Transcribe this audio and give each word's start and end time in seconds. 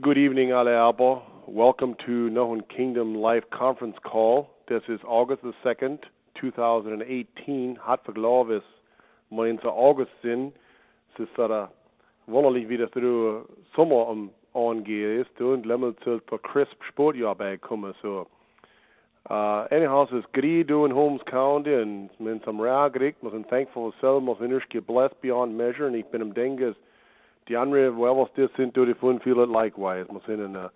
Good 0.00 0.18
evening, 0.18 0.52
alle 0.52 0.76
aber. 0.76 1.22
Welcome 1.46 1.94
to 2.04 2.28
Known 2.28 2.62
Kingdom 2.62 3.14
Life 3.14 3.44
Conference 3.56 3.94
Call. 4.02 4.50
This 4.68 4.82
is 4.88 4.98
August 5.06 5.42
the 5.44 5.52
2nd, 5.64 6.00
2018. 6.40 7.78
Hat 7.80 8.04
verglaubis, 8.04 8.64
mein 9.30 9.60
zu 9.60 9.70
August 9.70 10.10
sind. 10.20 10.52
Es 11.14 11.20
ist 11.20 11.38
da 11.38 11.70
wunderlich, 12.26 12.68
wie 12.68 12.76
das 12.76 12.90
du 12.90 13.44
Sommer 13.76 14.08
am 14.08 14.30
angeht 14.52 15.28
ist. 15.28 15.40
Und 15.40 15.64
lämmel 15.64 15.94
zu 16.02 16.18
per 16.26 16.38
crisp 16.38 16.82
Sportjahr 16.88 17.36
beikommen. 17.36 17.94
So. 18.02 18.26
Uh, 19.30 19.68
anyhow, 19.70 20.08
it's 20.10 20.26
great 20.32 20.66
doing 20.66 20.92
Holmes 20.92 21.22
County 21.26 21.72
and 21.72 22.10
men 22.18 22.42
some 22.44 22.60
ragrik. 22.60 23.14
Wir 23.22 23.30
sind 23.30 23.48
thankful 23.48 23.92
for 24.00 24.36
sind 24.40 24.50
nicht 24.50 24.86
blessed 24.88 25.20
beyond 25.22 25.56
measure. 25.56 25.86
Und 25.86 25.94
ich 25.94 26.06
bin 26.06 26.20
im 26.20 26.34
die 27.48 27.56
anderen 27.56 27.98
wel 27.98 28.26
still 28.32 28.50
sind 28.56 28.74
die 28.74 28.94
feel 28.94 29.42
it 29.42 29.48
likewise. 29.48 30.06
Wir 30.08 30.20
sind 30.26 30.40
in 30.40 30.56
a 30.56 30.70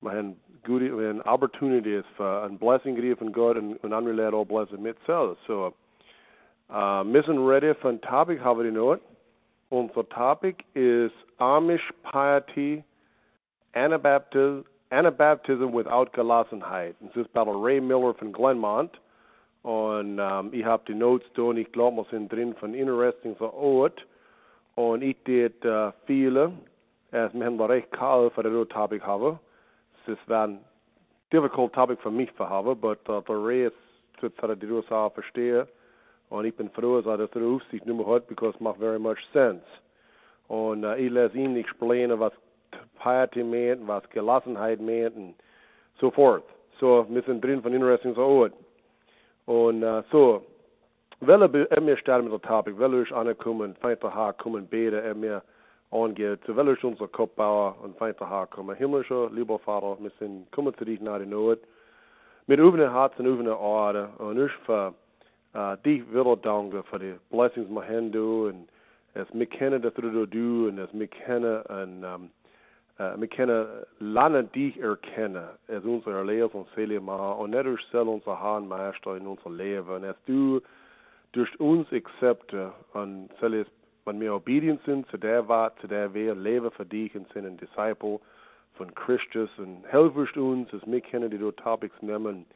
wir 0.00 0.12
haben 0.12 0.36
gute 0.64 0.96
wir 0.96 1.26
opportunities 1.26 2.04
for 2.16 2.44
and 2.44 2.58
blessing 2.58 2.94
grief 2.94 3.18
von 3.18 3.32
Gott 3.32 3.56
und, 3.56 3.76
und 3.82 3.92
andere 3.92 4.14
Leute 4.14 4.36
auch 4.36 4.46
blessing 4.46 4.82
mitself. 4.82 5.38
So 5.46 5.72
uh, 6.70 7.02
missing 7.04 7.44
ready 7.44 7.72
for 7.80 7.90
a 7.90 7.98
topic 7.98 8.38
you 8.38 8.70
know 8.70 8.92
it. 8.92 9.02
Unser 9.70 10.04
topic 10.04 10.64
is 10.74 11.10
Amish 11.40 11.90
piety, 12.04 12.84
Anabaptism, 13.74 14.64
Anabaptism 14.92 15.72
without 15.72 16.12
Gelassenheit. 16.12 16.94
Das 17.00 17.16
ist 17.16 17.32
bei 17.32 17.42
Ray 17.42 17.80
Miller 17.80 18.14
von 18.14 18.32
Glenmont. 18.32 18.92
Und 19.62 20.20
um, 20.20 20.52
ich 20.52 20.64
habe 20.64 20.84
die 20.86 20.94
Notes 20.94 21.26
da 21.34 21.42
und 21.42 21.56
ich 21.56 21.72
glaube, 21.72 21.96
wir 21.96 22.06
sind 22.10 22.32
drin 22.32 22.54
von 22.54 22.72
interesting 22.72 23.34
for 23.34 23.52
Ort. 23.52 24.06
Und 24.76 25.02
ich 25.02 25.16
det 25.24 25.64
uh, 25.64 25.90
viele, 26.06 26.52
als 27.10 27.32
wir 27.32 27.46
haben 27.46 27.60
recht 27.60 27.90
kalt 27.92 28.32
für 28.34 28.42
das 28.42 28.68
Topic 28.68 29.02
haben. 29.04 29.38
Es 30.02 30.12
ist 30.12 30.30
ein 30.30 30.58
difficult 31.32 31.72
Topic 31.72 32.00
für 32.02 32.10
mich 32.10 32.28
zu 32.36 32.46
haben, 32.46 32.68
aber 32.68 32.96
uh, 33.08 33.20
der 33.22 33.46
Rest 33.46 33.76
wird 34.20 34.38
für 34.38 34.54
die 34.54 34.66
USA 34.66 35.08
verstehen. 35.08 35.66
Und 36.28 36.44
ich 36.44 36.54
bin 36.54 36.68
froh, 36.70 37.00
dass 37.00 37.18
das 37.18 37.42
Aufsicht 37.42 37.86
nicht 37.86 37.96
mehr 37.96 38.06
hat, 38.06 38.26
because 38.28 38.54
it 38.54 38.60
macht 38.60 38.78
very 38.78 38.98
much 38.98 39.18
sense. 39.32 39.64
Und 40.48 40.84
uh, 40.84 40.92
ich 40.94 41.10
lasse 41.10 41.38
ihn 41.38 41.56
explainen, 41.56 42.20
was 42.20 42.34
Piety 43.02 43.42
meint, 43.44 43.86
was 43.88 44.08
Gelassenheit 44.10 44.80
meint 44.80 45.16
und 45.16 45.34
so 45.98 46.10
fort. 46.10 46.44
So, 46.80 47.06
wir 47.08 47.22
sind 47.22 47.42
drin 47.42 47.62
von 47.62 47.72
interesting 47.72 48.14
so. 48.14 48.50
Und 49.46 49.82
uh, 49.82 50.02
so, 50.12 50.42
Welle 51.20 51.66
er 51.70 51.80
mir 51.80 51.96
starten 51.96 52.28
mit 52.28 52.32
der 52.32 52.48
Topic, 52.48 52.78
welle 52.78 53.02
ich 53.02 53.12
ankommen, 53.12 53.74
feinte 53.80 54.14
Haar 54.14 54.34
kommen, 54.34 54.66
bete 54.66 55.00
er 55.00 55.14
mir 55.14 55.42
angeht, 55.90 56.40
so 56.46 56.54
welle 56.54 56.74
ich 56.74 56.84
unser 56.84 57.08
Kopf 57.08 57.34
bauen 57.36 57.74
und 57.82 57.96
feinte 57.96 58.28
Haar 58.28 58.46
kommen. 58.46 58.76
Himmlischer, 58.76 59.30
lieber 59.30 59.58
Vater, 59.58 59.96
wir 59.98 60.10
sind 60.18 60.50
kommen 60.52 60.76
zu 60.76 60.84
dich 60.84 61.00
nach 61.00 61.16
der 61.16 61.26
Not, 61.26 61.60
mit 62.46 62.60
offenen 62.60 62.92
Herzen, 62.92 63.26
offenen 63.26 63.54
Ohren, 63.54 64.10
und 64.18 64.44
ich 64.44 64.52
für 64.66 64.92
uh, 65.54 65.76
dich 65.84 66.06
wieder 66.10 66.36
danke 66.36 66.82
für 66.82 66.98
die 66.98 67.14
Blessings, 67.30 67.68
haben 67.70 68.12
du, 68.12 68.48
und 68.48 68.68
es 69.14 69.32
mir 69.32 69.46
kennen, 69.46 69.80
dass 69.80 69.94
du 69.94 70.26
du, 70.26 70.68
und 70.68 70.78
es 70.78 70.92
mir 70.92 71.08
kennen, 71.08 71.62
und 71.62 72.04
um, 72.04 72.30
uh, 73.00 73.18
wir 73.18 73.28
können 73.28 73.66
lange 74.00 74.44
dich 74.44 74.78
erkennen, 74.78 75.46
als 75.66 75.84
unser 75.84 76.22
Lehrer 76.24 76.54
und 76.54 76.68
Seele 76.76 77.00
machen, 77.00 77.40
und 77.40 77.50
nicht 77.50 77.66
uns 77.66 77.80
selbst 77.90 78.06
unser 78.06 78.38
Herrn, 78.38 78.68
Meister 78.68 79.16
in 79.16 79.26
unser 79.26 79.50
Leben, 79.50 79.88
und 79.88 80.04
als 80.04 80.18
du 80.26 80.60
durch 81.36 81.60
uns 81.60 81.86
akzepte 81.92 82.72
und 82.94 83.28
selbst 83.40 83.70
wenn 84.06 84.20
wir 84.20 84.34
obedient 84.34 84.80
sind 84.86 85.06
zu 85.08 85.18
der 85.18 85.46
Wahrheit, 85.48 85.74
zu 85.80 85.86
der 85.86 86.14
wir 86.14 86.34
leben 86.34 86.70
und 86.78 87.32
sind 87.32 87.46
ein 87.46 87.58
Disciple 87.58 88.20
von 88.74 88.94
Christus 88.94 89.50
und 89.58 89.84
helfst 89.86 90.36
uns, 90.36 90.72
als 90.72 90.86
wir 90.86 91.00
kennen, 91.00 91.30
die 91.30 91.38
Topics 91.62 91.94
nehmen 92.00 92.46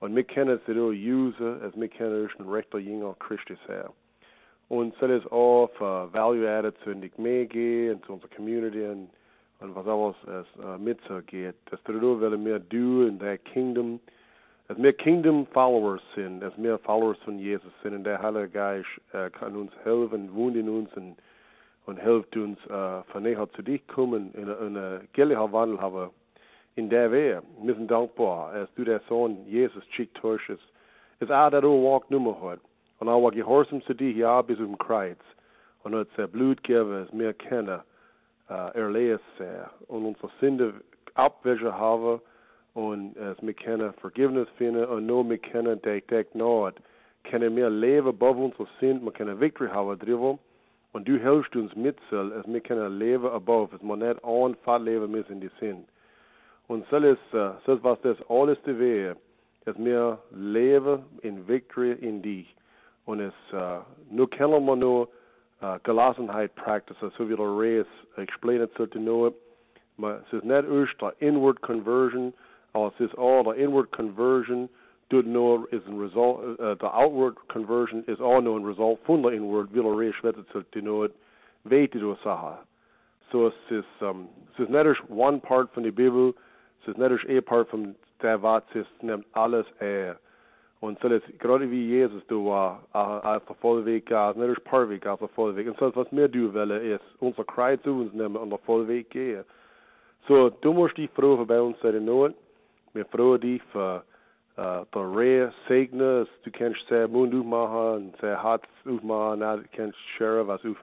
und 0.00 0.16
wir 0.16 0.24
kennen, 0.24 0.60
die 0.66 0.74
du 0.74 0.88
use, 0.88 1.60
als 1.62 1.78
wir 1.78 1.88
kennen, 1.88 2.28
ein 2.38 2.48
rechter 2.48 2.78
Jünger 2.78 3.14
Christus 3.20 3.58
her. 3.68 3.92
Und 4.68 4.96
soll 4.96 5.12
es 5.12 5.26
auch 5.30 5.70
für 5.78 6.12
Value 6.12 6.50
Added 6.50 6.76
zu 6.82 6.90
nicht 6.90 7.18
mehr 7.18 7.46
gehen, 7.46 8.02
zu 8.02 8.14
unserer 8.14 8.30
Community 8.34 8.84
und, 8.84 9.10
und 9.60 9.74
was 9.76 9.86
alles 9.86 10.16
es 10.26 10.64
uh, 10.64 10.76
mitzugeht. 10.78 11.54
Dass 11.70 11.80
du 11.84 12.20
will 12.20 12.36
mehr 12.36 12.58
du 12.58 13.06
in 13.06 13.20
der 13.20 13.38
Kingdom, 13.38 14.00
als 14.68 14.82
wir 14.82 14.92
Kingdom 14.92 15.46
Followers 15.48 16.02
sind, 16.14 16.42
als 16.42 16.54
wir 16.56 16.78
Followers 16.78 17.18
von 17.24 17.38
Jesus 17.38 17.72
sind, 17.82 17.94
und 17.94 18.04
der 18.04 18.20
Heilige 18.20 18.48
Geist 18.48 18.88
äh, 19.12 19.30
kann 19.30 19.54
uns 19.54 19.72
helfen, 19.84 20.34
wohnt 20.34 20.56
in 20.56 20.68
uns 20.68 20.92
und, 20.96 21.16
und 21.86 21.98
hilft 21.98 22.36
uns, 22.36 22.58
äh, 22.66 23.02
von 23.04 23.22
näher 23.22 23.48
zu 23.52 23.62
dich 23.62 23.86
kommen, 23.86 24.34
in 24.34 24.50
einer 24.50 25.00
geistlichen 25.12 25.52
Wandel 25.52 25.80
haben, 25.80 26.10
in 26.74 26.90
der 26.90 27.12
wir, 27.12 27.42
sind 27.64 27.90
dankbar, 27.90 28.50
als 28.50 28.68
du 28.74 28.84
der 28.84 29.00
Sohn 29.08 29.46
Jesus 29.46 29.84
schickt 29.92 30.20
hast, 30.22 30.48
ist, 30.48 30.62
ist 31.20 31.30
auch 31.30 31.50
der 31.50 31.62
walk 31.62 32.10
nummer 32.10 32.36
hat. 32.42 32.60
Und 32.98 33.08
auch 33.08 33.30
gehorsam 33.30 33.82
zu 33.82 33.94
dich, 33.94 34.16
ja, 34.16 34.42
bis 34.42 34.58
zum 34.58 34.76
Kreuz. 34.78 35.18
Und 35.84 35.94
hat 35.94 36.08
sein 36.16 36.30
Blut 36.30 36.62
gegeben, 36.64 36.92
als 36.92 37.08
wir 37.12 37.32
kennen, 37.34 37.80
äh, 38.48 38.78
erlesen, 38.78 39.20
und 39.86 40.06
unsere 40.06 40.30
Sünde 40.40 40.74
abwischen 41.14 41.72
haben, 41.72 42.20
und 42.76 43.16
als 43.18 43.40
wir 43.40 43.54
können 43.54 43.94
Vergifnis 43.94 44.46
finden 44.58 44.84
und 44.84 45.06
nur 45.06 45.26
wir 45.30 45.38
können 45.38 45.80
Tag 45.80 46.34
not, 46.34 46.74
können 47.24 47.56
wir 47.56 47.70
leben 47.70 48.08
above 48.08 48.38
unsere 48.38 48.68
Sinn, 48.78 49.02
wir 49.02 49.12
können 49.12 49.40
Victory 49.40 49.70
haben 49.70 49.98
drüber 49.98 50.38
und 50.92 51.08
du 51.08 51.16
hilfst 51.16 51.56
uns 51.56 51.74
mit, 51.74 51.96
als 52.12 52.46
wir 52.46 52.60
können 52.60 52.98
leben 52.98 53.28
above, 53.28 53.72
als 53.72 53.82
wir 53.82 53.96
nicht 53.96 54.22
einfach 54.22 54.78
leben 54.78 55.10
müssen 55.10 55.32
in 55.32 55.40
die 55.40 55.50
Sinn. 55.58 55.86
Und 56.68 56.84
so 56.90 56.98
ist, 56.98 57.18
uh, 57.32 57.52
so 57.64 57.82
was 57.82 57.98
das 58.02 58.18
alles 58.28 58.58
wäre, 58.66 59.16
dass 59.64 59.78
wir 59.78 60.18
leben 60.32 61.02
in 61.22 61.48
Victory 61.48 61.92
in 61.92 62.20
dich. 62.20 62.54
Und 63.06 63.20
es, 63.20 63.32
uh, 63.54 63.80
nur 64.10 64.28
können 64.28 64.66
wir 64.66 64.76
nur 64.76 65.08
uh, 65.62 65.78
Gelassenheit 65.82 66.54
practice, 66.56 66.96
so 67.00 67.26
wie 67.26 67.36
der 67.36 67.46
Reis 67.46 67.86
explained 68.18 68.70
sollte 68.76 69.00
nur, 69.00 69.32
es 69.98 70.32
ist 70.34 70.44
nicht 70.44 70.68
erst 70.68 71.20
Inward 71.20 71.62
Conversion, 71.62 72.34
uh, 72.76 72.90
says, 72.98 73.10
all 73.16 73.42
the 73.42 73.62
inward 73.62 73.90
conversion 73.92 74.68
do 75.10 75.22
know 75.22 75.66
is 75.72 75.82
in 75.86 75.96
result, 75.98 76.40
uh, 76.60 76.74
the 76.80 76.90
outward 76.92 77.36
conversion 77.48 78.04
is 78.08 78.18
all 78.20 78.40
known 78.40 78.62
result 78.62 78.98
from 79.06 79.22
the 79.22 79.30
inward, 79.30 79.68
vil 79.70 79.86
og 79.86 79.98
reisvettet 79.98 80.46
til 80.52 80.64
til 80.72 80.84
noget, 80.84 81.12
vet 81.64 81.92
du 81.92 82.16
saha. 82.22 82.54
Så 83.30 83.46
es 83.46 83.70
ist, 83.70 84.02
um, 84.02 84.28
ist 84.58 84.70
nicht 84.70 85.10
one 85.10 85.40
part 85.40 85.68
von 85.74 85.82
der 85.82 85.90
Bibel, 85.90 86.34
ist 86.86 86.98
nicht 86.98 87.30
a 87.30 87.40
part 87.40 87.68
der 88.22 88.42
Wahrheit, 88.42 88.76
es 88.76 88.86
nimmt 89.02 89.26
alles 89.34 89.66
er. 89.80 90.16
Und 90.80 90.98
so 91.00 91.08
ist 91.08 91.38
gerade 91.38 91.70
wie 91.70 91.88
Jesus 91.88 92.22
du 92.28 92.46
war, 92.46 92.82
auf 92.92 93.44
der 93.46 93.56
Vollweg, 93.56 94.12
also 94.12 94.40
nicht 94.40 94.62
Parweg, 94.64 95.06
auf 95.06 95.18
der 95.20 95.28
Vollweg. 95.28 95.66
Und 95.66 95.78
so 95.78 95.94
was 95.96 96.06
wir 96.10 96.30
tun 96.30 96.54
wollen, 96.54 96.82
ist, 96.82 97.04
unser 97.20 97.44
Kreuz 97.44 97.82
zu 97.82 97.90
uns 97.90 98.12
nehmen 98.12 98.36
und 98.36 98.50
der 98.50 98.58
Vollweg 98.58 99.10
gehen. 99.10 99.44
So, 100.28 100.50
du 100.50 100.72
musst 100.72 100.96
dich 100.96 101.10
froh 101.10 101.44
bei 101.44 101.60
uns 101.60 101.76
sein, 101.80 102.04
Not. 102.04 102.34
Wir 102.96 103.04
freuen 103.04 103.38
dich 103.42 103.62
für 103.72 104.02
uh, 104.56 104.86
der 104.94 105.16
Rehe 105.16 105.52
segne, 105.68 106.26
du 106.44 106.50
kannst 106.50 106.80
sehr 106.88 107.06
Mund 107.06 107.34
aufmachen 107.34 108.06
und 108.06 108.16
sehr 108.22 108.42
hart 108.42 108.64
aufmachen, 108.86 109.40
du 109.40 109.64
kannst 109.76 109.98
share, 110.16 110.48
was 110.48 110.64
auf 110.64 110.78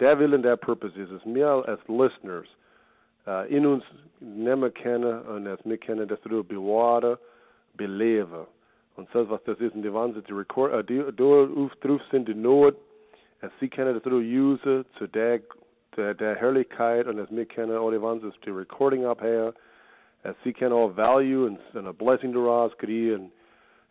der 0.00 0.18
Willen 0.18 0.42
der 0.42 0.56
Purpose 0.56 0.98
ist. 0.98 1.10
Es 1.10 1.22
mir 1.26 1.46
als 1.46 1.80
Listeners 1.86 2.46
uh, 3.26 3.44
in 3.50 3.66
uns 3.66 3.84
nehmen 4.20 4.72
kennen 4.72 5.20
und 5.26 5.46
als 5.46 5.60
wir 5.66 5.76
kennen, 5.76 6.08
dass 6.08 6.18
du 6.22 6.42
bewahren, 6.42 7.18
beleben. 7.74 8.46
Und 8.96 9.06
so 9.12 9.28
was 9.28 9.44
das 9.44 9.60
ist, 9.60 9.74
und 9.74 9.82
die 9.82 9.92
Wahnsinn, 9.92 10.24
die 10.26 10.32
Record, 10.32 10.72
uh, 10.72 10.80
die, 10.80 11.02
auf 11.02 11.76
drauf 11.82 12.00
sind, 12.10 12.28
die 12.28 12.34
Not, 12.34 12.76
als 13.42 13.52
sie 13.60 13.68
kennen, 13.68 13.92
dass 13.92 14.02
du 14.04 14.20
use 14.20 14.86
zu 14.96 15.06
der, 15.06 15.40
der, 15.98 16.14
der 16.14 16.34
Herrlichkeit 16.34 17.06
und 17.06 17.20
als 17.20 17.30
wir 17.30 17.44
kennen, 17.44 17.76
all 17.76 17.90
die 17.90 18.00
Wahnsinn, 18.00 18.32
die 18.42 18.50
Recording 18.50 19.04
abher, 19.04 19.52
sie 20.44 20.52
kennen 20.52 20.72
auch 20.72 20.96
Value 20.96 21.46
und, 21.46 21.58
und 21.74 21.86
a 21.86 21.92
Blessing 21.92 22.32
daraus 22.32 22.76
kriegen. 22.78 23.32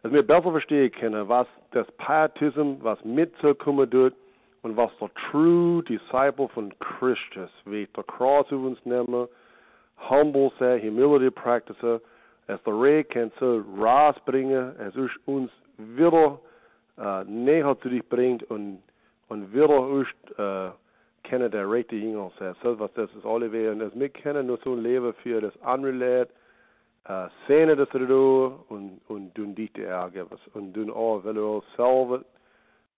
Dass 0.04 0.12
wir 0.12 0.26
besser 0.26 0.52
verstehen 0.52 0.92
können, 0.92 1.28
was 1.28 1.48
das 1.72 1.88
Pietism, 1.98 2.76
was 2.82 3.04
mitzukommen 3.04 3.90
tut 3.90 4.14
und 4.62 4.78
was 4.78 4.92
der 5.00 5.10
True 5.30 5.84
Disciple 5.84 6.50
von 6.50 6.74
Christus 6.80 7.50
wird. 7.66 7.96
Der 7.96 8.04
Kreuz 8.04 8.46
auf 8.48 8.64
uns 8.64 8.84
nehmen, 8.86 9.28
humble 10.10 10.52
sein, 10.60 10.82
Humility 10.82 11.32
practice, 11.32 12.02
als 12.48 12.64
der 12.64 12.82
Reh 12.82 13.04
kann 13.04 13.32
so 13.40 13.64
rausbringen, 13.80 14.76
als 14.80 14.96
uns 15.26 15.52
wieder 15.78 16.40
uh, 16.98 17.24
näher 17.26 17.78
zu 17.82 17.90
dich 17.90 18.08
bringt 18.08 18.44
und, 18.44 18.82
und 19.30 19.54
wieder 19.54 19.80
uns 19.80 20.08
uh, 20.38 20.72
kennen 21.28 21.52
der 21.52 21.70
rechte 21.70 21.96
Jünger 21.96 22.32
selbst. 22.40 22.64
was 22.64 22.94
das 22.94 23.10
ist 23.16 23.26
alle 23.26 23.52
wir 23.52 23.72
und 23.72 23.80
das 23.80 23.92
wir 24.00 24.10
kennen 24.10 24.48
nur 24.48 24.60
so 24.64 24.74
ein 24.74 24.84
Leben 24.84 25.14
für 25.22 25.42
das 25.42 25.54
andere 25.62 25.92
Leid, 25.92 26.30
uh, 27.10 27.28
sehne 27.48 27.76
das 27.76 27.90
du 27.90 28.54
und 28.70 29.02
und 29.08 29.36
tun 29.36 29.54
dich 29.54 29.72
die 29.74 29.84
Ärger 29.84 30.26
und 30.54 30.74
tun 30.74 30.90
auch, 30.90 31.24
weil 31.24 31.34
du 31.34 31.62
selber, 31.76 32.22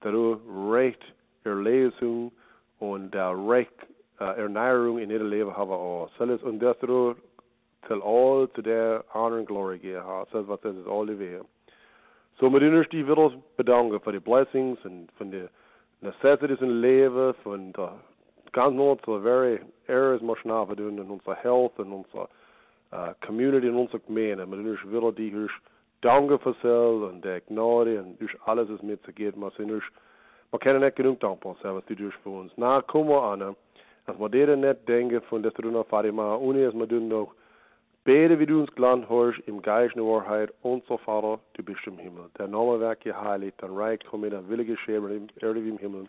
dass 0.01 0.11
du 0.11 0.39
recht 0.71 1.03
Erlesung 1.43 2.31
und 2.79 3.13
der 3.13 3.31
recht 3.31 3.73
uh, 4.21 4.33
ernæring 4.37 4.99
i 4.99 5.05
dette 5.05 5.23
livet 5.23 5.53
har 5.53 5.65
og 5.65 6.09
således 6.17 6.43
understøtter 6.43 7.15
til 7.87 8.01
all 8.05 8.47
to 8.47 8.61
their 8.61 9.01
honor 9.09 9.37
and 9.37 9.47
glory 9.47 9.77
gear 9.77 10.01
ha 10.01 10.25
says 10.31 10.45
what 10.47 10.61
this 10.61 10.75
is 10.75 10.87
all 10.87 11.05
the 11.05 11.39
so 12.39 12.49
med 12.49 12.61
inderst 12.61 12.93
vil 12.93 13.19
os 13.19 13.33
bedanke 13.57 13.99
for 13.99 14.11
de 14.11 14.19
blessings 14.19 14.79
and 14.85 15.09
for 15.17 15.25
the 15.25 15.47
necessities 16.01 16.61
in 16.61 16.81
leven 16.81 17.33
von 17.43 17.71
der 17.71 18.08
ganz 18.51 18.75
not 18.75 18.99
so 19.05 19.19
very 19.19 19.59
areas 19.87 20.21
much 20.21 20.43
now 20.45 20.65
for 20.65 20.75
doing 20.75 20.97
in 20.97 21.09
unser 21.09 21.35
health 21.35 21.73
and 21.79 21.93
unser 21.93 22.27
uh, 22.91 23.13
community 23.25 23.67
in 23.67 23.75
unser 23.75 23.99
gemeinde 23.99 24.45
med 24.45 24.59
innerst 24.59 24.91
will 24.91 25.11
die 25.11 25.29
hirsch 25.29 25.59
danke 26.01 26.37
for 26.39 26.55
sel 26.61 27.03
und 27.03 27.23
der 27.23 27.37
ignore 27.37 27.99
und 27.99 28.19
dus 28.19 28.31
alles 28.45 28.69
is 28.69 28.81
mit 28.81 29.03
zu 29.03 29.13
geben 29.13 29.41
was 29.41 29.59
innerst 29.59 29.91
man 30.51 30.59
kann 30.59 30.79
nicht 30.79 30.95
genug 30.95 31.19
dankbar 31.19 31.55
sein 31.61 31.75
was 31.75 31.85
du 31.85 31.95
durch 31.95 32.15
für 32.23 32.29
uns 32.29 32.51
na 32.57 32.81
komm 32.81 33.07
mal 33.07 33.33
an 33.33 33.55
als 34.05 34.17
man 34.17 34.31
dir 34.31 34.55
nicht 34.55 34.87
denken 34.87 35.21
von 35.21 35.43
das 35.43 35.53
du 35.53 35.71
noch 35.71 35.87
Fatima 35.87 36.35
ohne 36.35 36.65
dass 36.65 36.73
man 36.73 36.87
du 36.87 36.99
noch 36.99 37.33
Bete, 38.05 38.39
wie 38.39 38.45
du 38.45 38.61
uns 38.61 38.73
gelernt 38.75 39.07
hast, 39.09 39.39
im 39.45 39.61
Geist 39.61 39.95
der 39.95 40.03
Wahrheit, 40.03 40.51
unser 40.61 40.97
Vater, 40.99 41.39
du 41.53 41.63
bist 41.63 41.85
im 41.85 41.97
Himmel. 41.99 42.29
Der 42.39 42.47
Name 42.47 42.79
wird 42.79 43.01
geheiligt, 43.01 43.61
dein 43.61 43.71
Reich 43.71 43.99
komme, 44.09 44.29
dein 44.29 44.47
Wille 44.49 44.63
geschehe, 44.63 44.97
im 44.97 45.27
Erde 45.41 45.63
wie 45.63 45.69
im 45.69 45.77
Himmel. 45.77 46.07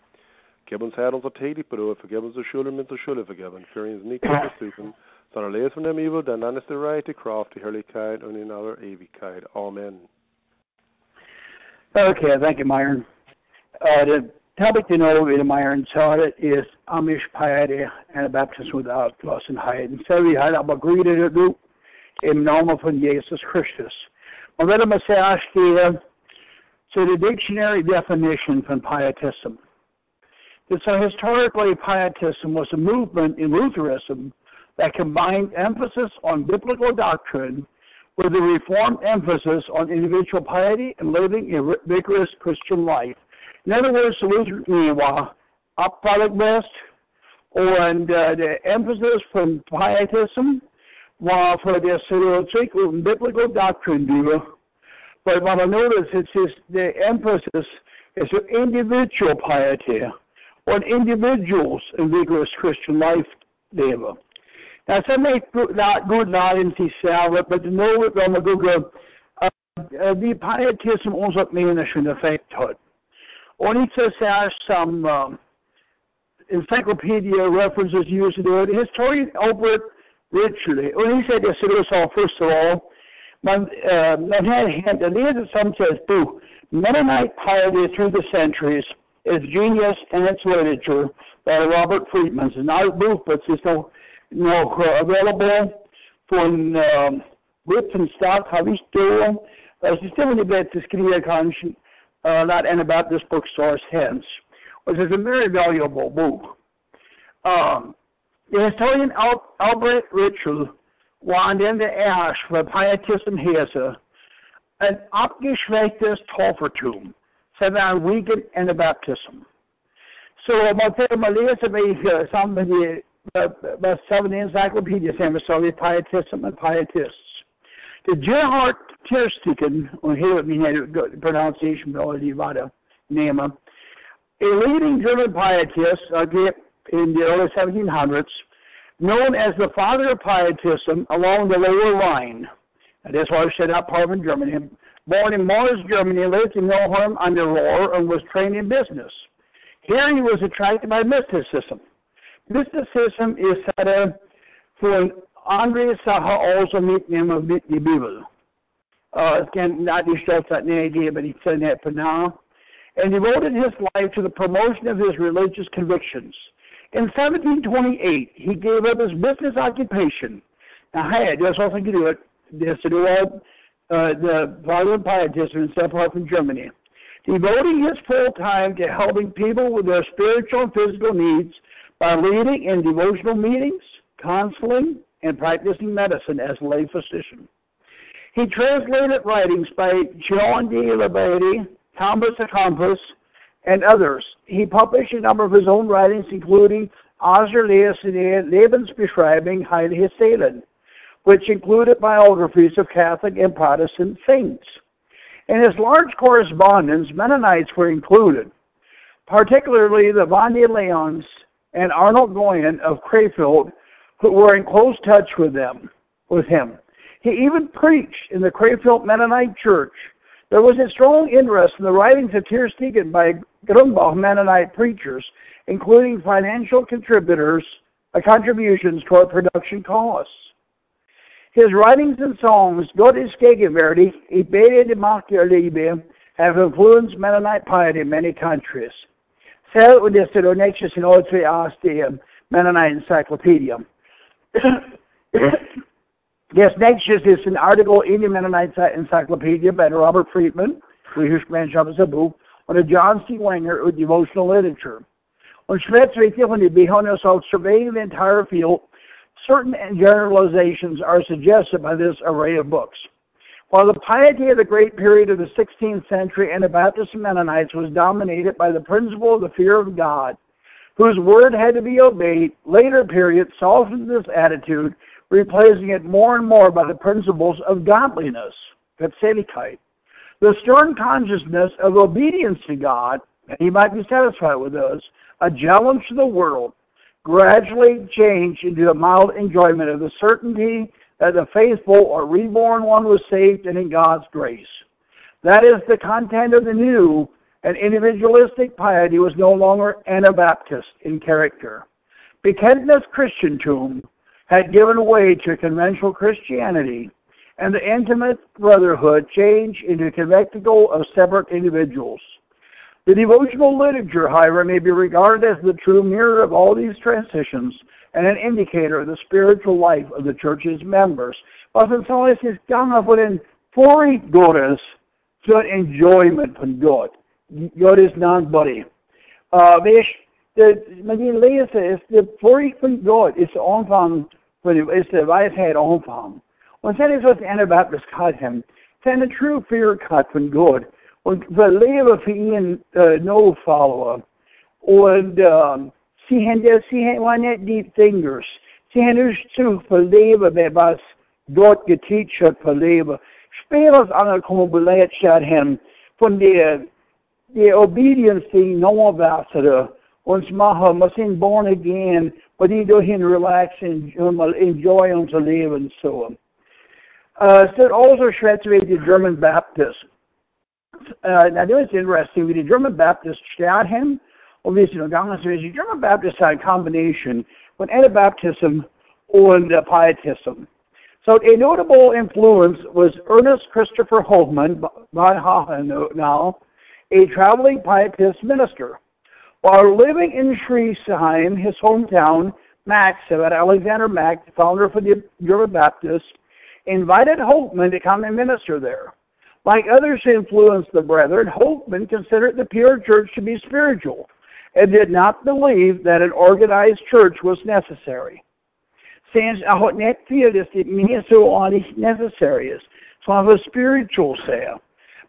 Gib 0.65 0.81
uns 0.81 0.95
Herr 0.95 1.13
unser 1.13 1.33
täglich 1.33 1.67
Brot, 1.67 1.99
vergib 1.99 2.23
uns 2.23 2.35
die 2.35 2.43
Schuld 2.43 2.71
mit 2.73 2.89
der 2.89 2.97
Schuld 2.97 3.25
vergeben. 3.25 3.65
Führe 3.73 3.93
uns 3.93 4.03
nicht 4.03 4.23
in 4.23 4.31
Versuchen, 4.31 4.93
sondern 5.33 5.51
lese 5.51 5.71
von 5.71 5.83
dem 5.83 5.97
Übel, 5.97 6.23
denn 6.23 6.41
dann 6.41 6.57
ist 6.57 6.69
der 6.69 6.81
Reich, 6.81 7.03
die 7.03 7.13
Kraft, 7.13 7.55
die 7.55 7.61
Herrlichkeit 7.61 8.23
und 8.23 8.35
in 8.35 8.51
aller 8.51 8.77
Ewigkeit. 8.79 9.43
Amen. 9.55 9.99
Okay, 11.93 12.37
thank 12.39 12.57
you, 12.57 12.65
Myron. 12.65 13.05
Uh, 13.81 14.05
the 14.05 14.31
topic 14.57 14.87
to 14.87 14.97
know 14.97 15.27
in 15.27 15.45
Myron 15.45 15.85
taught 15.93 16.19
it 16.19 16.35
is 16.37 16.65
Amish 16.87 17.21
piety 17.33 17.83
and 18.15 18.25
a 18.25 18.29
baptism 18.29 18.77
without 18.77 19.19
Gelassenheit. 19.19 19.89
And 19.89 20.01
so 20.07 20.23
we 20.23 20.35
had 20.35 20.53
aber 20.53 20.77
Grüde 20.77 21.33
du 21.33 21.57
im 22.23 22.43
Namen 22.43 22.79
von 22.79 22.99
Jesus 22.99 23.41
Christus. 23.51 23.91
Und 24.57 24.67
wenn 24.67 24.87
wir 24.87 25.01
zuerst 25.01 25.43
gehen 25.53 25.99
to 26.93 27.05
the 27.05 27.17
dictionary 27.17 27.83
definition 27.83 28.61
von 28.63 28.81
pietism. 28.81 29.57
So 30.85 31.01
historically, 31.01 31.75
pietism 31.75 32.53
was 32.53 32.67
a 32.71 32.77
movement 32.77 33.37
in 33.37 33.51
Lutheranism 33.51 34.31
that 34.77 34.93
combined 34.93 35.53
emphasis 35.53 36.09
on 36.23 36.43
biblical 36.43 36.93
doctrine 36.95 37.67
with 38.15 38.33
a 38.33 38.41
reformed 38.41 38.99
emphasis 39.05 39.63
on 39.73 39.91
individual 39.91 40.41
piety 40.41 40.95
and 40.99 41.11
living 41.11 41.53
a 41.55 41.87
vigorous 41.87 42.29
Christian 42.39 42.85
life. 42.85 43.15
In 43.65 43.73
other 43.73 43.91
words, 43.91 44.15
the 44.21 44.27
Lutheran 44.27 44.95
war 44.95 45.35
abfallend 45.77 46.63
und 47.51 48.09
uh, 48.09 48.35
the 48.35 48.55
emphasis 48.63 49.21
from 49.31 49.61
pietism 49.69 50.61
war 51.19 51.57
for 51.61 51.79
the 51.79 51.99
Theologie 52.09 52.73
und 52.75 53.03
biblical 53.03 53.47
doctrine 53.49 54.07
über. 54.07 54.41
But 55.25 55.43
what 55.43 55.59
I 55.59 55.65
notice 55.65 56.07
it's 56.13 56.29
just 56.33 56.55
the 56.69 56.93
emphasis 57.05 57.65
is 58.15 58.29
on 58.33 58.63
individual 58.63 59.35
piety, 59.35 60.01
on 60.67 60.83
individuals 60.83 61.81
in 61.97 62.11
vigorous 62.11 62.49
Christian 62.59 62.99
life 62.99 63.27
leven. 63.71 64.17
Nou, 64.85 65.01
ze 65.05 65.19
heeft 65.21 65.45
goed 66.07 66.29
nadenken 66.29 66.85
zichzelf, 66.85 67.47
maar 67.47 67.61
de 67.61 67.71
nodig 67.71 68.27
om 68.27 68.33
te 68.33 68.41
googlen 68.43 68.91
wie 70.19 70.35
pietism 70.35 71.13
ons 71.13 71.35
op 71.35 71.51
menischen 71.51 72.07
effect 72.07 72.53
hat. 72.53 72.77
Und 73.57 73.77
ich 73.77 74.13
says 74.17 74.51
some 74.65 75.05
um, 75.05 75.39
encyclopedia 76.49 77.49
references 77.49 78.07
used 78.07 78.35
to 78.35 78.43
do 78.43 78.63
it. 78.63 78.69
Historian 78.69 79.31
Albert 79.35 79.81
Ridgely, 80.31 80.93
och 80.93 81.05
he 81.05 81.23
said 81.27 81.43
this 81.43 81.57
to 81.59 81.67
us 81.77 82.11
first 82.13 82.41
of 82.41 82.49
all, 82.49 82.91
uh, 83.43 84.17
man 84.17 84.45
had 84.45 84.69
had, 84.85 85.01
and 85.01 85.15
these 85.15 85.49
some 85.53 85.73
says 85.77 85.99
boo, 86.07 86.41
Mennonite 86.71 87.35
piety 87.37 87.87
through 87.95 88.11
the 88.11 88.23
centuries 88.31 88.85
is 89.25 89.41
genius 89.51 89.97
and 90.11 90.23
its 90.25 90.41
literature 90.45 91.09
by 91.45 91.59
Robert 91.59 92.03
Friedman. 92.11 92.47
It's 92.47 92.57
not 92.57 92.87
a 92.87 92.91
book, 92.91 93.23
but 93.25 93.41
it's 93.47 93.63
no, 93.65 93.91
no 94.31 94.71
available 94.99 95.73
von 96.29 96.75
um, 96.75 97.23
Wittenstock 97.65 98.51
habe 98.51 98.73
ich 98.73 98.81
da. 98.93 99.35
Es 99.81 99.99
ist 100.01 100.17
immer 100.17 100.35
nicht 100.35 100.47
besser 100.47 100.81
skriva 100.85 101.19
kanske, 101.21 101.75
uh, 102.23 102.43
not 102.45 102.67
Anabaptist 102.67 103.27
bookstores 103.29 103.81
hence, 103.89 104.23
which 104.85 104.97
is 104.97 105.11
a 105.11 105.17
very 105.17 105.47
valuable 105.47 106.09
book. 106.09 106.57
Um, 107.43 107.95
the 108.51 108.69
historian 108.69 109.11
Al- 109.13 109.53
Albert 109.59 110.11
Ritschel 110.13 110.69
warned 111.21 111.61
in 111.61 111.77
the 111.77 111.85
Ash 111.85 112.37
for 112.47 112.63
Pietism 112.63 113.37
Hese 113.37 113.97
ein 114.79 114.97
abgeschwächtes 115.11 116.19
Taufertum, 116.35 117.13
sondern 117.61 118.03
weakened 118.03 118.43
Anabaptism. 118.55 119.45
So, 120.45 120.53
man 120.73 120.93
kan 120.93 121.19
man 121.19 121.33
läsa 121.33 121.69
med 121.69 122.27
sammen 122.31 122.55
med 123.33 123.51
vad 123.79 123.97
seven 124.07 124.33
encyclopedias 124.33 125.19
and 125.19 125.41
säger 125.41 125.59
vi 125.59 125.71
pietism 125.71 126.45
and 126.45 126.57
pietists. 126.57 127.43
The 128.05 128.15
Gerhard 128.15 128.75
Tersteegen, 129.09 129.89
och 130.01 130.15
here 130.15 130.43
min 130.43 130.61
pronunciation 131.21 131.95
av 131.95 132.19
de 132.19 132.33
var 132.33 132.69
nema, 133.07 133.51
a 134.41 134.45
leading 134.45 135.01
German 135.01 135.33
pietist 135.33 136.11
uh, 136.11 136.51
in 136.91 137.13
the 137.13 137.23
early 137.23 137.47
1700s, 137.55 138.33
known 138.99 139.35
as 139.35 139.55
the 139.57 139.69
father 139.75 140.09
of 140.11 140.19
pietism 140.19 141.05
along 141.09 141.49
the 141.49 141.57
lower 141.57 141.95
Rhine. 141.95 142.47
That's 143.03 143.29
why 143.29 143.43
I 143.43 143.49
said 143.57 143.69
up 143.69 143.87
part 143.87 144.09
of 144.09 144.23
Germany. 144.23 144.69
Born 145.07 145.33
in 145.33 145.45
Moers, 145.45 145.83
Germany, 145.89 146.25
lived 146.27 146.55
in 146.55 146.65
Mülheim 146.65 147.15
an 147.19 147.35
der 147.35 147.47
Ruhr 147.47 147.95
and 147.95 148.07
was 148.07 148.21
trained 148.31 148.55
in 148.55 148.69
business. 148.69 149.11
Here 149.81 150.15
he 150.15 150.21
was 150.21 150.39
attracted 150.43 150.89
by 150.89 151.03
mysticism. 151.03 151.79
Mysticism 152.49 153.35
is 153.37 153.57
said 153.77 154.19
von 154.79 155.11
André 155.47 155.97
Saha 156.05 156.37
also 156.37 156.79
mitnehmen 156.79 157.47
mit 157.47 157.63
die 157.69 157.79
Bibel. 157.79 158.23
Uh, 159.13 159.43
ich 159.43 159.51
kann 159.51 159.83
nicht 159.83 160.23
stolz 160.23 160.47
hat 160.49 160.63
eine 160.63 160.85
Idee, 160.85 161.09
aber 161.09 161.21
ich 161.21 161.35
said 161.43 161.61
that 161.61 161.81
for 161.81 161.91
now. 161.91 162.39
And 162.95 163.11
devoted 163.11 163.53
his 163.53 163.73
life 163.95 164.11
to 164.13 164.21
the 164.21 164.29
promotion 164.29 164.87
of 164.87 164.97
his 164.97 165.17
religious 165.17 165.67
convictions. 165.73 166.35
In 166.93 167.03
1728, 167.15 168.31
he 168.35 168.53
gave 168.53 168.85
up 168.85 168.99
his 168.99 169.11
business 169.13 169.55
occupation. 169.55 170.41
Now, 170.93 171.09
hey, 171.09 171.37
all 171.41 171.75
I 171.75 171.81
could 171.81 171.91
do 171.91 172.07
it. 172.07 172.19
This 172.51 172.77
to 172.81 172.89
do 172.89 173.07
all 173.07 173.41
uh, 173.91 174.13
the 174.13 174.55
of 174.65 175.03
pietism 175.03 175.63
and 175.63 175.71
stuff 175.71 175.87
apart 175.87 176.13
from 176.13 176.27
Germany. 176.27 176.69
Devoting 177.25 177.83
his 177.83 177.97
full 178.07 178.31
time 178.33 178.75
to 178.77 178.87
helping 178.87 179.31
people 179.31 179.71
with 179.71 179.85
their 179.85 180.05
spiritual 180.13 180.63
and 180.63 180.73
physical 180.73 181.13
needs 181.13 181.53
by 181.99 182.15
leading 182.15 182.63
in 182.63 182.81
devotional 182.81 183.35
meetings, 183.35 183.83
counseling, 184.21 184.97
and 185.21 185.37
practicing 185.37 185.93
medicine 185.93 186.39
as 186.39 186.57
a 186.61 186.65
lay 186.65 186.87
physician. 186.87 187.47
He 188.33 188.45
translated 188.47 189.21
writings 189.25 189.67
by 189.75 189.91
John 190.29 190.69
D. 190.69 190.77
Labadie, 190.77 191.67
Thomas 191.97 192.31
à 192.39 192.49
Kempis, 192.49 192.97
and 193.65 193.83
others. 193.83 194.25
He 194.45 194.65
published 194.65 195.13
a 195.13 195.19
number 195.19 195.43
of 195.43 195.51
his 195.51 195.67
own 195.67 195.87
writings, 195.87 196.25
including 196.31 196.89
Auserlesene 197.21 198.49
Lebensbeschreibung 198.49 199.67
Heilige 199.67 200.09
Seelen, 200.19 200.63
which 201.23 201.49
included 201.49 201.99
biographies 201.99 202.71
of 202.77 202.87
Catholic 202.93 203.37
and 203.37 203.55
Protestant 203.55 204.17
saints. 204.27 204.63
In 205.47 205.61
his 205.61 205.73
large 205.77 206.15
correspondence, 206.19 207.07
Mennonites 207.13 207.69
were 207.75 207.89
included, 207.89 208.49
particularly 209.27 210.11
the 210.11 210.25
Von 210.25 210.53
der 210.53 210.67
Leyens 210.67 211.23
and 211.73 211.91
Arnold 211.91 212.33
Goyen 212.33 212.79
of 212.81 212.99
Krefeld, 213.03 213.71
who 214.19 214.31
were 214.31 214.55
in 214.55 214.63
close 214.63 214.95
touch 215.05 215.29
with 215.37 215.53
them, 215.53 215.89
with 216.29 216.45
him. 216.45 216.77
He 217.21 217.31
even 217.31 217.67
preached 217.67 218.31
in 218.31 218.41
the 218.41 218.49
Krefeld 218.49 219.05
Mennonite 219.05 219.55
Church. 219.57 219.93
There 220.49 220.61
was 220.61 220.77
a 220.79 220.89
strong 220.89 221.29
interest 221.29 221.75
in 221.79 221.85
the 221.85 221.91
writings 221.91 222.31
of 222.33 222.43
Tersteegen 222.45 223.11
by 223.11 223.33
Grumbach 223.67 224.15
Mennonite 224.17 224.73
preachers, 224.73 225.23
including 225.67 226.21
financial 226.21 226.85
contributors, 226.85 227.63
uh, 228.13 228.19
contributions 228.23 229.03
toward 229.07 229.29
production 229.29 229.83
costs. 229.83 230.33
His 231.53 231.73
writings 231.73 232.17
and 232.19 232.37
songs, 232.39 232.87
ist 233.17 233.37
gegenwärtig, 233.39 234.13
Ich 234.29 234.49
bete 234.49 234.85
die 234.85 234.95
Macht 234.95 235.29
der 235.29 235.45
Liebe, 235.45 236.01
have 236.37 236.57
influenced 236.57 237.19
Mennonite 237.19 237.65
piety 237.65 237.99
in 237.99 238.09
many 238.09 238.31
countries. 238.31 238.91
Cell 239.73 239.99
und 239.99 240.13
das 240.13 240.29
Thessaloniches 240.31 240.95
in 240.95 241.03
all 241.03 241.23
three 241.23 241.45
aus 241.45 241.73
der 241.83 242.17
Mennonite 242.51 243.01
Encyclopedia. 243.01 243.77
yes, 246.53 246.71
next 246.77 247.03
is 247.25 247.45
an 247.45 247.57
article 247.57 248.01
in 248.01 248.21
the 248.21 248.29
Mennonite 248.29 248.73
Encyclopedia 248.77 249.73
by 249.73 249.87
Robert 249.87 250.27
Friedman, 250.31 250.81
is 251.17 251.41
a 252.77 252.83
John 252.83 253.25
C. 253.27 253.37
Wenger 253.37 253.85
of 253.85 253.97
devotional 253.97 254.47
literature. 254.47 255.03
Und 255.67 255.81
Schmetzwickel, 255.81 256.47
when 256.47 256.61
you 256.61 256.69
behold 256.69 257.05
yourself 257.05 257.43
surveying 257.51 257.93
the 257.93 257.99
entire 257.99 258.45
field, 258.45 258.81
certain 259.47 259.73
generalizations 259.97 261.01
are 261.05 261.23
suggested 261.27 261.81
by 261.81 261.95
this 261.95 262.15
array 262.25 262.57
of 262.57 262.69
books. 262.69 262.97
While 263.69 263.87
the 263.87 263.99
piety 264.05 264.49
of 264.49 264.57
the 264.57 264.65
great 264.65 264.97
period 264.97 265.29
of 265.29 265.37
the 265.37 265.49
16th 265.57 266.07
century 266.09 266.51
Anabaptist 266.51 267.15
Mennonites 267.15 267.73
was 267.73 267.91
dominated 267.93 268.57
by 268.57 268.71
the 268.71 268.81
principle 268.81 269.35
of 269.35 269.41
the 269.41 269.53
fear 269.55 269.79
of 269.79 269.95
God, 269.95 270.35
whose 270.97 271.17
word 271.19 271.53
had 271.53 271.73
to 271.75 271.81
be 271.81 272.01
obeyed, 272.01 272.51
later 272.65 273.05
periods 273.05 273.49
softened 273.59 274.09
this 274.09 274.25
attitude, 274.35 274.93
replacing 275.29 275.91
it 275.91 276.03
more 276.03 276.35
and 276.35 276.45
more 276.45 276.69
by 276.69 276.85
the 276.85 276.93
principles 276.93 277.57
of 277.65 277.85
godliness, 277.85 278.53
Gottseligkeit. 278.99 279.77
The 280.41 280.53
stern 280.63 280.93
consciousness 280.95 281.71
of 281.81 281.95
obedience 281.95 282.59
to 282.67 282.75
God, 282.75 283.21
and 283.47 283.57
he 283.59 283.69
might 283.69 283.93
be 283.93 284.05
satisfied 284.09 284.55
with 284.55 284.73
those, 284.73 285.01
a 285.39 285.49
challenge 285.49 286.03
to 286.09 286.15
the 286.15 286.25
world, 286.25 286.73
gradually 287.23 288.07
changed 288.17 288.63
into 288.63 288.89
a 288.89 288.93
mild 288.93 289.31
enjoyment 289.35 289.89
of 289.89 289.99
the 289.99 290.11
certainty 290.19 290.91
that 291.19 291.33
the 291.35 291.45
faithful 291.53 291.95
or 291.95 292.25
reborn 292.25 292.83
one 292.83 293.05
was 293.05 293.21
saved 293.29 293.67
and 293.67 293.77
in 293.77 293.89
God's 293.89 294.25
grace. 294.31 294.65
That 295.43 295.63
is 295.63 295.81
the 295.87 295.97
content 295.97 296.53
of 296.53 296.65
the 296.65 296.73
new, 296.73 297.29
and 297.63 297.77
individualistic 297.77 298.75
piety 298.75 299.19
was 299.19 299.33
no 299.37 299.51
longer 299.51 299.97
Anabaptist 300.07 300.87
in 301.01 301.19
character. 301.19 301.85
Bekenntnis 302.43 303.03
Christentum 303.15 304.03
had 304.47 304.73
given 304.73 305.05
way 305.05 305.35
to 305.45 305.55
conventional 305.57 306.13
Christianity, 306.13 307.09
and 307.59 307.73
the 307.73 307.87
intimate 307.87 308.39
brotherhood 308.59 309.27
changed 309.35 309.83
into 309.83 310.07
a 310.07 310.11
conventicle 310.11 310.91
of 310.91 311.05
separate 311.13 311.49
individuals. 311.49 312.19
The 313.05 313.15
devotional 313.15 313.77
literature, 313.77 314.29
however, 314.29 314.63
may 314.63 314.79
be 314.79 314.91
regarded 314.91 315.49
as 315.49 315.63
the 315.63 315.73
true 315.73 316.03
mirror 316.03 316.43
of 316.43 316.53
all 316.53 316.75
these 316.75 316.97
transitions 317.01 317.73
and 318.13 318.27
an 318.27 318.37
indicator 318.37 318.99
of 318.99 319.07
the 319.07 319.17
spiritual 319.25 319.79
life 319.79 320.05
of 320.15 320.23
the 320.23 320.33
church's 320.33 320.83
members. 320.83 321.35
Is, 321.75 322.37
is 322.41 322.57
gangen 322.67 323.03
voor 323.03 323.17
een 323.17 323.41
voorrie 323.71 324.21
Gottes 324.31 324.97
zo'n 325.39 325.63
enjoyment 325.63 326.57
van 326.57 326.77
God. 326.81 327.09
God 327.79 327.97
is 327.97 328.15
non-body. 328.15 328.85
Uh, 329.51 329.81
wees, 329.81 330.27
de, 330.53 330.99
met 331.03 331.17
die 331.17 331.33
lezen 331.33 331.83
is 331.83 331.99
de 332.07 332.33
voorrie 332.37 332.75
van 332.79 333.01
God 333.05 333.37
is 333.37 333.51
de 333.51 333.61
omvang, 333.61 334.31
is 334.87 335.09
de 335.09 335.25
wijsheid 335.25 335.75
omvang. 335.75 336.41
Want 336.79 336.97
dat 336.97 337.09
is 337.09 337.21
wat 337.21 337.37
de 337.37 337.47
Anabaptist 337.47 338.05
cut 338.05 338.39
hem. 338.39 338.63
Zijn 339.01 339.19
de 339.19 339.27
true 339.27 339.61
fear 339.61 339.97
cut 339.97 340.27
van 340.31 340.49
God. 340.53 340.83
Wir 341.23 341.67
leben 341.67 342.19
für 342.21 342.31
ihn 342.31 342.83
äh, 342.93 343.19
No-Follower. 343.19 344.21
Und 344.81 345.39
um, 345.39 345.91
Sie 346.27 346.47
haben, 346.47 346.63
Sie 346.89 347.05
haben 347.05 347.41
nicht 347.41 347.67
die 347.67 347.91
Fingers. 347.95 348.45
Sie 348.93 349.01
haben 349.01 349.27
nicht 349.27 349.49
zu 349.55 349.79
verleben, 349.87 350.55
was 350.73 350.99
Gott 351.53 351.85
geteacht 351.85 352.41
hat 352.41 352.57
verleben. 352.59 353.19
Später 353.65 354.13
angekommen 354.15 354.71
belehrt 354.71 355.11
haben 355.21 355.79
von 356.17 356.39
der, 356.39 356.81
der 357.49 357.79
Obedience, 357.79 358.45
die 358.51 358.75
Noah 358.75 359.17
wasser 359.17 359.89
uns 360.23 360.49
machen, 360.51 360.99
wir 360.99 361.09
sind 361.15 361.39
born 361.39 361.67
again, 361.67 362.31
aber 362.57 362.67
die 362.67 362.85
dahin 362.85 363.23
relaxen 363.23 364.13
und 364.17 364.39
enjoy 364.53 365.13
unser 365.13 365.39
Leben 365.39 365.91
so. 366.01 366.31
Uh, 367.39 367.65
es 367.65 367.75
wird 367.77 367.91
also 367.91 368.31
schwer 368.31 368.59
wie 368.65 368.85
die 368.85 368.99
German 368.99 369.39
Baptists. 369.39 370.05
Uh, 371.23 371.49
now, 371.53 371.65
this 371.65 371.87
is 371.89 371.93
interesting. 371.93 372.47
Wie 372.47 372.53
die 372.53 372.63
German 372.63 372.97
stärken 373.53 374.19
und 374.63 374.75
wie 374.75 374.83
es 374.83 374.91
in 374.91 374.99
die 374.99 375.71
German 375.71 375.99
Baptists 375.99 376.39
had 376.39 376.59
a 376.59 376.63
combination 376.63 377.45
with 377.77 377.89
Anabaptism 377.89 378.85
and 379.33 379.73
uh, 379.73 379.81
Pietism. 379.81 380.67
So 381.25 381.39
a 381.43 381.55
notable 381.55 382.13
influence 382.17 382.79
was 382.95 383.11
Ernest 383.29 383.63
Christopher 383.71 384.23
Hochmann, 384.23 384.81
now, 385.13 386.57
a 387.11 387.25
traveling 387.27 387.79
Pietist 387.85 388.43
minister. 388.43 388.99
While 389.61 389.95
living 389.95 390.31
in 390.35 390.57
Schriesheim, 390.67 391.63
his 391.63 391.75
hometown, 391.83 392.51
Mack, 392.87 393.17
about 393.29 393.53
Alexander 393.53 394.07
Mack, 394.07 394.55
founder 394.55 394.85
of 394.85 394.93
the 394.93 395.23
German 395.45 395.71
Baptists, 395.71 396.25
invited 396.87 397.37
Hochmann 397.37 397.91
to 397.91 397.99
come 397.99 398.23
and 398.23 398.35
minister 398.35 398.79
there. 398.79 399.13
Like 399.63 399.85
others 399.91 400.21
who 400.23 400.31
influenced 400.31 400.91
the 400.91 401.01
brethren, 401.01 401.47
Hochmann 401.47 402.07
considered 402.07 402.57
the 402.57 402.65
pure 402.65 402.99
church 402.99 403.29
to 403.35 403.41
be 403.41 403.61
spiritual 403.65 404.27
and 404.75 404.91
did 404.91 405.11
not 405.11 405.45
believe 405.45 406.03
that 406.03 406.21
an 406.21 406.31
organized 406.31 407.01
church 407.09 407.37
was 407.43 407.59
necessary. 407.65 408.43
Sinds 409.33 409.61
auch 409.69 409.93
nicht 409.93 410.27
viel, 410.27 410.51
dass 410.51 410.67
die 410.73 410.83
mir 410.83 411.23
so 411.29 411.53
auch 411.55 411.69
nicht 411.69 411.97
necessary 411.97 412.69
is. 412.69 412.81
So 413.25 413.33
a 413.33 413.57
spiritual 413.67 414.35
sale. 414.47 414.81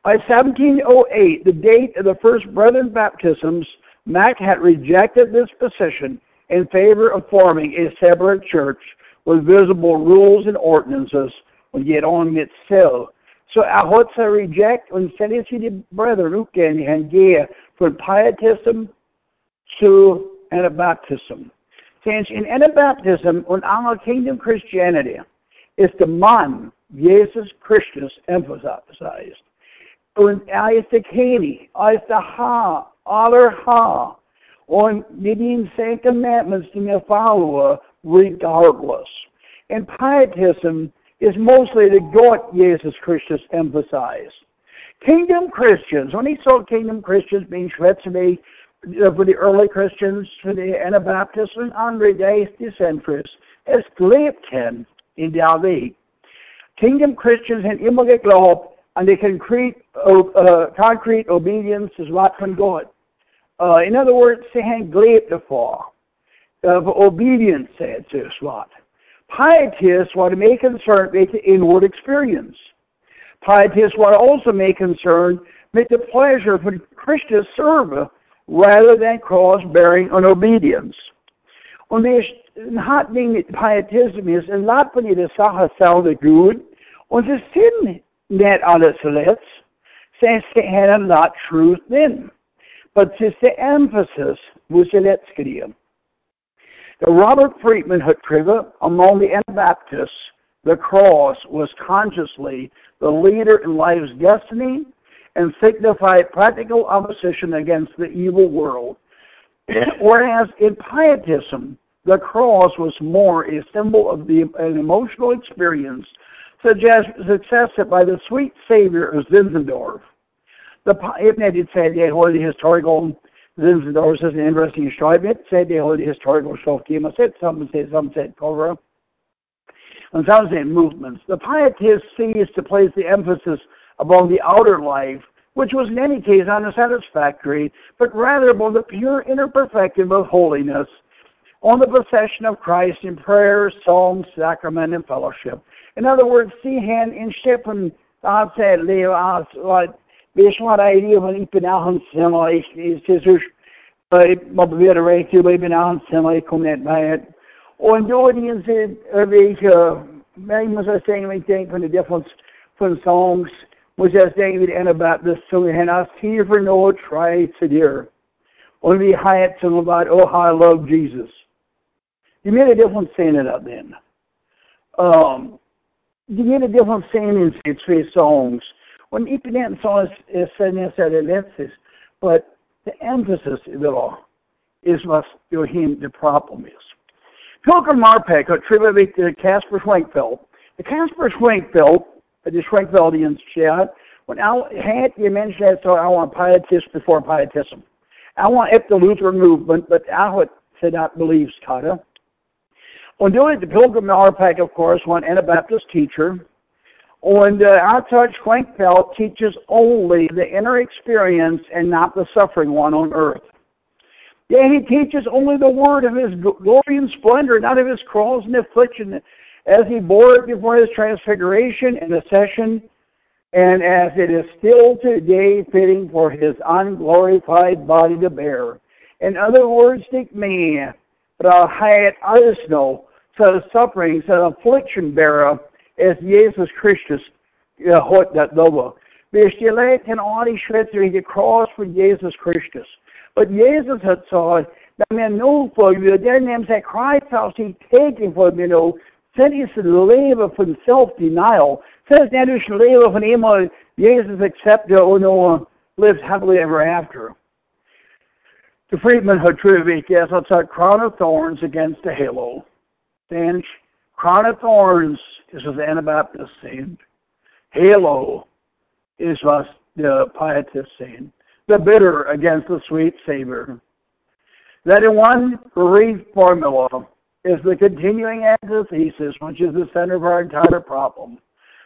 By 0.02 0.16
1708, 0.26 1.44
the 1.44 1.52
date 1.52 1.96
of 1.96 2.04
the 2.04 2.16
first 2.20 2.52
Brethren 2.54 2.92
baptisms, 2.92 3.66
Mack 4.06 4.38
had 4.38 4.60
rejected 4.60 5.32
this 5.32 5.48
position 5.60 6.20
in 6.48 6.66
favor 6.72 7.10
of 7.10 7.28
forming 7.28 7.72
a 7.74 7.94
separate 8.00 8.44
church 8.46 8.80
with 9.24 9.46
visible 9.46 9.98
rules 9.98 10.46
and 10.46 10.56
ordinances 10.56 11.30
yet 11.74 12.02
on 12.02 12.36
itself. 12.36 13.10
So 13.54 13.60
er 13.60 13.88
hat 13.88 14.08
sie 14.16 14.22
reject 14.22 14.90
sie 15.48 15.58
die 15.58 15.84
Brethren 15.90 16.34
aufgehen 16.34 17.08
gehe 17.10 17.48
von 17.76 17.96
Pietism 17.96 18.88
to 19.78 20.30
Anabaptism. 20.50 21.50
Since 22.04 22.30
in 22.30 22.46
Anabaptism 22.46 23.44
und 23.46 23.62
our 23.64 23.96
Kingdom 23.98 24.38
Christianity 24.38 25.20
is 25.76 25.90
the 25.98 26.06
man 26.06 26.72
Jesus 26.94 27.48
Christus 27.60 28.12
emphasized. 28.28 29.42
Und 30.16 30.46
er 30.48 30.72
ist 30.72 30.90
der 30.92 31.02
König, 31.02 31.70
er 31.74 31.94
ist 31.94 32.06
der 32.08 32.36
Herr, 32.36 32.86
aller 33.04 33.54
Herr. 33.64 34.18
Und 34.66 35.04
mit 35.20 35.38
Ten 35.76 36.00
Commandments, 36.02 36.68
die 36.72 36.84
wir 36.84 37.00
followen, 37.02 37.78
regardless. 38.04 39.08
And 39.68 39.88
Pietism 39.98 40.92
is 41.22 41.34
mostly 41.38 41.88
the 41.88 42.02
God 42.12 42.40
Jesus 42.52 42.94
Christus 43.02 43.40
emphasized. 43.52 44.34
Kingdom 45.06 45.50
Christians, 45.50 46.12
when 46.12 46.26
he 46.26 46.36
saw 46.42 46.64
Kingdom 46.64 47.00
Christians 47.00 47.46
being 47.48 47.70
Schwetzerby, 47.78 48.38
uh, 48.84 49.14
for 49.14 49.24
the 49.24 49.36
early 49.36 49.68
Christians, 49.68 50.26
for 50.42 50.52
the 50.52 50.74
Anabaptists 50.84 51.54
and 51.56 51.72
andere 51.74 52.12
Decentris, 52.12 53.28
es 53.66 53.84
lebten 54.00 54.84
in 55.16 55.32
der 55.32 55.58
Welt. 55.62 55.94
Kingdom 56.80 57.14
Christians 57.14 57.64
had 57.64 57.80
immer 57.80 58.04
geglaubt 58.04 58.72
an 58.96 59.06
the 59.06 59.16
concrete, 59.16 59.76
uh, 59.94 60.66
concrete 60.76 61.28
obedience 61.28 61.92
is 61.98 62.10
Wort 62.10 62.32
von 62.40 62.56
Gott. 62.56 62.92
Uh, 63.60 63.78
in 63.86 63.94
other 63.94 64.14
words, 64.14 64.42
sie 64.52 64.60
haben 64.60 64.90
gelebt 64.90 65.30
davor. 65.30 65.84
Of 66.64 66.86
obedience, 66.86 67.68
said 67.78 68.04
this 68.12 68.32
Wort. 68.40 68.68
Pietists 69.36 70.14
want 70.14 70.32
to 70.32 70.36
make 70.36 70.60
concern 70.60 71.10
with 71.12 71.32
the 71.32 71.42
inward 71.44 71.84
experience. 71.84 72.56
Pietists 73.44 73.96
to 73.96 74.14
also 74.14 74.52
make 74.52 74.76
concern 74.76 75.40
with 75.72 75.88
the 75.88 75.98
pleasure 75.98 76.54
of 76.54 76.62
Christian 76.96 77.44
service 77.56 78.08
rather 78.46 78.96
than 78.98 79.18
cross-bearing 79.18 80.10
and 80.12 80.26
obedience. 80.26 80.94
Und 81.88 82.04
wir 82.04 82.22
hatten 82.82 83.32
mit 83.32 83.48
Pietism 83.48 84.28
ist 84.28 84.50
ein 84.50 84.64
Lot 84.64 84.92
von 84.92 85.06
jeder 85.06 85.28
Sache 85.36 85.70
sounded 85.78 86.20
gut 86.20 86.60
und 87.08 87.28
es 87.28 87.40
sind 87.52 88.02
nicht 88.28 88.62
alles 88.64 88.96
let's. 89.04 89.42
Since 90.20 90.44
they 90.54 90.66
had 90.66 90.88
a 90.88 90.98
lot 90.98 91.32
truth 91.48 91.80
in. 91.90 92.30
But 92.94 93.12
it's 93.18 93.36
the 93.40 93.58
emphasis 93.58 94.38
was 94.68 94.86
the 94.92 95.00
let's 95.00 95.26
The 97.04 97.10
Robert 97.10 97.50
Friedman 97.60 97.98
had 97.98 98.22
priva 98.22 98.72
among 98.80 99.18
the 99.18 99.34
Anabaptists, 99.34 100.14
the 100.62 100.76
cross 100.76 101.36
was 101.48 101.68
consciously 101.84 102.70
the 103.00 103.10
leader 103.10 103.56
in 103.64 103.76
life's 103.76 104.12
destiny 104.20 104.84
and 105.34 105.52
signified 105.60 106.30
practical 106.30 106.86
opposition 106.86 107.54
against 107.54 107.90
the 107.98 108.04
evil 108.04 108.48
world. 108.48 108.98
Whereas 110.00 110.48
in 110.60 110.76
Pietism, 110.76 111.76
the 112.04 112.18
cross 112.18 112.70
was 112.78 112.94
more 113.00 113.50
a 113.50 113.64
symbol 113.74 114.08
of 114.08 114.28
the, 114.28 114.48
an 114.60 114.78
emotional 114.78 115.32
experience 115.32 116.06
suggested 116.64 117.90
by 117.90 118.04
the 118.04 118.20
sweet 118.28 118.52
Savior 118.68 119.08
of 119.08 119.26
Zinzendorf. 119.26 120.02
The 120.84 120.94
Ibn 121.20 121.52
did 121.52 121.68
say 121.74 121.92
they 121.92 122.10
hold 122.10 122.36
the 122.36 122.42
historical 122.42 123.20
Zinzendorf 123.62 124.16
is 124.16 124.34
an 124.34 124.40
interesting. 124.40 124.90
It 124.90 125.44
said 125.48 125.68
they 125.68 125.76
hold 125.76 126.00
historical 126.00 126.56
came. 126.86 127.06
I 127.06 127.10
said 127.16 127.32
some 127.40 127.68
said 127.72 127.88
some 127.92 128.10
said 128.14 128.34
cover. 128.38 128.74
And 130.12 130.26
some 130.26 130.48
said 130.50 130.66
movements. 130.66 131.22
The 131.28 131.38
Pietists 131.38 132.06
seized 132.16 132.54
to 132.56 132.62
place 132.62 132.90
the 132.96 133.06
emphasis 133.06 133.60
upon 133.98 134.28
the 134.28 134.40
outer 134.42 134.80
life 134.80 135.22
which 135.54 135.70
was 135.72 135.88
in 135.88 135.98
any 135.98 136.20
case 136.20 136.48
unsatisfactory, 136.50 137.72
but 137.98 138.14
rather 138.14 138.54
both 138.54 138.74
the 138.74 138.82
pure 138.82 139.22
inner 139.22 139.48
perfecting 139.48 140.10
of 140.10 140.26
holiness, 140.26 140.86
on 141.60 141.78
the 141.78 141.86
procession 141.86 142.46
of 142.46 142.58
Christ 142.58 142.98
in 143.02 143.16
prayer, 143.16 143.70
psalm, 143.84 144.24
sacrament, 144.36 144.94
and 144.94 145.04
fellowship. 145.06 145.62
In 145.96 146.06
other 146.06 146.26
words, 146.26 146.50
see 146.62 146.76
hand 146.76 147.12
in 147.12 147.32
steppen 147.44 147.92
said, 148.56 148.84
Leo 148.84 149.12
as 149.12 149.44
wat 149.56 149.98
wees 150.32 150.58
wat 150.64 150.80
hy 150.80 151.00
die 151.00 151.18
van 151.20 152.00
sin 152.12 152.34
is 152.56 152.68
is 152.74 153.02
Jesus 153.06 153.42
by 154.08 154.36
maar 154.52 154.68
weer 154.68 154.96
reg 155.04 155.28
toe 155.30 155.42
by 155.42 155.58
penagen 155.58 156.00
sin 156.08 156.24
hy 156.24 156.40
kom 156.40 156.62
net 156.62 156.84
by 156.84 156.98
het. 157.00 157.26
En 157.82 158.06
door 158.06 158.32
die 158.32 158.48
in 158.50 158.96
er 159.12 159.28
wees 159.28 159.60
many 160.36 160.68
must 160.68 160.88
I 160.88 161.00
saying 161.06 161.28
we 161.28 161.40
think 161.40 161.70
from 161.70 161.82
the 161.82 161.88
difference 161.88 162.28
from 162.78 163.00
songs 163.04 163.50
was 163.98 164.12
as 164.14 164.32
David 164.36 164.70
and 164.70 164.88
about 164.88 165.24
this 165.24 165.38
so 165.50 165.64
and 165.64 165.90
I 165.90 166.06
see 166.20 166.38
for 166.46 166.60
no 166.60 166.92
try 166.92 167.46
to 167.60 167.68
dear. 167.68 168.08
Only 168.82 169.12
high 169.12 169.44
at 169.44 169.56
some 169.60 169.74
about 169.74 170.08
oh 170.08 170.26
how 170.26 170.40
I 170.40 170.50
love 170.50 170.88
Jesus. 170.88 171.30
You 172.42 172.52
made 172.52 172.68
a 172.68 172.74
difference 172.74 173.10
saying 173.16 173.36
it 173.36 173.46
up 173.46 173.64
then. 173.64 173.94
Um, 174.98 175.58
you 176.26 176.44
made 176.44 176.62
a 176.62 176.72
difference 176.72 177.04
saying 177.12 177.52
in 177.64 177.76
three 177.84 178.10
songs. 178.12 178.62
When 179.12 179.28
inte 179.28 179.50
den 179.50 179.78
sång 179.82 180.08
är 180.26 180.52
sen 180.56 180.76
jag 180.76 180.94
säger 180.94 181.22
det 181.22 181.70
but 182.20 182.46
the 182.84 182.92
emphasis 183.04 183.60
of 183.66 183.82
it 183.82 183.86
all 183.86 184.14
is 184.82 185.04
what 185.04 185.24
your 185.50 185.66
him 185.66 186.00
the 186.00 186.08
problem 186.08 186.66
is. 186.66 186.82
Pilgrim 187.62 188.00
Marpeck 188.00 188.48
attributed 188.48 189.14
to 189.16 189.42
Caspar 189.42 189.80
Schwenkfeld. 189.80 190.38
The 190.78 190.82
Caspar 190.82 191.28
Schwenkfeld, 191.28 192.04
the 192.44 192.62
Schwenkfeldians 192.70 193.38
chat, 193.54 193.80
uh, 193.80 193.86
when 194.26 194.40
I 194.40 194.54
had 194.82 195.12
you 195.18 195.30
mentioned 195.30 195.62
that, 195.62 195.80
so 195.82 195.90
I 195.90 196.06
want 196.06 196.32
pietism 196.34 196.88
before 196.94 197.20
pietism. 197.20 197.82
I 198.38 198.48
want 198.48 198.72
up 198.72 198.88
the 198.88 198.96
Lutheran 198.96 199.38
movement, 199.38 199.90
but 199.90 200.02
I 200.10 200.34
would 200.34 200.48
say 200.80 200.88
that 200.90 201.18
believes 201.18 201.52
Kata. 201.66 202.00
Und 203.20 203.34
doing 203.34 203.60
the 203.60 203.66
Pilgrim 203.66 204.06
Marpeck, 204.06 204.58
of 204.58 204.72
course, 204.72 205.02
one 205.04 205.22
Anabaptist 205.22 205.84
teacher. 205.92 206.46
And 207.22 207.62
uh, 207.62 207.66
our 207.66 208.06
touch 208.08 208.34
Schwenkfeld 208.44 209.16
teaches 209.16 209.54
only 209.68 210.28
the 210.34 210.44
inner 210.44 210.80
experience 210.80 211.62
and 211.74 211.88
not 211.88 212.14
the 212.14 212.26
suffering 212.34 212.72
one 212.72 212.94
on 212.94 213.12
earth. 213.12 213.42
Yeah, 214.48 214.68
he 214.68 214.80
teaches 214.84 215.26
only 215.30 215.56
the 215.56 215.68
word 215.68 216.04
of 216.04 216.14
his 216.14 216.38
glory 216.40 216.98
and 216.98 217.10
splendor, 217.18 217.58
not 217.60 217.78
of 217.78 217.86
his 217.86 218.00
cross 218.06 218.42
and 218.44 218.56
affliction, 218.56 219.14
as 219.66 219.86
he 219.88 220.00
bore 220.00 220.36
it 220.36 220.46
before 220.46 220.76
his 220.76 220.88
transfiguration 220.94 221.96
and 222.00 222.12
ascension, 222.12 222.82
and 223.52 223.82
as 223.82 224.10
it 224.16 224.30
is 224.30 224.44
still 224.58 224.96
today 225.00 225.64
fitting 225.70 226.08
for 226.10 226.30
his 226.30 226.54
unglorified 226.66 227.86
body 227.86 228.18
to 228.18 228.30
bear. 228.30 228.80
In 229.20 229.36
other 229.36 229.68
words, 229.68 230.02
think 230.10 230.34
me, 230.34 230.80
but 231.38 231.46
I'll 231.46 231.68
hide 231.68 232.14
others 232.26 232.58
know 232.68 233.04
så 233.38 233.62
suffering, 233.72 234.22
så 234.26 234.52
affliction 234.52 235.14
bearer, 235.14 235.58
as 235.98 236.16
Jesus 236.20 236.68
Christus 236.80 237.20
uh, 237.86 238.00
hat 238.00 238.34
that 238.34 238.54
lover. 238.54 238.92
Wir 239.32 239.50
stellen 239.50 240.00
den 240.06 240.20
Adi 240.20 240.58
Schwitzer 240.58 241.02
in 241.02 241.12
die 241.12 241.22
Cross 241.22 241.68
von 241.76 241.94
Jesus 241.94 242.34
Christus. 242.42 242.86
But 243.34 243.50
Jesus 243.50 244.02
hat 244.02 244.28
gesagt, 244.28 244.70
that 244.98 245.10
man 245.10 245.38
nu 245.38 245.70
for 245.74 245.92
you, 245.92 246.18
der 246.18 246.40
nimmt 246.40 246.66
sig 246.66 246.84
Christ 246.84 247.32
aus 247.32 247.54
die 247.54 247.74
taking 247.90 248.34
for 248.34 248.52
you 248.52 248.66
know, 248.66 248.98
sen 249.36 249.52
is 249.52 249.70
the 249.74 249.82
leven 249.82 250.50
from 250.54 250.76
self-denial. 250.84 251.82
Says 252.08 252.28
när 252.30 252.44
du 252.44 252.60
ska 252.60 252.74
leva 252.74 253.10
från 253.10 253.22
immer 253.22 253.70
Jesus 253.96 254.40
accepted 254.40 254.98
och 254.98 255.20
no 255.20 255.66
lives 255.96 256.22
happily 256.22 256.58
ever 256.58 256.82
after. 256.82 257.34
The 258.90 258.98
Friedman 258.98 259.38
had 259.38 259.58
true 259.58 259.82
yes, 260.10 260.28
that's 260.30 260.50
a 260.50 260.64
crown 260.64 261.00
of 261.00 261.16
thorns 261.16 261.62
against 261.62 262.04
a 262.04 262.14
halo 262.14 262.64
stench. 263.26 263.64
Crown 264.16 264.44
of 264.44 264.60
thorns 264.60 265.18
is 265.60 265.76
the 265.76 265.84
Anabaptist 265.84 266.50
saying. 266.62 266.98
Halo 267.72 268.46
is 269.18 269.38
what 269.42 269.66
the 269.96 270.26
pietist 270.38 270.88
saying. 270.98 271.32
The 271.68 271.78
bitter 271.78 272.24
against 272.24 272.68
the 272.68 272.80
sweet 272.88 273.14
savor. 273.26 273.80
That 274.84 275.04
in 275.04 275.14
one 275.14 275.58
brief 275.74 276.18
formula 276.34 276.88
is 277.44 277.58
the 277.64 277.76
continuing 277.76 278.44
antithesis, 278.44 279.34
which 279.40 279.60
is 279.60 279.72
the 279.74 279.88
center 279.92 280.14
of 280.14 280.24
our 280.24 280.42
entire 280.42 280.80
problem. 280.80 281.38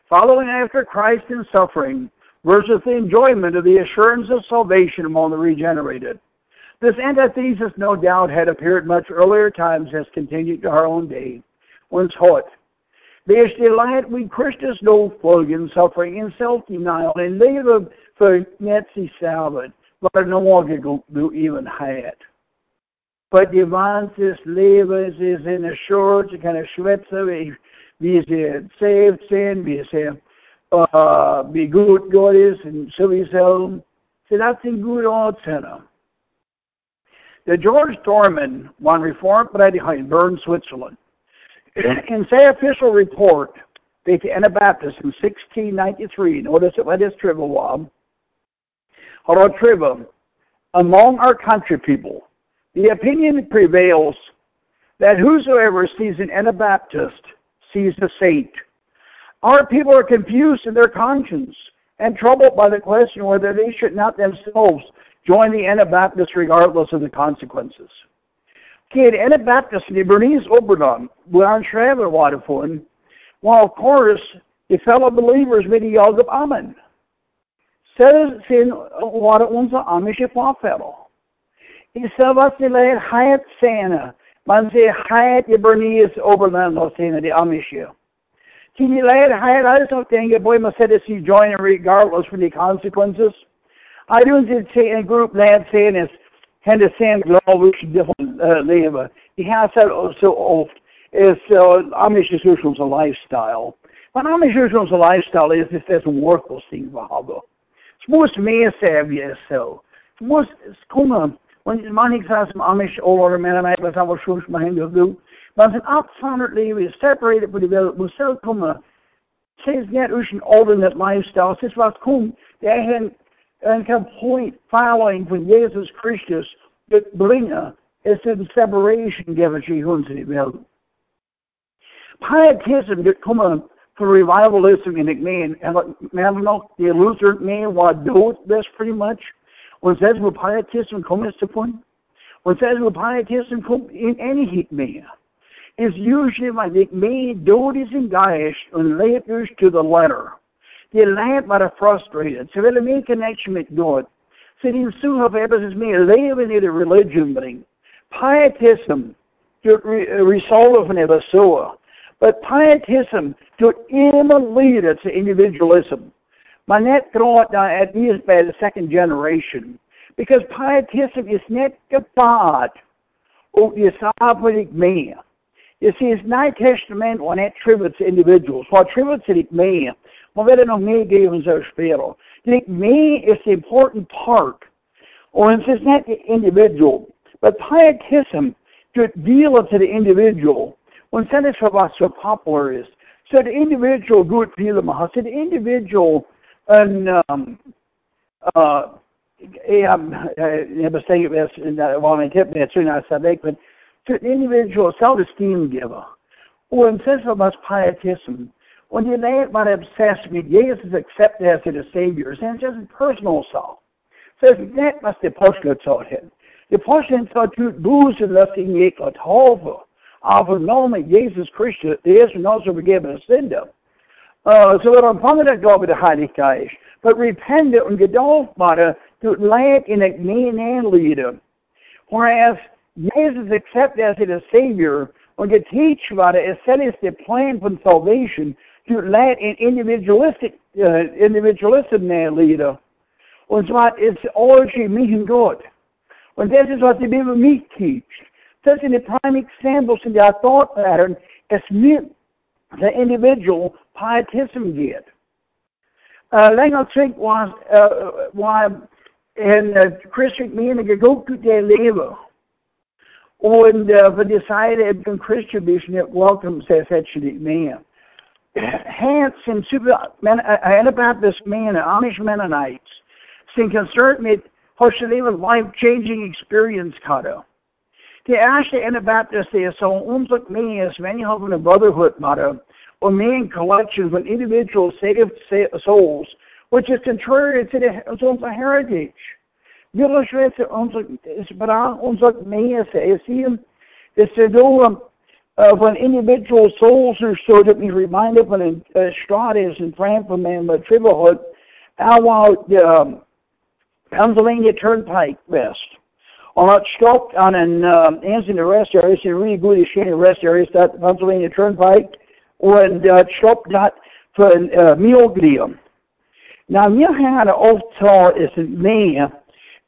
Following 0.08 0.48
after 0.48 0.84
Christ 0.84 1.24
in 1.30 1.44
suffering 1.52 2.10
versus 2.44 2.80
the 2.84 2.96
enjoyment 2.96 3.56
of 3.56 3.64
the 3.64 3.78
assurance 3.78 4.28
of 4.30 4.44
salvation 4.48 5.04
among 5.04 5.30
the 5.30 5.36
regenerated. 5.36 6.18
This 6.80 6.94
antithesis, 7.02 7.72
no 7.76 7.96
doubt, 7.96 8.30
had 8.30 8.48
appeared 8.48 8.86
much 8.86 9.06
earlier 9.10 9.50
times, 9.50 9.88
has 9.92 10.06
continued 10.14 10.62
to 10.62 10.68
our 10.68 10.86
own 10.86 11.08
day. 11.08 11.42
Once 11.90 12.12
hot. 12.18 12.44
There's 13.26 13.50
delight 13.60 14.08
we 14.08 14.28
Christus 14.28 14.78
no 14.82 15.12
folgen 15.22 15.68
suffering 15.74 16.20
and 16.20 16.32
self-denial 16.38 17.12
and 17.16 17.38
leven 17.38 17.88
för 18.18 18.46
Nazi 18.60 19.10
salvet, 19.20 19.72
vad 20.00 20.28
no 20.28 20.40
longer 20.40 20.78
do 20.78 21.32
even 21.32 21.66
had. 21.66 22.14
But 23.32 23.50
des 24.16 24.38
Lebens 24.46 25.16
ist 25.18 25.44
in 25.46 25.64
assured, 25.64 26.30
sie 26.30 26.38
kann 26.38 26.64
schwätzen, 26.74 27.26
wie, 27.26 27.54
wie 27.98 28.22
sie 28.28 28.68
saved 28.78 29.20
sind, 29.28 29.66
wie 29.66 29.84
uh, 30.72 31.42
wie 31.52 31.66
gut 31.66 32.10
Gott 32.10 32.34
ist 32.34 32.64
und 32.64 32.92
sowieso. 32.92 33.82
So 34.28 34.38
that's 34.38 34.64
in 34.64 34.82
good 34.82 35.04
old 35.04 35.36
center. 35.44 35.82
The 37.46 37.56
George 37.56 37.96
Thormann, 38.04 38.70
one 38.80 39.00
reformed 39.00 39.50
Prediger 39.50 39.98
in 39.98 40.08
Bern, 40.08 40.38
Switzerland. 40.44 40.96
In 41.76 42.26
say 42.30 42.46
official 42.46 42.90
report, 42.90 43.52
the 44.04 44.18
Anabaptist 44.34 44.96
in 45.02 45.12
1693, 45.20 46.42
notice 46.42 46.72
it 46.78 46.86
what 46.86 47.00
his 47.00 47.12
trivia 47.20 47.44
was. 47.44 47.86
Hello, 49.24 49.48
trivia. 49.58 50.06
Among 50.74 51.18
our 51.18 51.34
country 51.34 51.78
people, 51.78 52.28
the 52.74 52.88
opinion 52.88 53.46
prevails 53.50 54.14
that 55.00 55.18
whosoever 55.18 55.88
sees 55.98 56.14
an 56.18 56.30
Anabaptist 56.30 57.22
sees 57.72 57.92
a 58.00 58.08
saint. 58.20 58.50
Our 59.42 59.66
people 59.66 59.94
are 59.94 60.04
confused 60.04 60.66
in 60.66 60.74
their 60.74 60.88
conscience 60.88 61.54
and 61.98 62.16
troubled 62.16 62.56
by 62.56 62.70
the 62.70 62.80
question 62.80 63.24
whether 63.24 63.52
they 63.52 63.74
should 63.78 63.94
not 63.94 64.16
themselves 64.16 64.82
Join 65.26 65.50
the 65.50 65.66
Anabaptists 65.66 66.36
regardless 66.36 66.88
of 66.92 67.00
the 67.00 67.08
consequences. 67.08 67.90
Kid, 68.92 69.14
Anabaptists 69.14 69.88
in 69.88 70.06
Bernese 70.06 70.48
Oberland, 70.48 71.10
wir 71.26 71.64
schreiben 71.64 72.12
war 72.12 72.30
davon, 72.30 72.86
while 73.40 73.64
of 73.64 73.74
course 73.74 74.20
the 74.68 74.78
fellow 74.84 75.10
believers 75.10 75.66
mit 75.66 75.82
die 75.82 75.90
Jagd 75.90 76.20
auf 76.20 76.28
Amen. 76.28 76.74
Zelfs 77.96 78.46
sind 78.48 78.72
waren 78.72 79.48
unsere 79.48 79.86
amische 79.86 80.28
Vorfälle. 80.28 80.94
Ich 81.94 82.12
sage, 82.16 82.36
was 82.36 82.56
die 82.58 82.66
Leute 82.66 83.00
heute 83.10 83.44
sehen, 83.60 84.12
man 84.44 84.70
sie 84.70 84.92
heute 85.10 85.50
die 85.50 85.58
Bernese 85.58 86.22
Oberland 86.24 86.78
sehen, 86.96 87.20
die 87.22 87.32
amische. 87.32 87.90
Die 88.78 89.00
Leute 89.00 89.42
heute 89.42 89.68
alles 89.68 89.90
noch 89.90 90.04
denken, 90.08 90.42
boy, 90.42 90.58
man 90.58 90.74
said, 90.78 90.90
sie 91.06 91.18
join 91.18 91.54
regardless 91.58 92.26
of 92.32 92.38
the 92.38 92.50
consequences. 92.50 93.32
I 94.08 94.22
don't 94.22 94.46
say 94.74 94.90
in 94.90 95.06
group 95.06 95.34
land 95.34 95.66
saying 95.72 95.96
is 95.96 96.10
hände 96.66 96.92
sen 96.98 97.20
glovish 97.20 97.80
different 97.92 98.40
uh, 98.40 98.60
leva. 98.64 99.10
He 99.36 99.44
has 99.44 99.70
that 99.74 99.88
so 100.20 100.34
oft 100.34 100.74
is 101.12 101.38
uh, 101.50 101.82
Amish 102.06 102.30
usually 102.30 102.76
a 102.78 102.84
lifestyle. 102.84 103.76
But 104.12 104.24
Amish 104.24 104.54
usually 104.54 104.90
a 104.90 104.96
lifestyle 104.96 105.52
is 105.52 105.68
if 105.70 105.82
there's 105.86 106.02
worthless 106.06 106.64
thing 106.70 106.88
behalve. 106.90 107.40
Es 108.00 108.08
muss 108.08 108.36
mehr 108.36 108.72
sein 108.80 109.08
wie 109.08 109.20
es 109.20 109.38
so. 109.48 109.82
Es 110.16 110.26
muss, 110.26 110.46
es 110.68 110.76
kommen, 110.88 111.38
wenn 111.64 111.92
man 111.92 112.10
nicht 112.10 112.28
sagt, 112.28 112.56
Amish 112.56 113.00
oder 113.00 113.38
Mennonite, 113.38 113.82
was 113.82 113.96
aber 113.96 114.18
schon 114.18 114.42
mal 114.48 114.64
hingegangen 114.64 115.16
Man 115.54 115.72
sind 115.72 115.86
800 115.86 116.52
Leben 116.52 116.92
separated 117.00 117.50
from 117.50 117.60
the 117.60 117.70
Welt, 117.70 117.96
muss 117.96 118.12
so 118.18 118.34
kommen. 118.36 118.76
Es 119.58 119.74
ist 119.74 119.90
nicht 119.90 120.32
ein 120.32 120.42
alternate 120.42 120.96
lifestyle, 120.96 121.52
es 121.52 121.62
ist 121.62 121.76
was 121.76 121.94
kommt, 122.00 122.36
der 122.60 122.74
and 123.62 123.86
complete 123.86 124.54
following 124.70 125.26
von 125.26 125.46
Jesus 125.46 125.88
Christus 126.00 126.46
that 126.90 127.16
bringe 127.16 127.74
es 128.04 128.18
in 128.24 128.48
separation 128.54 129.34
geben 129.34 129.62
sie 129.66 129.84
uns 129.84 130.08
in 130.08 130.16
die 130.16 130.28
Welt. 130.28 130.54
Pietism 132.20 133.04
wird 133.04 133.20
kommen 133.20 133.62
for 133.96 134.08
revivalism 134.08 134.96
in 134.96 135.06
McMahon, 135.06 135.56
and 135.62 136.12
man 136.12 136.42
noch 136.42 136.70
die 136.78 136.90
Lutheran 136.90 137.44
man 137.44 137.74
war 137.74 137.94
dort 137.94 138.36
this 138.46 138.64
pretty 138.76 138.92
much. 138.92 139.20
Und 139.80 139.98
selbst 139.98 140.22
wo 140.22 140.30
Pietism 140.30 141.02
kommt 141.02 141.26
ist 141.26 141.40
davon. 141.42 141.82
Und 142.44 142.58
selbst 142.58 142.82
wo 142.82 142.90
Pietism 142.90 143.60
kommt 143.62 143.90
in 143.90 144.18
any 144.20 144.46
heat 144.46 144.70
mehr. 144.70 145.06
Is 145.78 145.94
usually 145.96 146.50
when 146.50 146.72
the 146.72 146.88
man 146.92 147.44
dort 147.44 147.76
ist 147.76 147.92
in 147.92 148.08
Geist 148.08 148.56
und 148.72 148.96
lebt 148.96 149.26
to 149.58 149.70
the 149.70 149.82
letter. 149.82 150.32
Die 150.90 151.06
Leid 151.06 151.46
waren 151.46 151.72
frustrated. 151.76 152.50
Ze 152.50 152.60
willen 152.60 152.84
meer 152.84 153.04
connection 153.04 153.52
met 153.52 153.66
God. 153.76 154.04
Ze 154.56 154.72
die 154.72 154.90
zoeken 154.90 155.40
hebben 155.40 155.70
ze 155.70 155.76
meer 155.76 156.00
leven 156.00 156.50
in 156.50 156.60
de 156.60 156.70
religion 156.70 157.32
brengen. 157.32 157.64
Pietism 158.08 159.00
doet 159.60 159.84
uh, 159.84 160.28
resolve 160.28 160.86
van 160.86 160.96
hebben 160.96 161.22
zo. 161.22 161.76
But 162.18 162.40
pietism 162.40 163.30
doet 163.56 163.76
immer 163.86 164.40
leiden 164.40 164.96
to 164.96 165.08
individualism. 165.10 165.98
Maar 166.64 166.82
net 166.82 167.04
groot 167.12 167.52
uh, 167.52 167.80
at 167.80 167.94
least 167.94 168.24
by 168.24 168.42
the 168.42 168.54
second 168.58 168.90
generation. 168.90 169.78
Because 170.14 170.44
pietism 170.44 171.28
is 171.28 171.42
net 171.46 171.74
gebaat 171.88 172.76
op 173.50 173.76
je 173.76 173.94
zakelijk 173.98 174.72
meer. 174.72 175.24
You 175.78 175.92
see, 175.92 176.10
it's 176.10 176.22
Nieuwe 176.22 176.52
Testament 176.52 177.20
wat 177.20 177.34
net 177.34 177.54
tributes 177.54 177.98
individuals. 177.98 178.68
Wat 178.68 178.88
tributes 178.88 179.36
ik 179.36 179.50
meer. 179.50 179.94
Willen 180.44 180.66
nog 180.66 180.80
meer 180.80 181.06
geven 181.06 181.42
zo 181.42 181.62
spelen. 181.62 182.16
Ik 182.42 182.66
me 182.66 183.20
is 183.20 183.42
the 183.42 183.50
important 183.50 184.08
part. 184.24 184.64
Or 185.30 185.52
it's 185.52 185.82
not 185.82 186.04
the 186.04 186.24
individual. 186.24 187.14
But 187.40 187.58
pietism 187.58 188.54
should 188.94 189.12
deal 189.14 189.66
to 189.66 189.78
the 189.78 189.88
individual. 189.88 190.76
When 191.10 191.26
that 191.30 191.44
is 191.44 191.60
what 191.60 191.92
so 191.98 192.08
popular 192.08 192.72
is. 192.72 192.86
So 193.30 193.42
the 193.42 193.50
individual 193.50 194.24
good 194.24 194.52
feel 194.56 194.80
So 195.14 195.20
the 195.22 195.30
individual 195.30 196.26
and 196.68 197.08
um 197.28 197.58
uh 198.54 198.82
ja, 199.68 199.98
jag 200.36 200.82
heb 200.82 200.92
det 201.76 201.98
var 202.00 202.16
min 202.16 202.30
tipp 202.30 202.54
med 202.54 202.70
tror 202.70 202.84
jag 202.84 203.04
sa 203.08 203.18
det 203.18 203.44
men 203.44 203.56
to 204.06 204.18
the 204.18 204.26
individual 204.26 204.92
self-esteem 204.92 205.70
giver. 205.70 206.04
Och 206.70 206.88
en 206.88 206.98
sense 206.98 207.30
of 207.30 207.40
us 207.40 207.54
pietism. 207.68 208.50
When 208.88 209.06
you 209.06 209.16
lay 209.16 209.44
man 209.52 209.68
obsessed 209.68 210.30
with 210.30 210.50
Jesus 210.50 210.78
is 210.84 210.94
accepted 210.94 211.46
as 211.48 211.60
the 211.64 211.84
Savior, 211.92 212.36
and 212.40 212.60
just 212.60 212.88
personal 212.98 213.44
so. 213.52 213.58
self. 213.58 213.78
Så 214.40 214.54
det 214.76 215.02
måste 215.02 215.26
apostlen 215.26 215.76
ta 215.76 216.02
henne. 216.02 216.30
Apostlen 216.72 217.26
tar 217.26 217.50
ut 217.56 217.76
boselösning 217.76 218.76
gick 218.76 219.00
åt 219.00 219.16
havet. 219.16 219.80
Av 220.20 220.60
namnet 220.60 221.06
Jesus 221.06 221.50
det 222.02 222.20
är 222.20 222.28
som 222.28 222.46
också 222.46 222.74
förgivna 222.74 223.18
synder. 223.18 223.64
Uh, 224.46 224.82
så 224.82 225.00
de 225.00 225.20
fångade 225.20 225.56
gav 225.56 225.86
det 225.86 225.94
Heilige 225.94 226.32
Geist. 226.36 226.76
But 227.02 227.18
repente 227.18 227.82
und 227.82 227.98
gedauft 227.98 228.54
bara 228.56 228.94
to 229.22 229.34
land 229.34 229.84
in 229.86 230.02
a 230.02 230.08
mean 230.18 230.58
leader. 230.90 231.38
Whereas 232.10 232.56
Jesus 232.96 233.50
accepted 233.50 234.00
as 234.00 234.16
his 234.18 234.42
Savior 234.52 235.08
when 235.36 235.50
und 235.50 235.64
teach 235.70 236.00
about 236.10 236.34
it, 236.34 236.48
it 236.48 236.58
set 236.64 236.80
is 236.80 236.94
the 237.02 237.12
plan 237.12 237.60
for 237.60 237.70
salvation 237.82 238.56
to 238.88 239.00
land 239.00 239.38
in 239.40 239.56
individualistic, 239.58 240.58
uh, 240.78 241.12
individualistic 241.18 242.00
leader. 242.00 242.78
Und 243.48 243.68
zwar 243.68 243.96
ist 243.98 244.18
Orgy 244.34 244.88
mean 244.88 245.26
Gott. 245.26 245.62
Und 246.34 246.52
das 246.52 246.68
ist, 246.68 246.80
was 246.80 246.98
die 246.98 247.06
Bibel 247.06 247.34
teacht. 247.76 248.04
Das 248.64 248.80
sind 248.80 248.92
die 248.92 248.98
prime 248.98 249.38
examples 249.38 250.00
in 250.04 250.12
der 250.12 250.32
thought 250.40 250.74
pattern, 250.74 251.16
es 251.48 251.62
mir 251.70 252.02
the 252.80 252.88
individual 252.88 253.74
pietism 253.94 254.74
geht. 254.74 255.04
Uh, 256.32 256.50
länger 256.50 256.88
zurück 256.92 257.14
war, 257.18 257.54
uh, 257.70 258.36
war 258.36 258.88
in 259.36 259.76
uh, 259.76 259.90
Christian 260.10 260.54
menige 260.54 260.98
gut 260.98 261.28
der 261.44 261.62
Leben. 261.62 262.16
Und 263.38 263.90
uh, 263.90 264.24
decided, 264.24 264.96
ich 264.96 265.02
bin 265.04 265.18
Christian, 265.18 265.68
ich 265.68 265.88
nicht 265.88 266.12
welcome, 266.12 266.62
says 266.66 266.86
actually 266.90 267.34
mehr. 267.34 267.80
Hence, 268.56 269.34
in 269.46 269.64
super, 269.70 269.96
men, 270.22 270.38
Amish 270.40 272.18
Mennonites, 272.20 272.90
sin 273.54 273.70
concerned 273.70 274.42
har 274.78 274.92
sin 274.98 275.10
livet 275.10 275.40
life-changing 275.40 276.24
experience 276.24 276.94
karo. 277.06 277.44
Det 278.26 278.34
eerste 278.34 278.82
Anabaptist 278.82 279.54
is 279.54 279.74
so 279.78 279.90
onzak 279.92 280.50
me 280.50 280.80
as 280.80 280.98
many 280.98 281.24
of 281.24 281.42
a 281.42 281.58
brotherhood 281.58 282.14
motto, 282.18 282.58
or 283.00 283.10
main 283.10 283.48
collection 283.48 284.14
of 284.14 284.26
individual 284.26 284.92
saved 285.00 285.30
souls, 285.84 286.26
which 286.70 286.90
is 286.90 287.00
contrary 287.04 287.64
to 287.66 287.78
the 287.78 288.02
onze 288.08 288.50
heritage. 288.50 289.36
Jullie 289.92 290.28
weten 290.30 290.70
onze 290.70 291.06
spraak, 291.44 292.02
onze 292.02 292.34
mees, 292.44 292.92
is 292.92 293.24
hier, 293.24 293.58
is 294.14 294.32
de 294.34 294.50
doel 295.56 295.76
van 295.76 295.96
individual 295.96 296.70
souls 296.76 297.22
or 297.22 297.36
so 297.46 297.62
that 297.62 297.78
we 297.78 297.90
reminded 297.90 298.46
van 298.46 298.60
een 298.60 298.84
uh, 298.92 299.12
straat 299.12 299.56
is 299.56 299.78
in 299.78 299.92
Frankfurt, 299.94 300.40
man, 300.40 300.66
but 300.66 300.84
Tribbehood, 300.84 301.38
our 301.98 302.56
um, 302.70 303.22
Pennsylvania 304.10 304.72
Turnpike 304.72 305.38
West. 305.44 305.98
On 306.54 306.66
dat 306.66 306.86
stopt 306.86 307.34
aan 307.34 307.54
een 307.54 307.82
uh, 307.82 308.08
eens 308.20 308.46
in 308.46 308.68
rest 308.68 308.94
area, 308.94 309.12
is 309.12 309.24
een 309.24 309.38
really 309.38 309.58
good 309.58 309.86
shady 309.86 310.12
rest 310.12 310.44
area, 310.44 310.62
is 310.62 310.70
dat 310.70 311.00
Pennsylvania 311.00 311.48
Turnpike. 311.48 312.18
En 312.58 313.00
dat 313.00 313.28
stopt 313.30 313.70
dat 313.70 313.92
voor 314.32 314.54
een 314.54 314.78
uh, 314.78 314.94
mealgrill. 314.94 315.76
Now, 316.68 316.98
you 316.98 317.14
an 317.38 317.48
altar 317.48 318.36
is 318.36 318.50
a 318.58 318.62
man. 318.62 319.32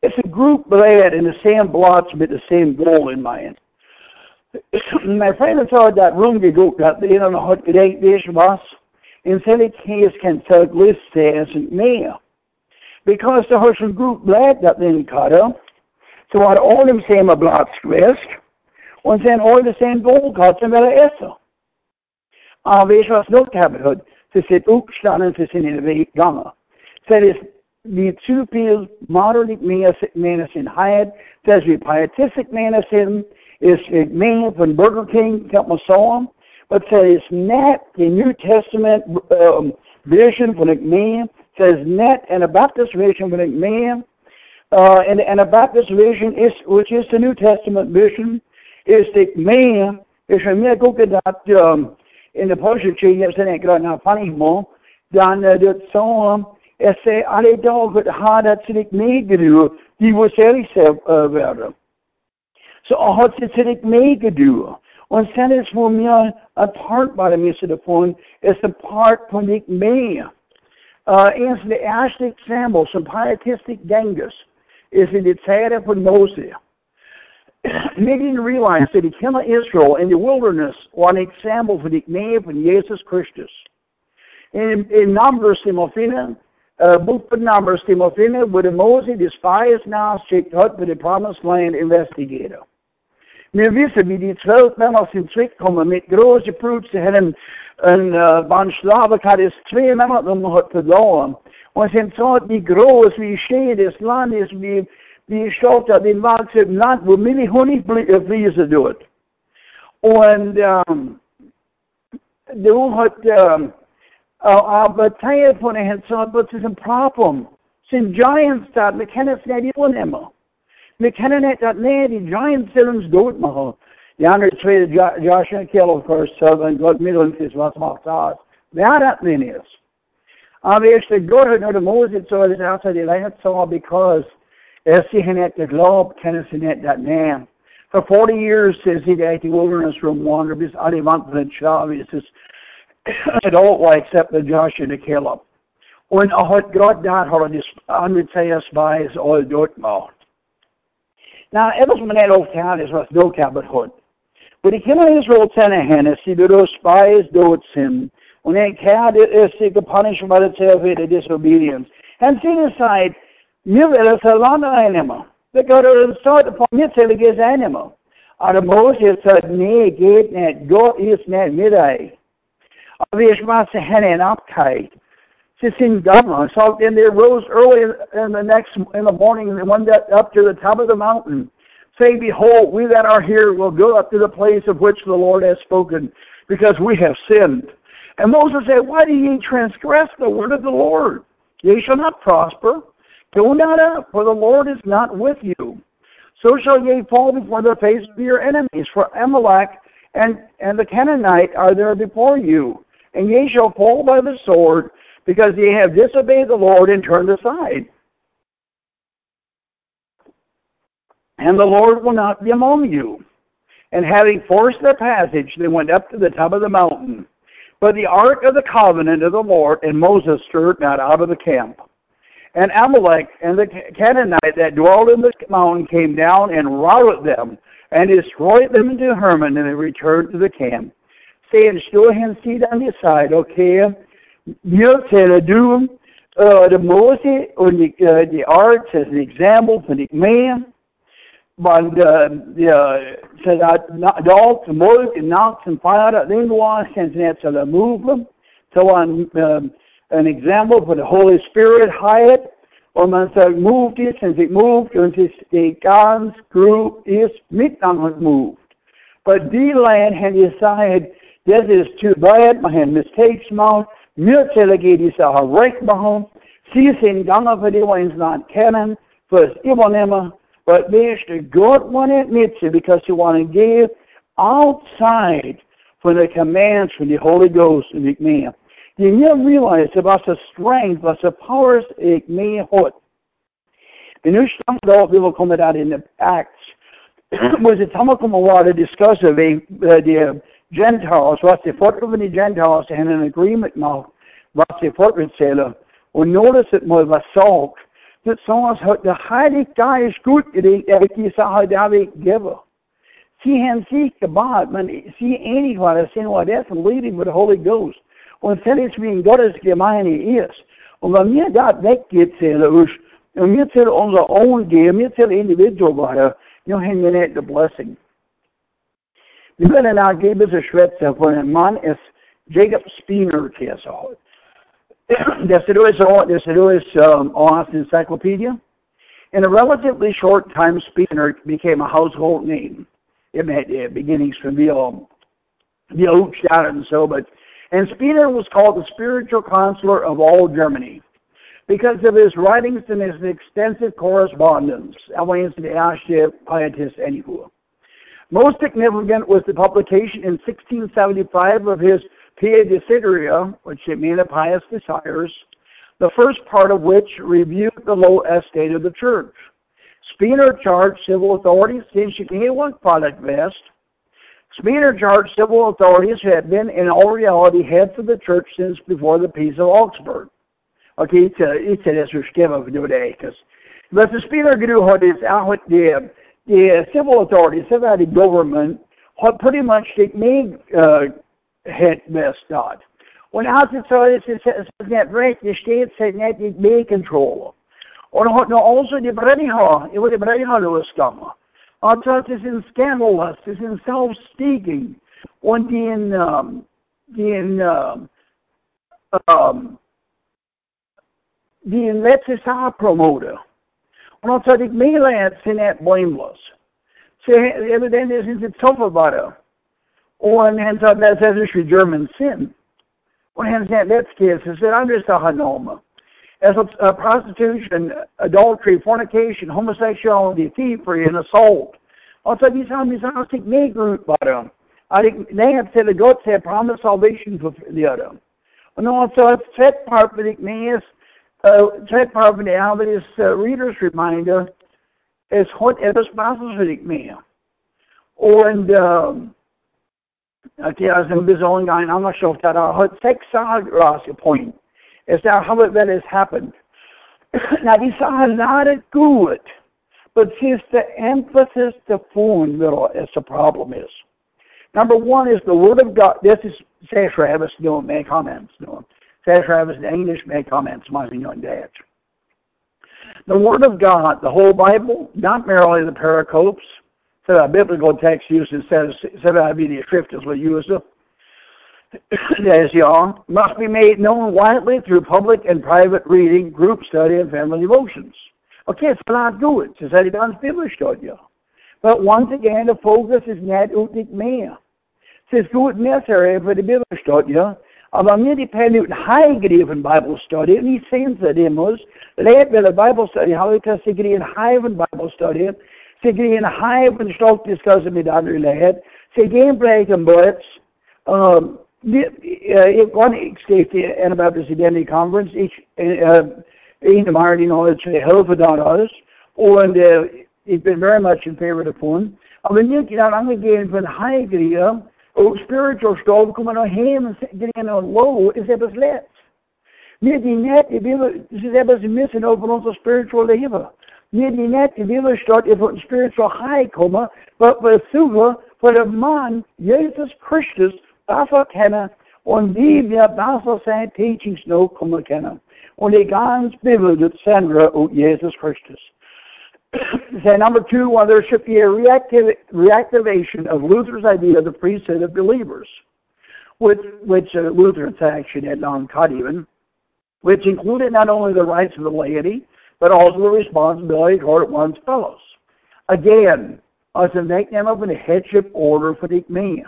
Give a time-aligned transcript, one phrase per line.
[0.00, 3.58] It's a group led in the same blocks with the same goal in mind.
[5.04, 8.60] My friend thought that room geguckt hat, der dann hat gedacht, weißt du was?
[9.24, 12.18] In seine Case kan liste as mehr.
[13.08, 15.56] because the Hushen group blev that then cut up.
[16.30, 18.28] Så var det all de samma blodsskväsk
[19.04, 21.30] och sen all de same goldkatten med Essa.
[22.64, 23.96] Av er som snart har
[24.32, 26.50] till sitt uppstånden till sin gånger.
[27.06, 27.36] Så det
[27.84, 29.62] vi tupil moderligt
[30.14, 31.08] menacinghet,
[31.44, 33.24] says vi pietistic menacing, is
[33.60, 36.26] it man from Burger King, kan man så
[36.70, 39.72] But says not the New Testament um,
[40.04, 44.04] vision from a man says net and a Baptist vision a man.
[44.70, 48.40] Uh, and, and a Baptist vision is, which is the New Testament vision,
[48.86, 51.96] is the man, is een meer gucken dat um,
[52.32, 54.68] in de positie, je zijn ik gerade naar funny mo,
[55.08, 56.34] dan uh, dat zo,
[56.76, 60.92] er zei alle dagen had dat ze niet meegedoen, die was ehrlich uh,
[61.30, 61.74] werden.
[62.88, 64.76] So er hat sie ziemlich meegedoen.
[65.08, 69.48] Und sen ist für mir ein Part bei der Messe davon, ist ein Part von
[69.48, 70.32] ich mehr.
[71.06, 74.32] Uh, eens de eerste example, some pietistic Genghis,
[74.92, 76.52] is in the Tzaddik von Moses.
[77.98, 82.54] Making realize that king of Israel in the wilderness an example for the name of
[82.54, 83.50] Jesus Christus.
[84.52, 86.36] In, in Numbers, Timophina,
[86.78, 92.60] uh, book of Numbers, Timophina, with Moses despised now, checked out the promised land investigator.
[93.52, 96.86] Wir wissen, wie die zwölf Männer sind zurückgekommen mit großen Brut.
[96.92, 97.34] Sie haben
[97.76, 101.36] een uh, van Slavik had is twee maanden had verloren.
[101.72, 104.86] Und sie so wie groß, wie schön das Land ist, wie,
[105.26, 108.96] wie stolz dat in was im Land, wo Milch Honig fließen tut.
[110.00, 111.20] Und ähm,
[112.54, 113.72] du hat ähm,
[114.40, 117.46] aber Teil von den hat gesagt, was ist ein Problem?
[117.90, 120.26] Sind Giants da, wir können es nicht übernehmen.
[121.00, 123.72] Wir können nicht das nicht, die Giants sollen uns gut machen.
[124.18, 128.36] The andere tweede Joshua Kill, of course, Southern God Midland is wat macht aus.
[128.72, 129.62] Wer dat men is.
[130.64, 133.06] Obviously, Gott hat de Moses so das also die
[133.44, 134.24] saw because
[134.86, 137.46] as he had the globe, Kenneth had that man.
[137.92, 141.90] For 40 years, says he, that the wilderness room wander, bis alle wandten den Schaf,
[141.90, 142.26] es ist,
[143.44, 145.42] it all except the Joshua and the Caleb.
[146.08, 148.26] Und auch hat Gott da, hat er das andere
[148.62, 150.17] spies all dort gemacht.
[151.52, 153.90] Now, etwas man nicht aufgehört ist, was no Cabot hat.
[154.62, 158.10] But die Kinder Israel zählen, sie durch spies dort sind.
[158.42, 161.88] Und er kann sich gepunished by the disobedience.
[162.20, 163.14] And see the side,
[163.64, 165.24] mir will es alleine einnehmen.
[165.52, 167.90] Det går att starta på mitt heliges animal.
[168.38, 172.18] Och Moses sa, nej, geht nicht, Gott ist nicht mit dig.
[172.98, 174.92] Och vi måste henne en uptight.
[175.60, 176.48] Sie sind dumb.
[176.54, 177.82] So then they rose early
[178.14, 180.94] in the next in the morning and they went up to the top of the
[180.94, 181.50] mountain,
[181.98, 185.12] saying, Behold, we that are here will go up to the place of which the
[185.12, 186.12] Lord has spoken,
[186.48, 187.64] because we have sinned.
[188.18, 191.24] And Moses said, Why do ye transgress the word of the Lord?
[191.62, 192.80] Ye shall not prosper.
[193.34, 195.80] Go not up, for the Lord is not with you.
[196.42, 199.70] So shall ye fall before the face of your enemies, for Amalek
[200.14, 202.84] and, and the Canaanite are there before you.
[203.14, 204.90] And ye shall fall by the sword,
[205.28, 207.84] because ye have disobeyed the Lord and turned aside.
[211.36, 213.22] And the Lord will not be among you.
[213.92, 217.26] And having forced their passage, they went up to the top of the mountain.
[217.78, 221.28] But the ark of the covenant of the Lord and Moses stirred not out of
[221.28, 221.76] the camp.
[222.54, 223.66] And Amalek and the
[223.98, 227.58] Canaanite that dwelt in the mountain came down and routed them
[227.90, 230.94] and destroyed them into Hormah, and they returned to the camp,
[231.52, 232.34] saying, Stå hen
[232.72, 233.82] on vid side, okay,
[235.40, 235.88] du
[236.38, 240.66] uh, de Mose und die, uh, die Arts as an example for the man,
[241.58, 243.88] but uh, the, så att
[244.24, 248.28] dalt och mörk och natt som fire, den var sen net så the movement,
[248.74, 249.70] so on um,
[250.10, 252.40] an example for the Holy Spirit Hyatt,
[252.94, 258.16] und man sagt, moved ist, und sie moved, und es die ganz Group ist miteinander
[258.18, 258.58] moved.
[259.24, 261.12] But die Land had decided,
[261.44, 263.88] this is too bad, had mistakes gemacht,
[264.96, 266.26] die Sache recht machen,
[266.74, 268.96] sie sind gegangen für die, die uns nicht kennen,
[269.28, 270.32] fürs Übernehmen,
[270.66, 271.40] but Mr.
[271.50, 273.90] God wanted mit sie, because he wanted to give
[274.36, 275.58] outside
[276.02, 278.52] from the commands from the Holy Ghost the man.
[278.96, 282.92] You to realize about the strength, about the powers it may hold.
[284.24, 286.74] Nu staan we op, we will come out in the Acts,
[287.62, 289.64] was het allemaal komen worden discussen bij
[290.02, 294.08] de Gentiles, wat de volken van de Gentiles hebben een agreement gemaakt,
[294.50, 295.76] wat ze voortstellen.
[296.12, 297.78] En notice het maar was zalk,
[298.22, 302.60] dat zoals de Heilige Geist goed gedaan, dat ik die Sache David geven.
[303.40, 307.32] Sie haben sich gebaut, man, sie ähnlich war, das sind war das leading with the
[307.32, 308.02] Holy Ghost.
[308.40, 310.64] und völlig wie in Gottes Gemeinde ist.
[311.00, 316.36] Und wenn wir da weggeht, und wir zu unser own gehen, wir zu individual weiter,
[316.66, 317.96] dann haben wir nicht die Blessing.
[319.58, 321.98] Wir werden dann geben eine Schwätze von einem Mann, ist
[322.46, 324.14] Jacob Spener, der so.
[325.48, 328.56] Das ist auch, das ist um, aus Encyclopedia.
[329.32, 332.86] In a relatively short time, Spener became a household name.
[333.32, 335.06] It had uh, beginnings from the, um,
[335.90, 337.26] the Oakstad and so, but
[337.72, 341.02] and Spener was called the spiritual counselor of all Germany
[341.66, 344.94] because of his writings and his extensive correspondence.
[348.30, 352.00] Most significant was the publication in 1675 of his
[352.38, 355.32] Pia Desideria, which it means a pious desires,
[355.98, 359.34] the first part of which reviewed the low estate of the church.
[360.14, 363.56] Spener charged civil authorities since you can't work product best
[364.60, 368.76] Spener charged civil authorities who had been in all reality heads of the church since
[368.88, 370.28] before the Peace of Augsburg.
[370.98, 373.34] Okay, it's a, it's a det skriva för det
[373.92, 376.10] But the Spener group had this out the
[376.48, 378.80] the civil authorities, the government,
[379.16, 381.12] had pretty much med uh,
[381.64, 382.78] het bestad.
[383.30, 387.52] Och alltså så är det net rätt, det steht sig net i med kontroll.
[388.10, 391.34] Och de har också det bredde har, det var det bredde har det skamma.
[391.80, 394.94] Also es ist scandalous, es ist self-seeking
[395.42, 396.64] und den, um,
[397.06, 398.08] den, um,
[399.26, 399.78] um,
[401.62, 403.38] den letztes Jahr promoter.
[404.22, 406.38] Mailand sind nicht blameless.
[407.24, 409.32] Så evident är inte tuffa bara.
[410.18, 412.54] Och han sa, det är just German sin.
[413.34, 414.40] Och han sa, let's kiss.
[414.46, 415.80] I said, I'm just a hanoma
[416.40, 421.76] as uh, prostitution, adultery, fornication, homosexuality, thievery, and assault.
[422.24, 424.50] Also, die haben die Sachen sich mehr gut waren.
[424.88, 428.12] Also, they have said, God said, promise salvation for the other.
[428.76, 430.97] Und also het vetpart wat ik meest, uh, het vetpart
[431.40, 434.52] van de avond is uh, readers reminder,
[435.28, 436.10] is wat etwas
[436.56, 437.24] wat ik meer.
[438.14, 439.34] Und um,
[440.56, 444.54] okay, also ein bisschen angeschaut hat, er hat sechs Sachen rausgepoint.
[445.06, 446.52] Ist da, how well has happened.
[447.62, 449.40] now, die not a good,
[450.14, 453.90] but it's the emphasis the phone little as the problem is.
[454.74, 456.16] Number one is the Word of God.
[456.22, 456.52] This is
[456.90, 458.52] Sarah Travis doing make comments.
[458.60, 458.84] No,
[459.28, 460.86] Sarah Travis in English make comments.
[460.90, 461.68] My young dad.
[463.26, 466.64] The Word of God, the whole Bible, not merely the pericopes,
[467.26, 470.70] so a biblical text used instead of instead of the script is what used.
[471.92, 477.30] As y'all must be made known widely through public and private reading, group study, and
[477.30, 478.14] family devotions.
[478.66, 479.74] Okay, it's not good.
[479.78, 481.18] Så säger det hans bibelstudier.
[481.82, 484.56] But once again, the focus is not utik mer.
[485.30, 487.54] Så it's good necessary for the bibelstudier.
[487.90, 491.80] Aber mir depende ut heigeven Bible study, and he sends it in us.
[492.16, 495.48] Let the Bible study, how it can sig in heiven Bible study,
[496.02, 498.82] sig in heiven stolt discussen med andre led,
[499.14, 500.44] sig in breken blitz,
[501.06, 506.26] um, ik kan ik steek en about this identity conference, each, uh,
[506.80, 509.02] in de maar die knowledge dan alles,
[509.36, 510.02] and uh,
[510.44, 512.18] ik ben very much in favor daarvan.
[512.40, 514.82] Aber niet dan aangegeven van heigeven,
[515.18, 518.46] och spiritual kommer nog hem och grejerna low is
[520.22, 520.36] die
[520.68, 523.66] vi vill, det är etwas missing over onze spiritual leven.
[524.10, 528.96] Med die net, vi vill start a spiritual high kommer, but för suva, för en
[528.96, 530.74] man, Jesus Kristus,
[531.06, 531.88] därför känna,
[532.24, 535.36] och vi vill därför säga teachings no kommer känna.
[535.76, 538.80] Och det är ganz bibliskt sändra åt Jesus Kristus.
[540.24, 544.52] Say number two, well, there should be a reactiv- reactivation of Luther's idea of the
[544.52, 545.68] priesthood of believers,
[546.58, 549.46] which, which uh, Lutherans actually had long cut even,
[550.22, 552.46] which included not only the rights of the laity,
[552.80, 555.18] but also the responsibility toward one's fellows.
[555.88, 556.60] Again,
[556.96, 559.64] as a nickname of a headship order for the man.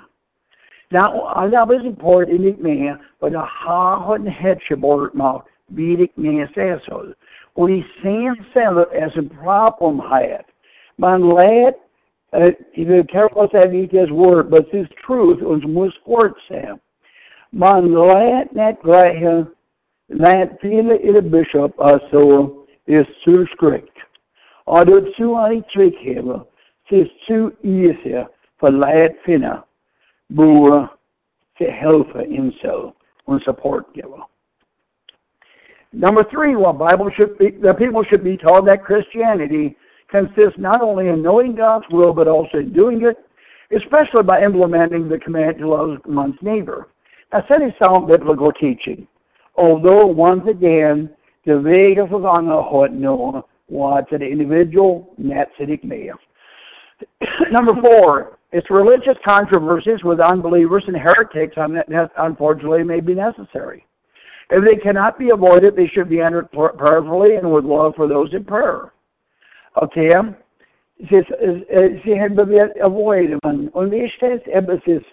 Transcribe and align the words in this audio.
Now, 0.93 1.25
I 1.27 1.49
that 1.49 1.69
was 1.69 1.85
important 1.87 2.45
in 2.45 2.63
man, 2.63 2.99
but 3.21 3.35
a 3.35 3.45
hard 3.45 4.27
headship 4.27 4.83
order 4.83 5.11
mouth, 5.15 5.45
be 5.73 5.97
the 5.97 6.09
man 6.21 6.49
says 6.55 6.81
so. 6.89 7.15
Och 7.61 7.68
de 7.68 7.85
senställer 8.03 8.94
är 8.94 9.18
en 9.18 9.29
problem 9.29 10.01
här. 10.01 10.42
Man 10.96 11.29
lät, 11.29 11.75
uh, 12.37 13.05
careful 13.07 13.49
to 13.49 13.57
have 13.59 13.75
each 13.75 13.92
his 13.92 14.11
word, 14.11 14.51
but 14.51 14.70
his 14.73 14.88
truth 15.07 15.42
was 15.42 15.62
most 15.64 15.96
fortsam. 16.07 16.79
Man 17.51 17.92
lät 17.92 18.53
net 18.53 18.83
greja, 18.83 19.46
lät 20.09 20.61
fila 20.61 20.94
i 20.94 21.12
the 21.12 21.23
bishop 21.23 21.81
alltså 21.81 22.51
är 22.87 23.05
så 23.25 23.46
strikt. 23.46 23.99
Och 24.64 24.87
det 24.87 24.92
är 24.92 25.12
så 25.16 25.35
han 25.35 25.53
i 25.53 25.62
trick 25.62 25.99
här, 26.05 26.40
det 26.88 27.01
är 27.01 27.12
så 27.27 27.51
easy 27.62 28.25
för 28.61 28.70
lät 28.70 29.20
finna 29.25 29.64
bo 30.29 30.87
till 31.59 31.66
hjälpa 31.66 32.25
insel 32.25 32.90
och 33.25 33.42
support 33.42 33.96
giver. 33.96 34.30
Number 35.92 36.24
three, 36.31 36.55
well, 36.55 36.72
Bible 36.72 37.11
should 37.16 37.37
be, 37.38 37.50
the 37.50 37.74
people 37.74 38.05
should 38.09 38.22
be 38.22 38.37
taught 38.37 38.64
that 38.66 38.85
Christianity 38.85 39.76
consists 40.09 40.59
not 40.59 40.83
only 40.83 41.09
in 41.09 41.22
knowing 41.22 41.55
God's 41.57 41.85
will, 41.90 42.12
but 42.12 42.29
also 42.29 42.59
in 42.59 42.72
doing 42.72 43.03
it, 43.03 43.16
especially 43.76 44.22
by 44.22 44.42
implementing 44.42 45.09
the 45.09 45.18
command 45.18 45.59
to 45.59 45.68
love 45.68 45.98
one's 46.07 46.37
neighbor. 46.42 46.88
Now, 47.33 47.40
is 47.40 47.72
sound 47.79 48.09
biblical 48.09 48.53
teaching. 48.53 49.07
Although, 49.57 50.07
once 50.07 50.42
again, 50.48 51.11
the 51.44 51.53
för 52.11 52.18
gångna 52.18 52.61
har 52.62 52.88
nå 52.88 53.42
vad 53.68 54.09
the 54.09 54.26
individual 54.26 55.05
nätsidigt 55.16 55.85
med. 55.85 56.14
Number 57.50 57.74
four, 57.81 58.38
it's 58.53 58.70
religious 58.70 59.16
controversies 59.24 60.05
with 60.05 60.20
unbelievers 60.20 60.85
and 60.87 60.96
heretics 60.96 61.55
that 61.55 62.11
unfortunately 62.18 62.85
may 62.85 63.00
be 63.00 63.14
necessary. 63.14 63.85
If 64.51 64.65
they 64.65 64.77
cannot 64.83 65.19
be 65.19 65.31
avoided, 65.31 65.77
they 65.77 65.87
should 65.87 66.09
be 66.09 66.21
entered 66.21 66.51
prayerfully 66.51 67.37
and 67.37 67.53
with 67.53 67.65
love 67.65 67.95
for 67.95 68.09
those 68.09 68.33
in 68.35 68.45
prayer. 68.45 68.93
Okay? 69.81 70.13
Sie, 71.09 71.23
sie 72.05 72.19
haben 72.19 72.37
avoid 72.83 73.39
man. 73.45 73.69
Und 73.69 73.91
wie 73.91 74.09
steht 74.11 74.47
es 74.47 74.87
ist, 74.87 75.07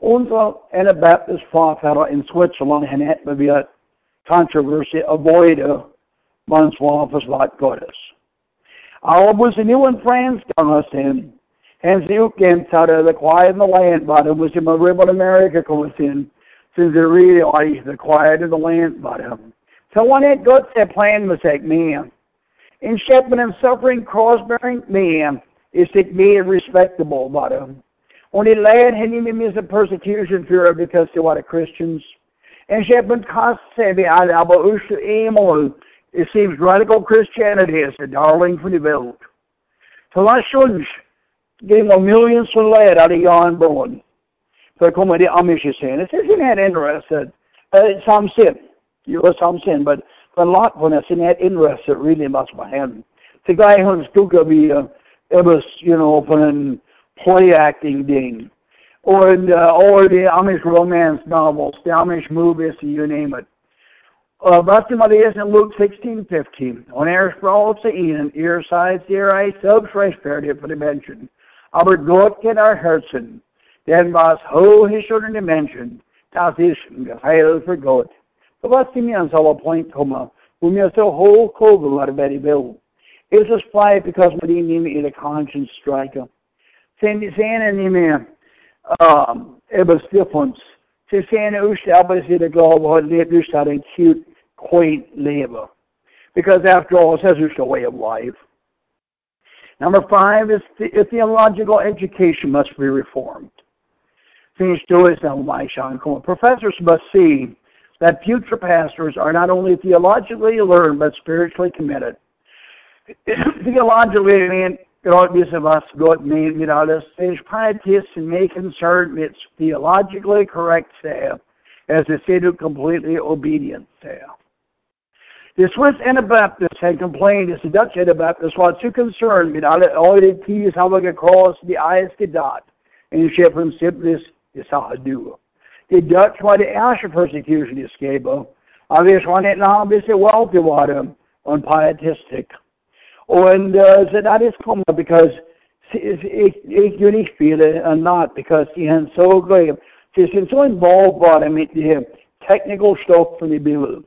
unser 0.00 0.60
Anabaptist 0.72 1.42
Vorfahrer 1.50 2.08
in 2.08 2.24
Switzerland 2.24 2.86
hat 2.90 3.24
bewährt 3.24 3.68
controversy 4.26 5.02
avoide 5.06 5.84
man's 6.46 6.74
Wafers 6.80 7.26
Wort 7.28 7.56
Gottes. 7.58 7.96
Aber 9.02 9.38
wo 9.38 9.50
sie 9.52 9.64
nur 9.64 9.88
in 9.88 10.00
France 10.00 10.42
gegangen 10.48 10.84
sind, 10.90 11.32
haben 11.82 12.06
sie 12.06 12.18
auch 12.18 12.32
hat 12.72 12.88
er 12.90 13.04
the 13.04 13.14
quiet 13.14 13.52
in 13.54 13.58
the 13.58 13.66
land, 13.66 14.10
aber 14.10 14.36
wo 14.36 14.48
sie 14.48 14.60
mal 14.60 14.76
rüber 14.76 15.04
in 15.04 15.10
Amerika 15.10 15.60
gekommen 15.60 15.92
sind, 15.96 16.30
really 16.84 17.42
like 17.42 17.84
the 17.84 17.96
quiet 17.96 18.42
of 18.42 18.50
the 18.50 18.56
land 18.56 19.02
but 19.02 19.20
him. 19.20 19.52
So 19.94 20.04
when 20.04 20.22
it 20.22 20.44
got 20.44 20.74
that 20.74 20.92
plan 20.92 21.28
was 21.28 21.38
like 21.44 21.62
man. 21.62 22.10
In 22.82 22.98
shepherd 23.06 23.38
and 23.38 23.54
suffering 23.60 24.04
cross 24.04 24.40
bearing 24.48 24.82
man 24.88 25.42
is 25.72 25.88
it 25.94 26.14
made 26.14 26.40
respectable 26.40 27.28
but 27.28 27.52
him. 27.52 27.82
Und 28.32 28.46
die 28.46 28.54
lad 28.54 28.94
had 28.94 29.10
him 29.10 29.26
in 29.26 29.58
a 29.58 29.62
persecution 29.62 30.46
fear 30.46 30.72
because 30.72 31.08
they 31.14 31.20
were 31.20 31.42
Christians. 31.42 32.02
And 32.68 32.86
shepherd 32.86 33.26
cost 33.28 33.60
savvy 33.76 34.06
aber 34.06 34.56
ushu 34.56 34.96
emol. 35.04 35.74
It 36.12 36.28
seems 36.32 36.58
radical 36.58 37.02
Christianity 37.02 37.78
is 37.78 37.94
a 38.00 38.06
darling 38.06 38.58
for 38.58 38.70
the 38.70 38.78
world. 38.78 39.16
So 40.14 40.26
I 40.28 40.40
should 40.50 40.84
give 41.68 41.86
a 41.86 42.00
million 42.00 42.46
så 42.54 42.62
lad 42.70 42.98
out 42.98 43.12
of 43.12 43.20
yon 43.20 43.58
born. 43.58 44.02
Så 44.80 44.90
kommer 44.90 45.18
de 45.18 45.28
amish 45.28 45.78
sen. 45.80 46.00
It's 46.00 46.12
isn't 46.12 46.38
that 46.38 46.58
interested. 46.58 47.32
Uh, 47.72 48.00
some 48.04 48.28
sin. 48.36 48.58
You 49.04 49.20
know, 49.22 49.34
some 49.38 49.60
sin, 49.64 49.84
but 49.84 49.98
a 50.36 50.44
lot 50.44 50.78
when 50.80 50.92
it's 50.92 51.10
in 51.10 51.18
that 51.18 51.40
interested 51.40 51.96
really 51.96 52.28
much 52.28 52.50
behind. 52.56 53.04
The 53.46 53.54
guy 53.54 53.82
who's 53.82 54.06
stuka 54.10 54.44
be 54.44 54.72
uh, 54.72 54.84
it 55.30 55.44
was, 55.44 55.62
you 55.80 55.96
know, 55.96 56.16
opening 56.16 56.80
play 57.22 57.52
acting 57.52 58.06
ding. 58.06 58.50
Or 59.02 59.32
uh, 59.32 59.72
or 59.72 60.08
the 60.08 60.28
Amish 60.32 60.64
romance 60.64 61.20
novels, 61.26 61.74
the 61.84 61.90
Amish 61.90 62.30
movies, 62.30 62.74
you 62.80 63.06
name 63.06 63.34
it. 63.34 63.46
Uh, 64.42 64.62
wat 64.64 64.90
maar 64.90 65.12
is 65.12 65.34
in 65.34 65.52
Luke 65.52 65.74
16, 65.78 66.24
15. 66.28 66.84
Wanneer 66.88 67.34
sprawl 67.36 67.78
ze 67.80 67.92
in, 67.92 68.30
ear 68.34 68.62
sides, 68.62 69.02
ear 69.08 69.30
eyes, 69.30 69.54
selbstrechtfertig 69.62 70.58
for 70.60 70.68
the 70.68 70.76
mention. 70.76 71.28
Aber 71.70 71.96
Gott 71.98 72.40
kennt 72.40 72.58
our 72.58 72.76
herzen. 72.76 73.42
Den 73.86 74.12
was 74.12 74.38
hohe 74.50 75.02
dimension, 75.32 76.00
das 76.32 76.58
ist 76.58 76.78
ein 76.90 77.04
Geheil 77.04 77.60
für 77.62 77.78
Gott. 77.78 78.10
Aber 78.62 78.80
was 78.80 78.92
die 78.92 79.00
mir 79.00 79.18
an 79.18 79.30
so 79.30 79.54
Point 79.54 79.92
wo 79.94 80.70
mir 80.70 80.92
so 80.94 81.12
hoch 81.12 81.54
Kugel 81.54 81.96
war, 81.96 82.16
wer 82.16 82.30
ich 82.30 82.42
will. 82.42 82.76
Ist 83.30 83.50
es 83.50 83.62
vielleicht, 83.70 84.04
because 84.04 84.36
die 84.42 84.62
nehmen 84.62 84.86
ihre 84.86 85.10
Conscience 85.12 85.70
striker. 85.80 86.28
Die 87.00 87.32
sehen 87.36 87.76
nicht 87.76 87.90
mehr, 87.90 88.26
um, 88.98 89.56
etwas 89.68 90.02
Difference 90.10 90.60
Ze 91.10 91.22
zijn 91.28 91.62
ustabbers 91.62 92.28
in 92.28 92.38
the 92.38 92.48
global 92.48 93.08
dus 93.28 93.50
dat 93.50 93.66
een 93.66 93.84
cute, 93.94 94.24
quaint 94.54 95.06
leven. 95.14 95.68
Because 96.32 96.64
after 96.64 96.98
all, 96.98 97.14
it 97.14 97.20
says 97.20 97.36
it's 97.38 97.58
a 97.58 97.64
way 97.64 97.84
of 97.84 97.94
life. 97.94 98.36
Number 99.80 100.02
five 100.08 100.50
is 100.50 100.62
the, 100.78 101.06
theological 101.10 101.80
education 101.80 102.50
must 102.50 102.76
be 102.76 102.88
reformed. 102.88 103.50
Då 104.60 105.06
is 105.06 105.18
now 105.22 105.36
my 105.36 105.66
Sean 105.74 105.98
Professors 106.22 106.74
must 106.82 107.02
see 107.12 107.56
that 108.00 108.22
future 108.22 108.58
pastors 108.58 109.16
are 109.16 109.32
not 109.32 109.48
only 109.48 109.76
theologically 109.76 110.60
learned 110.60 110.98
but 110.98 111.14
spiritually 111.14 111.70
committed. 111.74 112.16
theologically, 113.64 114.44
I 114.44 114.48
mean, 114.48 114.78
gradvis 115.02 115.54
of 115.54 115.64
us 115.64 115.82
God 115.98 116.26
med 116.26 116.56
med 116.56 116.68
alles 116.68 117.04
pietist 117.18 118.16
and 118.16 118.28
may 118.28 118.48
concern 118.48 119.14
with 119.14 119.32
theologically 119.56 120.44
correct 120.44 120.90
say, 121.02 121.30
as 121.88 122.04
they 122.06 122.18
say 122.26 122.38
to 122.38 122.52
completely 122.52 123.16
obedient 123.16 123.86
say. 124.02 124.18
The 125.56 125.70
Swiss 125.74 125.94
Anabaptists 126.06 126.80
had 126.82 126.98
complained 126.98 127.50
as 127.50 127.60
the 127.62 127.70
Dutch 127.70 127.96
Anabaptists 127.96 128.58
was 128.58 128.74
too 128.82 128.92
concerned 128.92 129.54
with 129.54 129.64
alle, 129.64 129.88
alle 129.96 130.34
T's 130.46 130.74
haben 130.74 131.02
gekrost, 131.02 131.58
die 131.66 131.78
I's 131.78 132.14
gedacht. 132.18 132.64
En 133.10 133.26
ich 133.26 133.38
habe 133.38 133.50
Prinzip 133.50 134.02
das, 134.02 134.20
das 134.22 134.39
Du. 134.54 135.36
Die 135.90 136.02
Dutch 136.02 136.42
war 136.42 136.58
die 136.58 136.64
erste 136.64 137.08
Persecution, 137.08 137.76
die 137.76 137.82
es 137.82 137.98
gäbe. 137.98 138.46
Aber 138.88 139.08
es 139.08 139.24
war 139.26 139.40
nicht 139.40 139.58
noch 139.58 139.82
ein 139.82 139.88
bisschen 139.88 140.18
wealthy 140.18 140.58
geworden 140.58 141.14
und 141.44 141.64
pietistic. 141.64 142.48
Und 143.26 143.76
uh, 143.76 144.04
so 144.10 144.20
that 144.20 144.42
is 144.42 144.52
common 144.64 144.84
because 144.96 145.30
ik, 145.92 146.54
ik 146.64 146.98
doe 146.98 147.10
niet 147.10 147.26
spelen 147.26 147.82
and 147.84 148.02
not 148.02 148.34
because 148.34 148.70
die 148.74 148.86
zijn 148.86 149.10
zo 149.14 149.40
great. 149.40 149.78
Ze 150.12 150.26
zijn 150.26 150.46
zo 150.48 150.62
involved 150.62 151.18
worden 151.18 151.52
met 151.52 151.72
de 151.72 152.06
technical 152.38 152.96
stuff 152.96 153.38
van 153.38 153.48
de 153.48 153.60
Bibel. 153.60 154.02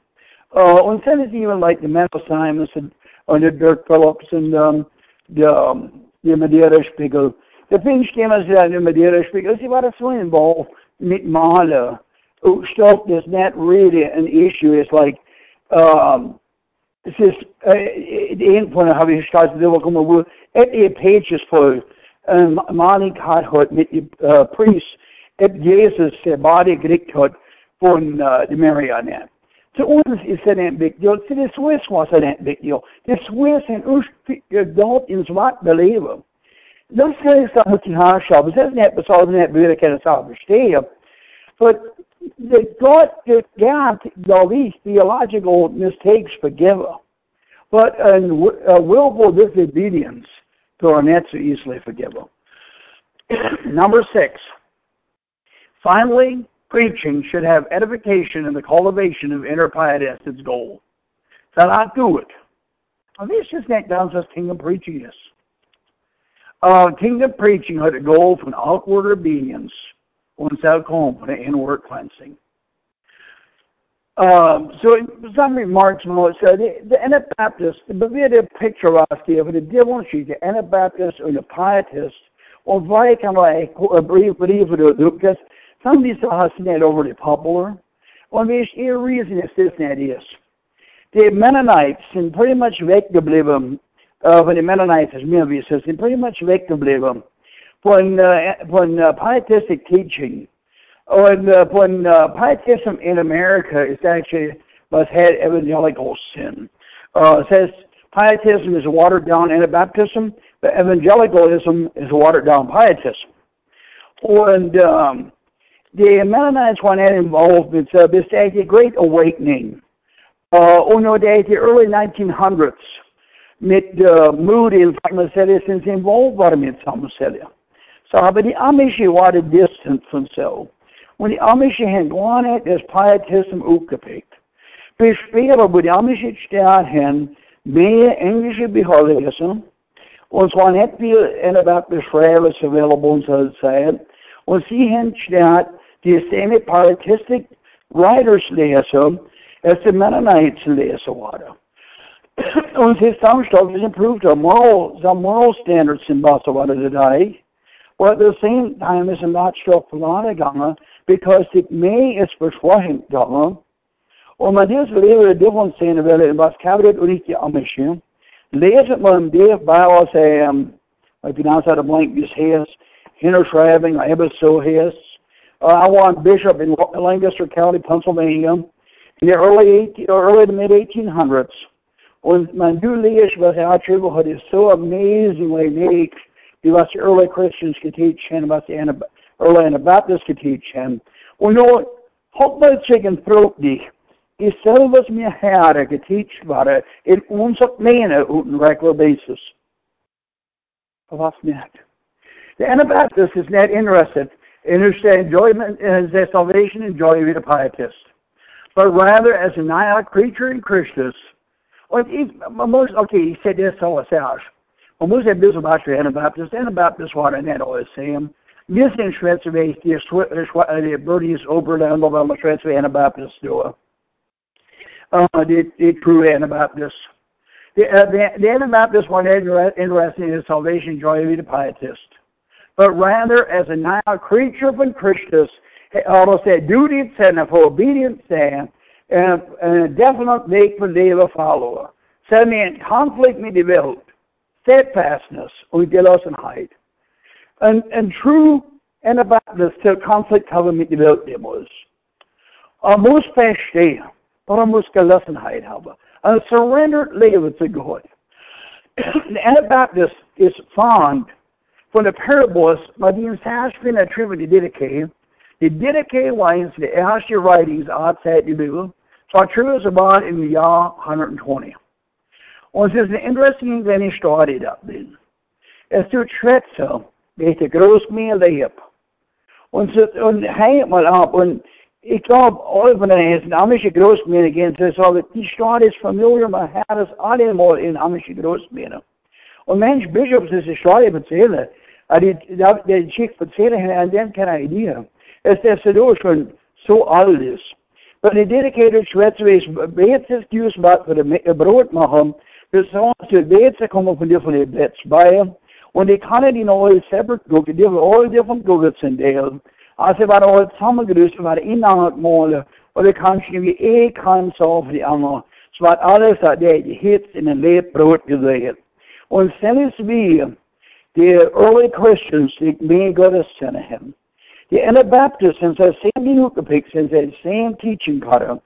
Uh, 0.56 0.86
und 0.86 1.04
then 1.04 1.20
it's 1.20 1.34
even 1.34 1.60
like 1.60 1.82
the 1.82 1.88
Menno 1.88 2.20
Simons 2.28 2.70
and, 2.76 2.92
and 3.28 3.42
the 3.42 3.52
Dirk 3.52 3.86
Phillips 3.88 4.32
and 4.32 4.54
um, 4.54 4.86
the, 5.34 5.48
um, 5.48 5.92
the 6.24 6.36
Madeira 6.36 6.84
Spiegel. 6.84 7.34
The 7.74 7.80
Finstemmers 7.80 8.46
in 8.68 8.72
the 8.72 8.80
Madeira 8.80 9.24
Spiegel, 9.30 9.58
sie 9.60 9.68
waren 9.68 9.92
so 9.98 10.12
involved 10.12 10.70
mit 11.00 11.26
Mahler. 11.26 12.00
Stuff 12.72 13.00
that's 13.08 13.26
not 13.26 13.58
really 13.58 14.04
an 14.04 14.28
issue. 14.28 14.74
It's 14.74 14.92
like, 14.92 15.18
um, 15.72 16.40
this 17.04 17.16
is, 17.18 17.34
uh, 17.66 17.74
det 18.38 18.58
är 18.58 18.66
på 18.66 18.84
har 18.84 19.06
vi 19.06 19.24
startat 19.24 19.60
det 19.60 19.68
var 19.68 19.80
kommer 19.80 20.04
vara 20.04 20.26
ett 20.54 20.74
är 20.74 20.90
pages 20.90 21.42
för 21.50 21.82
en 22.28 22.60
maning 22.72 23.20
har 23.20 23.44
hört 23.44 23.72
med 23.72 23.88
uh, 24.24 24.44
pris 24.44 24.84
ett 25.38 25.66
Jesus 25.66 26.14
body 26.38 26.76
grikt 26.76 27.12
hört 27.16 27.34
från 27.80 28.22
uh, 28.22 28.42
de 28.50 28.56
Marianne. 28.56 29.28
Till 29.76 29.86
ons 29.86 30.22
is 30.26 30.40
det 30.44 30.52
en 30.52 30.78
big 30.78 31.02
deal. 31.02 31.20
Till 31.28 31.38
det 31.38 31.54
Swiss 31.54 31.90
was 31.90 32.10
det 32.10 32.36
en 32.38 32.46
big 32.46 32.62
deal. 32.62 32.82
Det 33.06 33.20
Swiss 33.24 33.64
en 33.70 33.84
urspalt 33.84 35.10
in 35.10 35.26
svart 35.26 35.62
belever. 35.62 36.18
De. 36.96 37.14
Det 37.24 38.62
är 38.62 38.68
inte 38.68 38.92
på 38.96 39.04
så 39.04 39.26
den 39.26 39.54
borde 39.54 39.76
kan 39.76 40.00
så 40.00 40.26
förstå. 40.30 40.84
But 41.60 41.78
the 42.38 42.66
God, 42.80 43.10
the 43.26 43.44
God, 43.58 44.00
all 44.32 44.50
these 44.50 44.74
theological 44.84 45.70
mistakes 45.70 46.32
forgive 46.42 46.82
But 47.72 48.00
a, 48.00 48.16
a 48.16 48.76
uh, 48.76 48.82
willful 48.82 49.32
disobedience 49.32 50.28
to 50.80 50.90
are 50.90 51.02
not 51.02 51.24
so 51.32 51.38
easily 51.38 51.80
forgiven. 51.84 52.26
Number 53.66 54.06
six. 54.14 54.40
Finally, 55.82 56.46
preaching 56.70 57.24
should 57.32 57.44
have 57.44 57.66
edification 57.72 58.46
and 58.46 58.56
the 58.56 58.62
cultivation 58.62 59.32
of 59.32 59.46
inner 59.46 59.70
piety 59.70 60.06
as 60.06 60.20
its 60.26 60.42
goal. 60.42 60.82
So 61.56 61.66
not 61.66 61.96
do 61.96 62.20
it. 62.20 62.28
Well, 63.18 63.28
this 63.28 63.48
is 63.52 63.64
not 63.68 63.90
down 63.90 64.16
as 64.16 64.26
kingdom 64.34 64.58
preaching 64.58 65.06
is. 65.06 65.14
Uh, 66.64 66.92
kingdom 66.98 67.34
preaching 67.38 67.78
had 67.78 67.94
a 67.94 68.00
goal 68.00 68.38
from 68.42 68.54
outward 68.54 69.12
obedience 69.12 69.72
und 70.38 70.58
home 70.86 71.18
for 71.20 71.28
the 71.28 71.36
inward 71.36 71.82
cleansing. 71.86 72.38
Um, 74.16 74.72
so 74.82 74.96
some 75.36 75.58
remarks 75.58 76.06
Mo 76.06 76.32
said 76.40 76.60
the 76.88 77.04
Anabaptist, 77.04 77.80
beweerde 77.90 78.48
picture 78.62 78.98
of 78.98 79.08
the 79.26 79.60
demonstreert 79.60 80.28
the 80.28 80.46
Anabaptist 80.46 81.20
or 81.20 81.34
the 81.34 81.42
pietist, 81.42 82.16
och 82.66 82.88
varje 82.88 83.16
kan 83.16 83.36
vara 83.36 83.54
ett 83.54 83.76
brev 84.08 84.38
för 84.38 84.48
det 84.48 85.12
because 85.12 85.38
some 85.84 85.98
of 85.98 86.04
these 86.04 86.24
are 86.24 86.50
not 86.60 86.82
overly 86.82 87.14
popular. 87.14 87.76
Och 88.30 88.48
det 88.48 88.54
är 88.54 88.94
en 88.94 89.04
reason 89.04 89.40
is 89.40 89.50
this 89.56 89.74
is. 89.80 90.24
The 91.12 91.30
Mennonites 91.30 92.06
and 92.16 92.34
pretty 92.34 92.56
much 92.56 92.82
weggeblieben, 92.82 93.80
uh, 94.24 94.42
when 94.44 94.56
the 94.56 94.62
Mennonites 94.62 95.14
is 95.14 95.24
mehr 95.26 95.48
wie 95.50 95.60
ist, 95.60 95.70
pretty 95.70 96.16
much 96.16 96.38
weggeblieben 96.42 97.24
von, 97.82 98.20
uh, 98.20 98.54
von 98.70 99.00
uh, 99.00 99.14
pietistic 99.14 99.86
teaching. 99.88 100.48
Und 101.08 101.50
uh, 101.50 101.66
von 101.66 102.06
pietism 102.38 102.98
in 103.02 103.20
America 103.20 103.84
is 103.84 104.00
actually 104.06 104.54
was 104.94 105.08
had 105.12 105.34
evangelical 105.46 106.16
sin. 106.34 106.70
Uh, 107.16 107.40
it 107.40 107.48
says 107.50 107.70
pietism 108.14 108.76
is 108.76 108.84
watered 108.86 109.28
down 109.28 109.50
Anabaptism, 109.50 110.34
but 110.62 110.72
evangelicalism 110.80 111.90
is 111.96 112.10
watered 112.12 112.46
down 112.46 112.68
pietism. 112.68 113.34
And 114.24 114.80
um, 114.80 115.32
the 115.94 116.24
Mennonites 116.26 116.82
were 116.82 116.96
not 116.96 117.12
involved 117.12 117.76
in 117.76 117.88
uh, 118.00 118.08
this 118.08 118.26
a 118.34 118.64
great 118.64 118.94
awakening. 118.98 119.82
Uh, 120.54 120.86
under 120.86 121.18
the 121.18 121.56
early 121.58 121.88
1900s, 121.88 122.72
mit 123.64 123.98
uh, 124.02 124.34
Moody 124.34 124.82
in 124.82 124.94
Farmacelia 125.02 125.62
sind 125.66 125.88
involved 125.88 126.38
waren 126.38 126.60
mit 126.60 126.76
Farmacelia. 126.84 127.50
So 128.12 128.18
aber 128.18 128.44
die 128.44 128.56
Amische 128.58 129.08
waren 129.14 129.50
distant 129.50 130.04
von 130.08 130.28
so. 130.36 130.68
Und 131.18 131.30
die 131.30 131.40
Amische 131.40 131.88
haben 131.88 132.10
gar 132.10 132.42
nicht 132.42 132.68
das 132.68 132.82
Pietism 132.88 133.62
aufgepickt. 133.62 134.34
Bis 134.98 135.18
später, 135.30 135.72
wo 135.72 135.80
die 135.80 135.90
Amische 135.90 136.36
stehen, 136.36 137.38
mehr 137.64 138.20
englische 138.20 138.68
Bücher 138.68 139.02
lesen, 139.04 139.64
und 140.28 140.52
zwar 140.52 140.72
nicht 140.72 140.98
viel 140.98 141.30
Anabaptist 141.42 142.06
Freilich 142.08 142.62
available, 142.64 143.24
so 143.26 143.48
to 143.48 143.56
say, 143.62 143.98
und 144.46 144.66
sie 144.68 144.90
haben 144.92 145.16
statt 145.16 145.70
die 146.04 146.20
same 146.30 146.60
pietistic 146.60 147.48
writers 147.92 148.44
lesen, 148.50 149.20
as 149.64 149.78
the 149.86 149.92
Mennonites 149.94 150.66
lesen 150.66 151.16
waren. 151.16 151.56
und 152.76 153.00
sie 153.00 153.14
Stammstoff 153.18 153.76
is 153.76 153.84
improved 153.84 154.26
our 154.26 154.36
moral, 154.36 155.00
some 155.02 155.22
moral 155.22 155.56
standards 155.64 156.02
in 156.10 156.22
Basel 156.22 156.66
today, 156.66 157.40
but 158.00 158.14
at 158.14 158.20
the 158.20 158.34
same 158.42 158.76
time 158.80 159.10
is 159.10 159.20
not 159.22 159.54
so 159.66 159.86
gegangen, 159.92 160.76
because 161.06 161.46
it 161.54 161.72
may 161.72 162.18
is 162.22 162.30
versprochen 162.40 163.04
gegangen. 163.10 163.58
Und 164.38 164.56
man 164.56 164.68
diese 164.68 165.00
Lehre 165.00 165.36
davon 165.36 165.74
sehen 165.80 166.04
will, 166.04 166.36
was 166.38 166.54
Kabinett 166.62 166.98
und 166.98 167.10
nicht 167.10 167.28
die 167.28 167.36
Amische, 167.36 168.02
leset 168.52 169.00
man 169.00 169.30
det 169.30 169.64
bara 169.64 170.08
säga, 170.12 170.50
um, 170.50 170.74
finans 171.36 171.66
hade 171.66 171.84
blank 171.84 172.16
this 172.16 172.32
his, 172.36 172.68
hinterschreibing, 173.22 174.00
I 174.00 174.10
have 174.10 174.20
so 174.40 174.60
his. 174.60 174.94
Uh, 175.62 175.68
I 175.68 175.88
want 175.88 176.24
bishop 176.24 176.60
in 176.60 176.76
Lancaster 177.00 177.48
County, 177.48 177.80
Pennsylvania, 177.80 178.54
in 179.22 179.28
the 179.28 179.34
early 179.34 179.92
18, 179.94 180.08
early 180.10 180.46
to 180.46 180.52
mid 180.52 180.72
1800s. 180.72 181.48
Und 182.24 182.54
man 182.54 182.80
du 182.80 182.96
liest, 182.96 183.38
was 183.38 183.56
er 183.58 183.68
hat 183.68 184.28
is 184.28 184.42
so 184.50 184.72
amazingly 184.72 185.66
unique, 185.66 186.16
was 186.64 186.88
the 186.94 187.00
early 187.00 187.28
Christians 187.28 187.76
could 187.82 187.96
teach 187.96 188.20
and 188.32 188.50
was 188.50 188.64
the 188.68 188.78
early 189.40 189.66
Anabaptists 189.66 190.24
could 190.26 190.40
teach 190.40 190.64
him. 190.74 191.02
Och 191.40 191.54
nu 191.54 191.86
hoppas 192.32 192.90
jag 192.90 193.06
en 193.06 193.18
fruktdig 193.18 193.90
i 194.40 194.52
selvas 194.64 195.10
med 195.10 195.32
Herre 195.32 195.86
que 195.86 195.98
teach 195.98 196.44
bara 196.46 196.82
in 197.06 197.22
unsak 197.30 197.80
mena 197.80 198.22
uten 198.22 198.60
regular 198.60 198.94
basis. 198.94 199.40
What's 201.10 201.44
next? 201.44 201.78
The 202.58 202.66
Anabaptist 202.66 203.36
is 203.36 203.50
not 203.50 203.70
interested 203.70 204.30
in 204.64 204.82
his 204.82 204.96
enjoyment, 205.04 205.80
in 205.80 206.10
his 206.10 206.30
salvation 206.32 206.84
and 206.84 206.98
joy 206.98 207.20
of 207.20 207.36
the 207.36 207.42
pietist, 207.42 208.06
but 208.76 208.88
rather 208.88 209.34
as 209.34 209.52
a 209.58 209.62
nihil 209.62 210.04
creature 210.04 210.52
in 210.52 210.62
Christus. 210.62 211.16
Or 211.94 212.04
most, 212.68 212.94
okay, 212.94 213.20
he 213.20 213.38
said 213.44 213.58
this 213.58 213.76
all 213.82 214.00
us 214.00 214.12
out. 214.12 214.40
Well, 215.00 215.08
most 215.08 215.28
of 215.28 215.40
this 215.40 215.56
about 215.56 215.82
the 215.86 215.96
Anabaptist, 215.96 216.54
Anabaptist 216.54 217.16
what 217.16 217.40
net 217.44 217.62
always 217.62 217.86
say 217.96 218.08
him. 218.08 218.34
Mislim 218.68 219.12
Švedske 219.12 219.76
je 220.90 220.98
Bernese 220.98 221.46
Oberland 221.48 222.04
of 222.04 222.12
the 222.28 222.36
Švedske 222.42 222.78
Anabaptist 222.78 223.42
door. 223.44 223.76
Uh, 225.12 225.28
the, 225.34 225.72
the 225.78 225.94
true 226.04 226.24
Anabaptist. 226.36 226.96
The, 227.76 227.84
uh, 227.84 228.12
the, 228.12 228.30
the 228.40 228.50
Anabaptist 228.50 229.10
weren't 229.10 229.78
interested 229.78 230.30
in 230.30 230.44
salvation 230.48 231.00
joy 231.00 231.20
of 231.20 231.38
the 231.38 231.44
pietist, 231.44 232.10
but 232.78 232.92
rather 232.92 233.48
as 233.50 233.66
a 233.70 233.76
nihil 233.76 234.18
creature 234.18 234.72
from 234.74 234.94
Christus, 234.94 235.50
Eller 235.94 236.38
säga 236.38 236.68
dutigt 236.68 237.18
sen 237.18 237.48
för 237.48 237.66
obedience 237.66 238.22
sen 238.28 238.68
and, 239.10 239.42
and 239.62 239.84
a 239.84 239.88
definite 239.88 240.48
make 240.48 240.78
for 240.78 240.92
they 240.92 241.12
follower. 241.36 241.90
Sen 242.30 242.50
med 242.50 242.68
en 242.68 242.80
conflict 242.80 243.40
med 243.40 243.54
de 243.54 243.64
vill. 243.64 243.96
Steadfastness 244.62 245.52
och 245.70 245.84
Gelassenheit. 245.86 246.70
And, 247.62 247.84
and 247.94 248.14
true 248.24 248.62
Anabaptist 249.06 249.82
till 249.82 249.96
conflict 249.96 250.50
har 250.50 250.72
med 250.72 250.88
de 250.88 250.96
vill 250.96 251.20
det 251.26 251.38
mås. 251.38 251.68
Och 252.80 253.00
mås 253.00 253.26
förstå. 253.36 254.04
Bara 254.48 254.66
mås 254.66 254.86
Gelassenheit 254.94 255.66
ha. 255.66 255.96
And 256.22 256.42
surrender 256.50 257.08
livet 257.14 257.58
till 257.58 257.68
God. 257.68 258.02
the 259.34 259.40
Anabaptist 259.40 260.16
is 260.38 260.54
fond 260.76 261.26
from 261.92 262.06
the 262.06 262.14
parables, 262.14 262.80
maar 262.96 263.12
die 263.12 263.38
särskilt 263.44 263.98
attributed 263.98 264.50
to 264.50 264.70
De 265.64 265.70
dedicated 265.70 266.34
lines, 266.34 266.74
the 266.78 266.90
writings 267.40 267.88
outside 267.88 268.46
the 268.46 268.52
Bible, 268.52 268.94
so 269.32 269.46
true 269.46 269.78
is 269.78 269.86
in 269.86 270.42
the 270.42 270.48
year 270.48 270.92
120. 271.08 271.74
Och 272.74 272.90
det 272.90 273.00
är 273.00 273.04
en 273.04 273.16
interesting 273.16 273.84
den 273.84 274.12
started 274.12 274.66
up 274.66 274.82
then. 274.86 275.18
Es 275.90 276.10
tut 276.10 276.30
schwätze, 276.32 277.02
det 277.38 277.62
är 277.62 277.68
groß 277.68 278.10
mehr 278.10 278.36
leb. 278.36 278.72
Und 279.72 279.94
så, 279.94 280.28
und 280.28 280.44
hängt 280.44 280.90
mal 280.90 281.08
ab, 281.08 281.34
und 281.34 281.64
ich 282.02 282.24
glaube, 282.24 282.60
alle 282.66 282.98
von 282.98 283.08
denen 283.10 283.40
ist 283.40 283.46
ein 283.46 283.54
amische 283.54 283.92
Großmänner 283.92 284.92
so, 284.96 285.22
die 285.34 285.46
Stadt 285.46 285.82
ist 285.82 285.96
familiar, 286.02 286.50
man 286.50 286.74
hat 286.74 286.98
es 286.98 287.20
alle 287.20 287.54
mal 287.54 287.80
in 287.80 287.96
amische 287.96 288.36
Großmänner. 288.36 289.02
Und 289.66 289.80
Mensch, 289.80 290.10
Bischofs 290.10 290.52
ist 290.52 290.68
die 290.68 290.76
Stadt 290.76 291.04
erzählen, 291.04 291.70
die, 292.20 292.36
die 292.86 293.12
Schick 293.12 293.40
erzählen, 293.40 294.04
und 294.04 294.14
dann 294.14 294.34
keine 294.34 294.60
Idee. 294.60 295.06
Ja 295.44 295.78
schon 296.22 296.48
so 296.88 297.06
ist. 297.32 297.76
Aber 298.22 298.36
die 298.36 298.46
dedicated 298.46 299.08
Dios 300.52 300.78
macht, 300.78 301.06
für 301.06 301.16
das 301.16 301.58
Brot 301.58 301.92
machen, 301.92 302.34
das 302.72 302.86
heißt, 302.94 303.50
wer 303.50 303.74
es 303.80 303.90
kommen 303.90 304.18
von 304.18 304.30
dir 304.30 304.42
von 304.42 304.54
den 304.54 304.72
Blätts 304.72 304.98
bei, 305.06 305.46
und 305.92 306.08
die 306.08 306.18
kann 306.18 306.54
die 306.54 306.64
neue 306.64 307.02
separate 307.10 307.48
gucken, 307.50 307.78
die 307.78 307.86
haben 307.86 307.98
alle 307.98 308.30
different 308.30 308.66
gucken 308.66 308.94
in 309.02 309.18
der, 309.18 309.60
Altså 309.98 310.26
var 310.26 310.40
det 310.40 310.50
alt 310.50 310.70
sammengrus, 310.80 311.32
var 311.40 311.56
det 311.56 311.64
innannet 311.64 312.18
målet, 312.18 312.64
og 312.94 313.04
det 313.04 313.16
kanskje 313.16 313.60
vi 313.62 313.76
er 313.80 314.10
kan 314.10 314.52
så 314.52 314.84
for 314.84 314.92
de 314.92 315.06
andre. 315.06 315.42
Så 315.74 315.84
var 315.86 315.96
alle 315.96 316.38
sa 316.42 316.56
det 316.56 316.70
er 316.70 316.94
hit 316.94 317.26
in 317.34 317.48
en 317.48 317.62
lepbrot 317.62 318.22
geweest. 318.28 318.80
Und 319.30 319.52
sinds 319.60 319.96
vi, 320.08 320.42
the 321.16 321.50
early 321.56 321.90
Christians, 321.90 322.58
may 322.82 323.14
go 323.14 323.30
to 323.30 323.44
him. 323.80 324.14
The 324.74 324.82
Anabaptists, 324.82 325.60
I 325.62 325.92
same 326.02 326.26
Minukapiks, 326.26 326.92
since 326.94 327.12
I 327.14 327.32
same 327.44 327.76
teaching 327.80 328.20
cutter, 328.20 328.58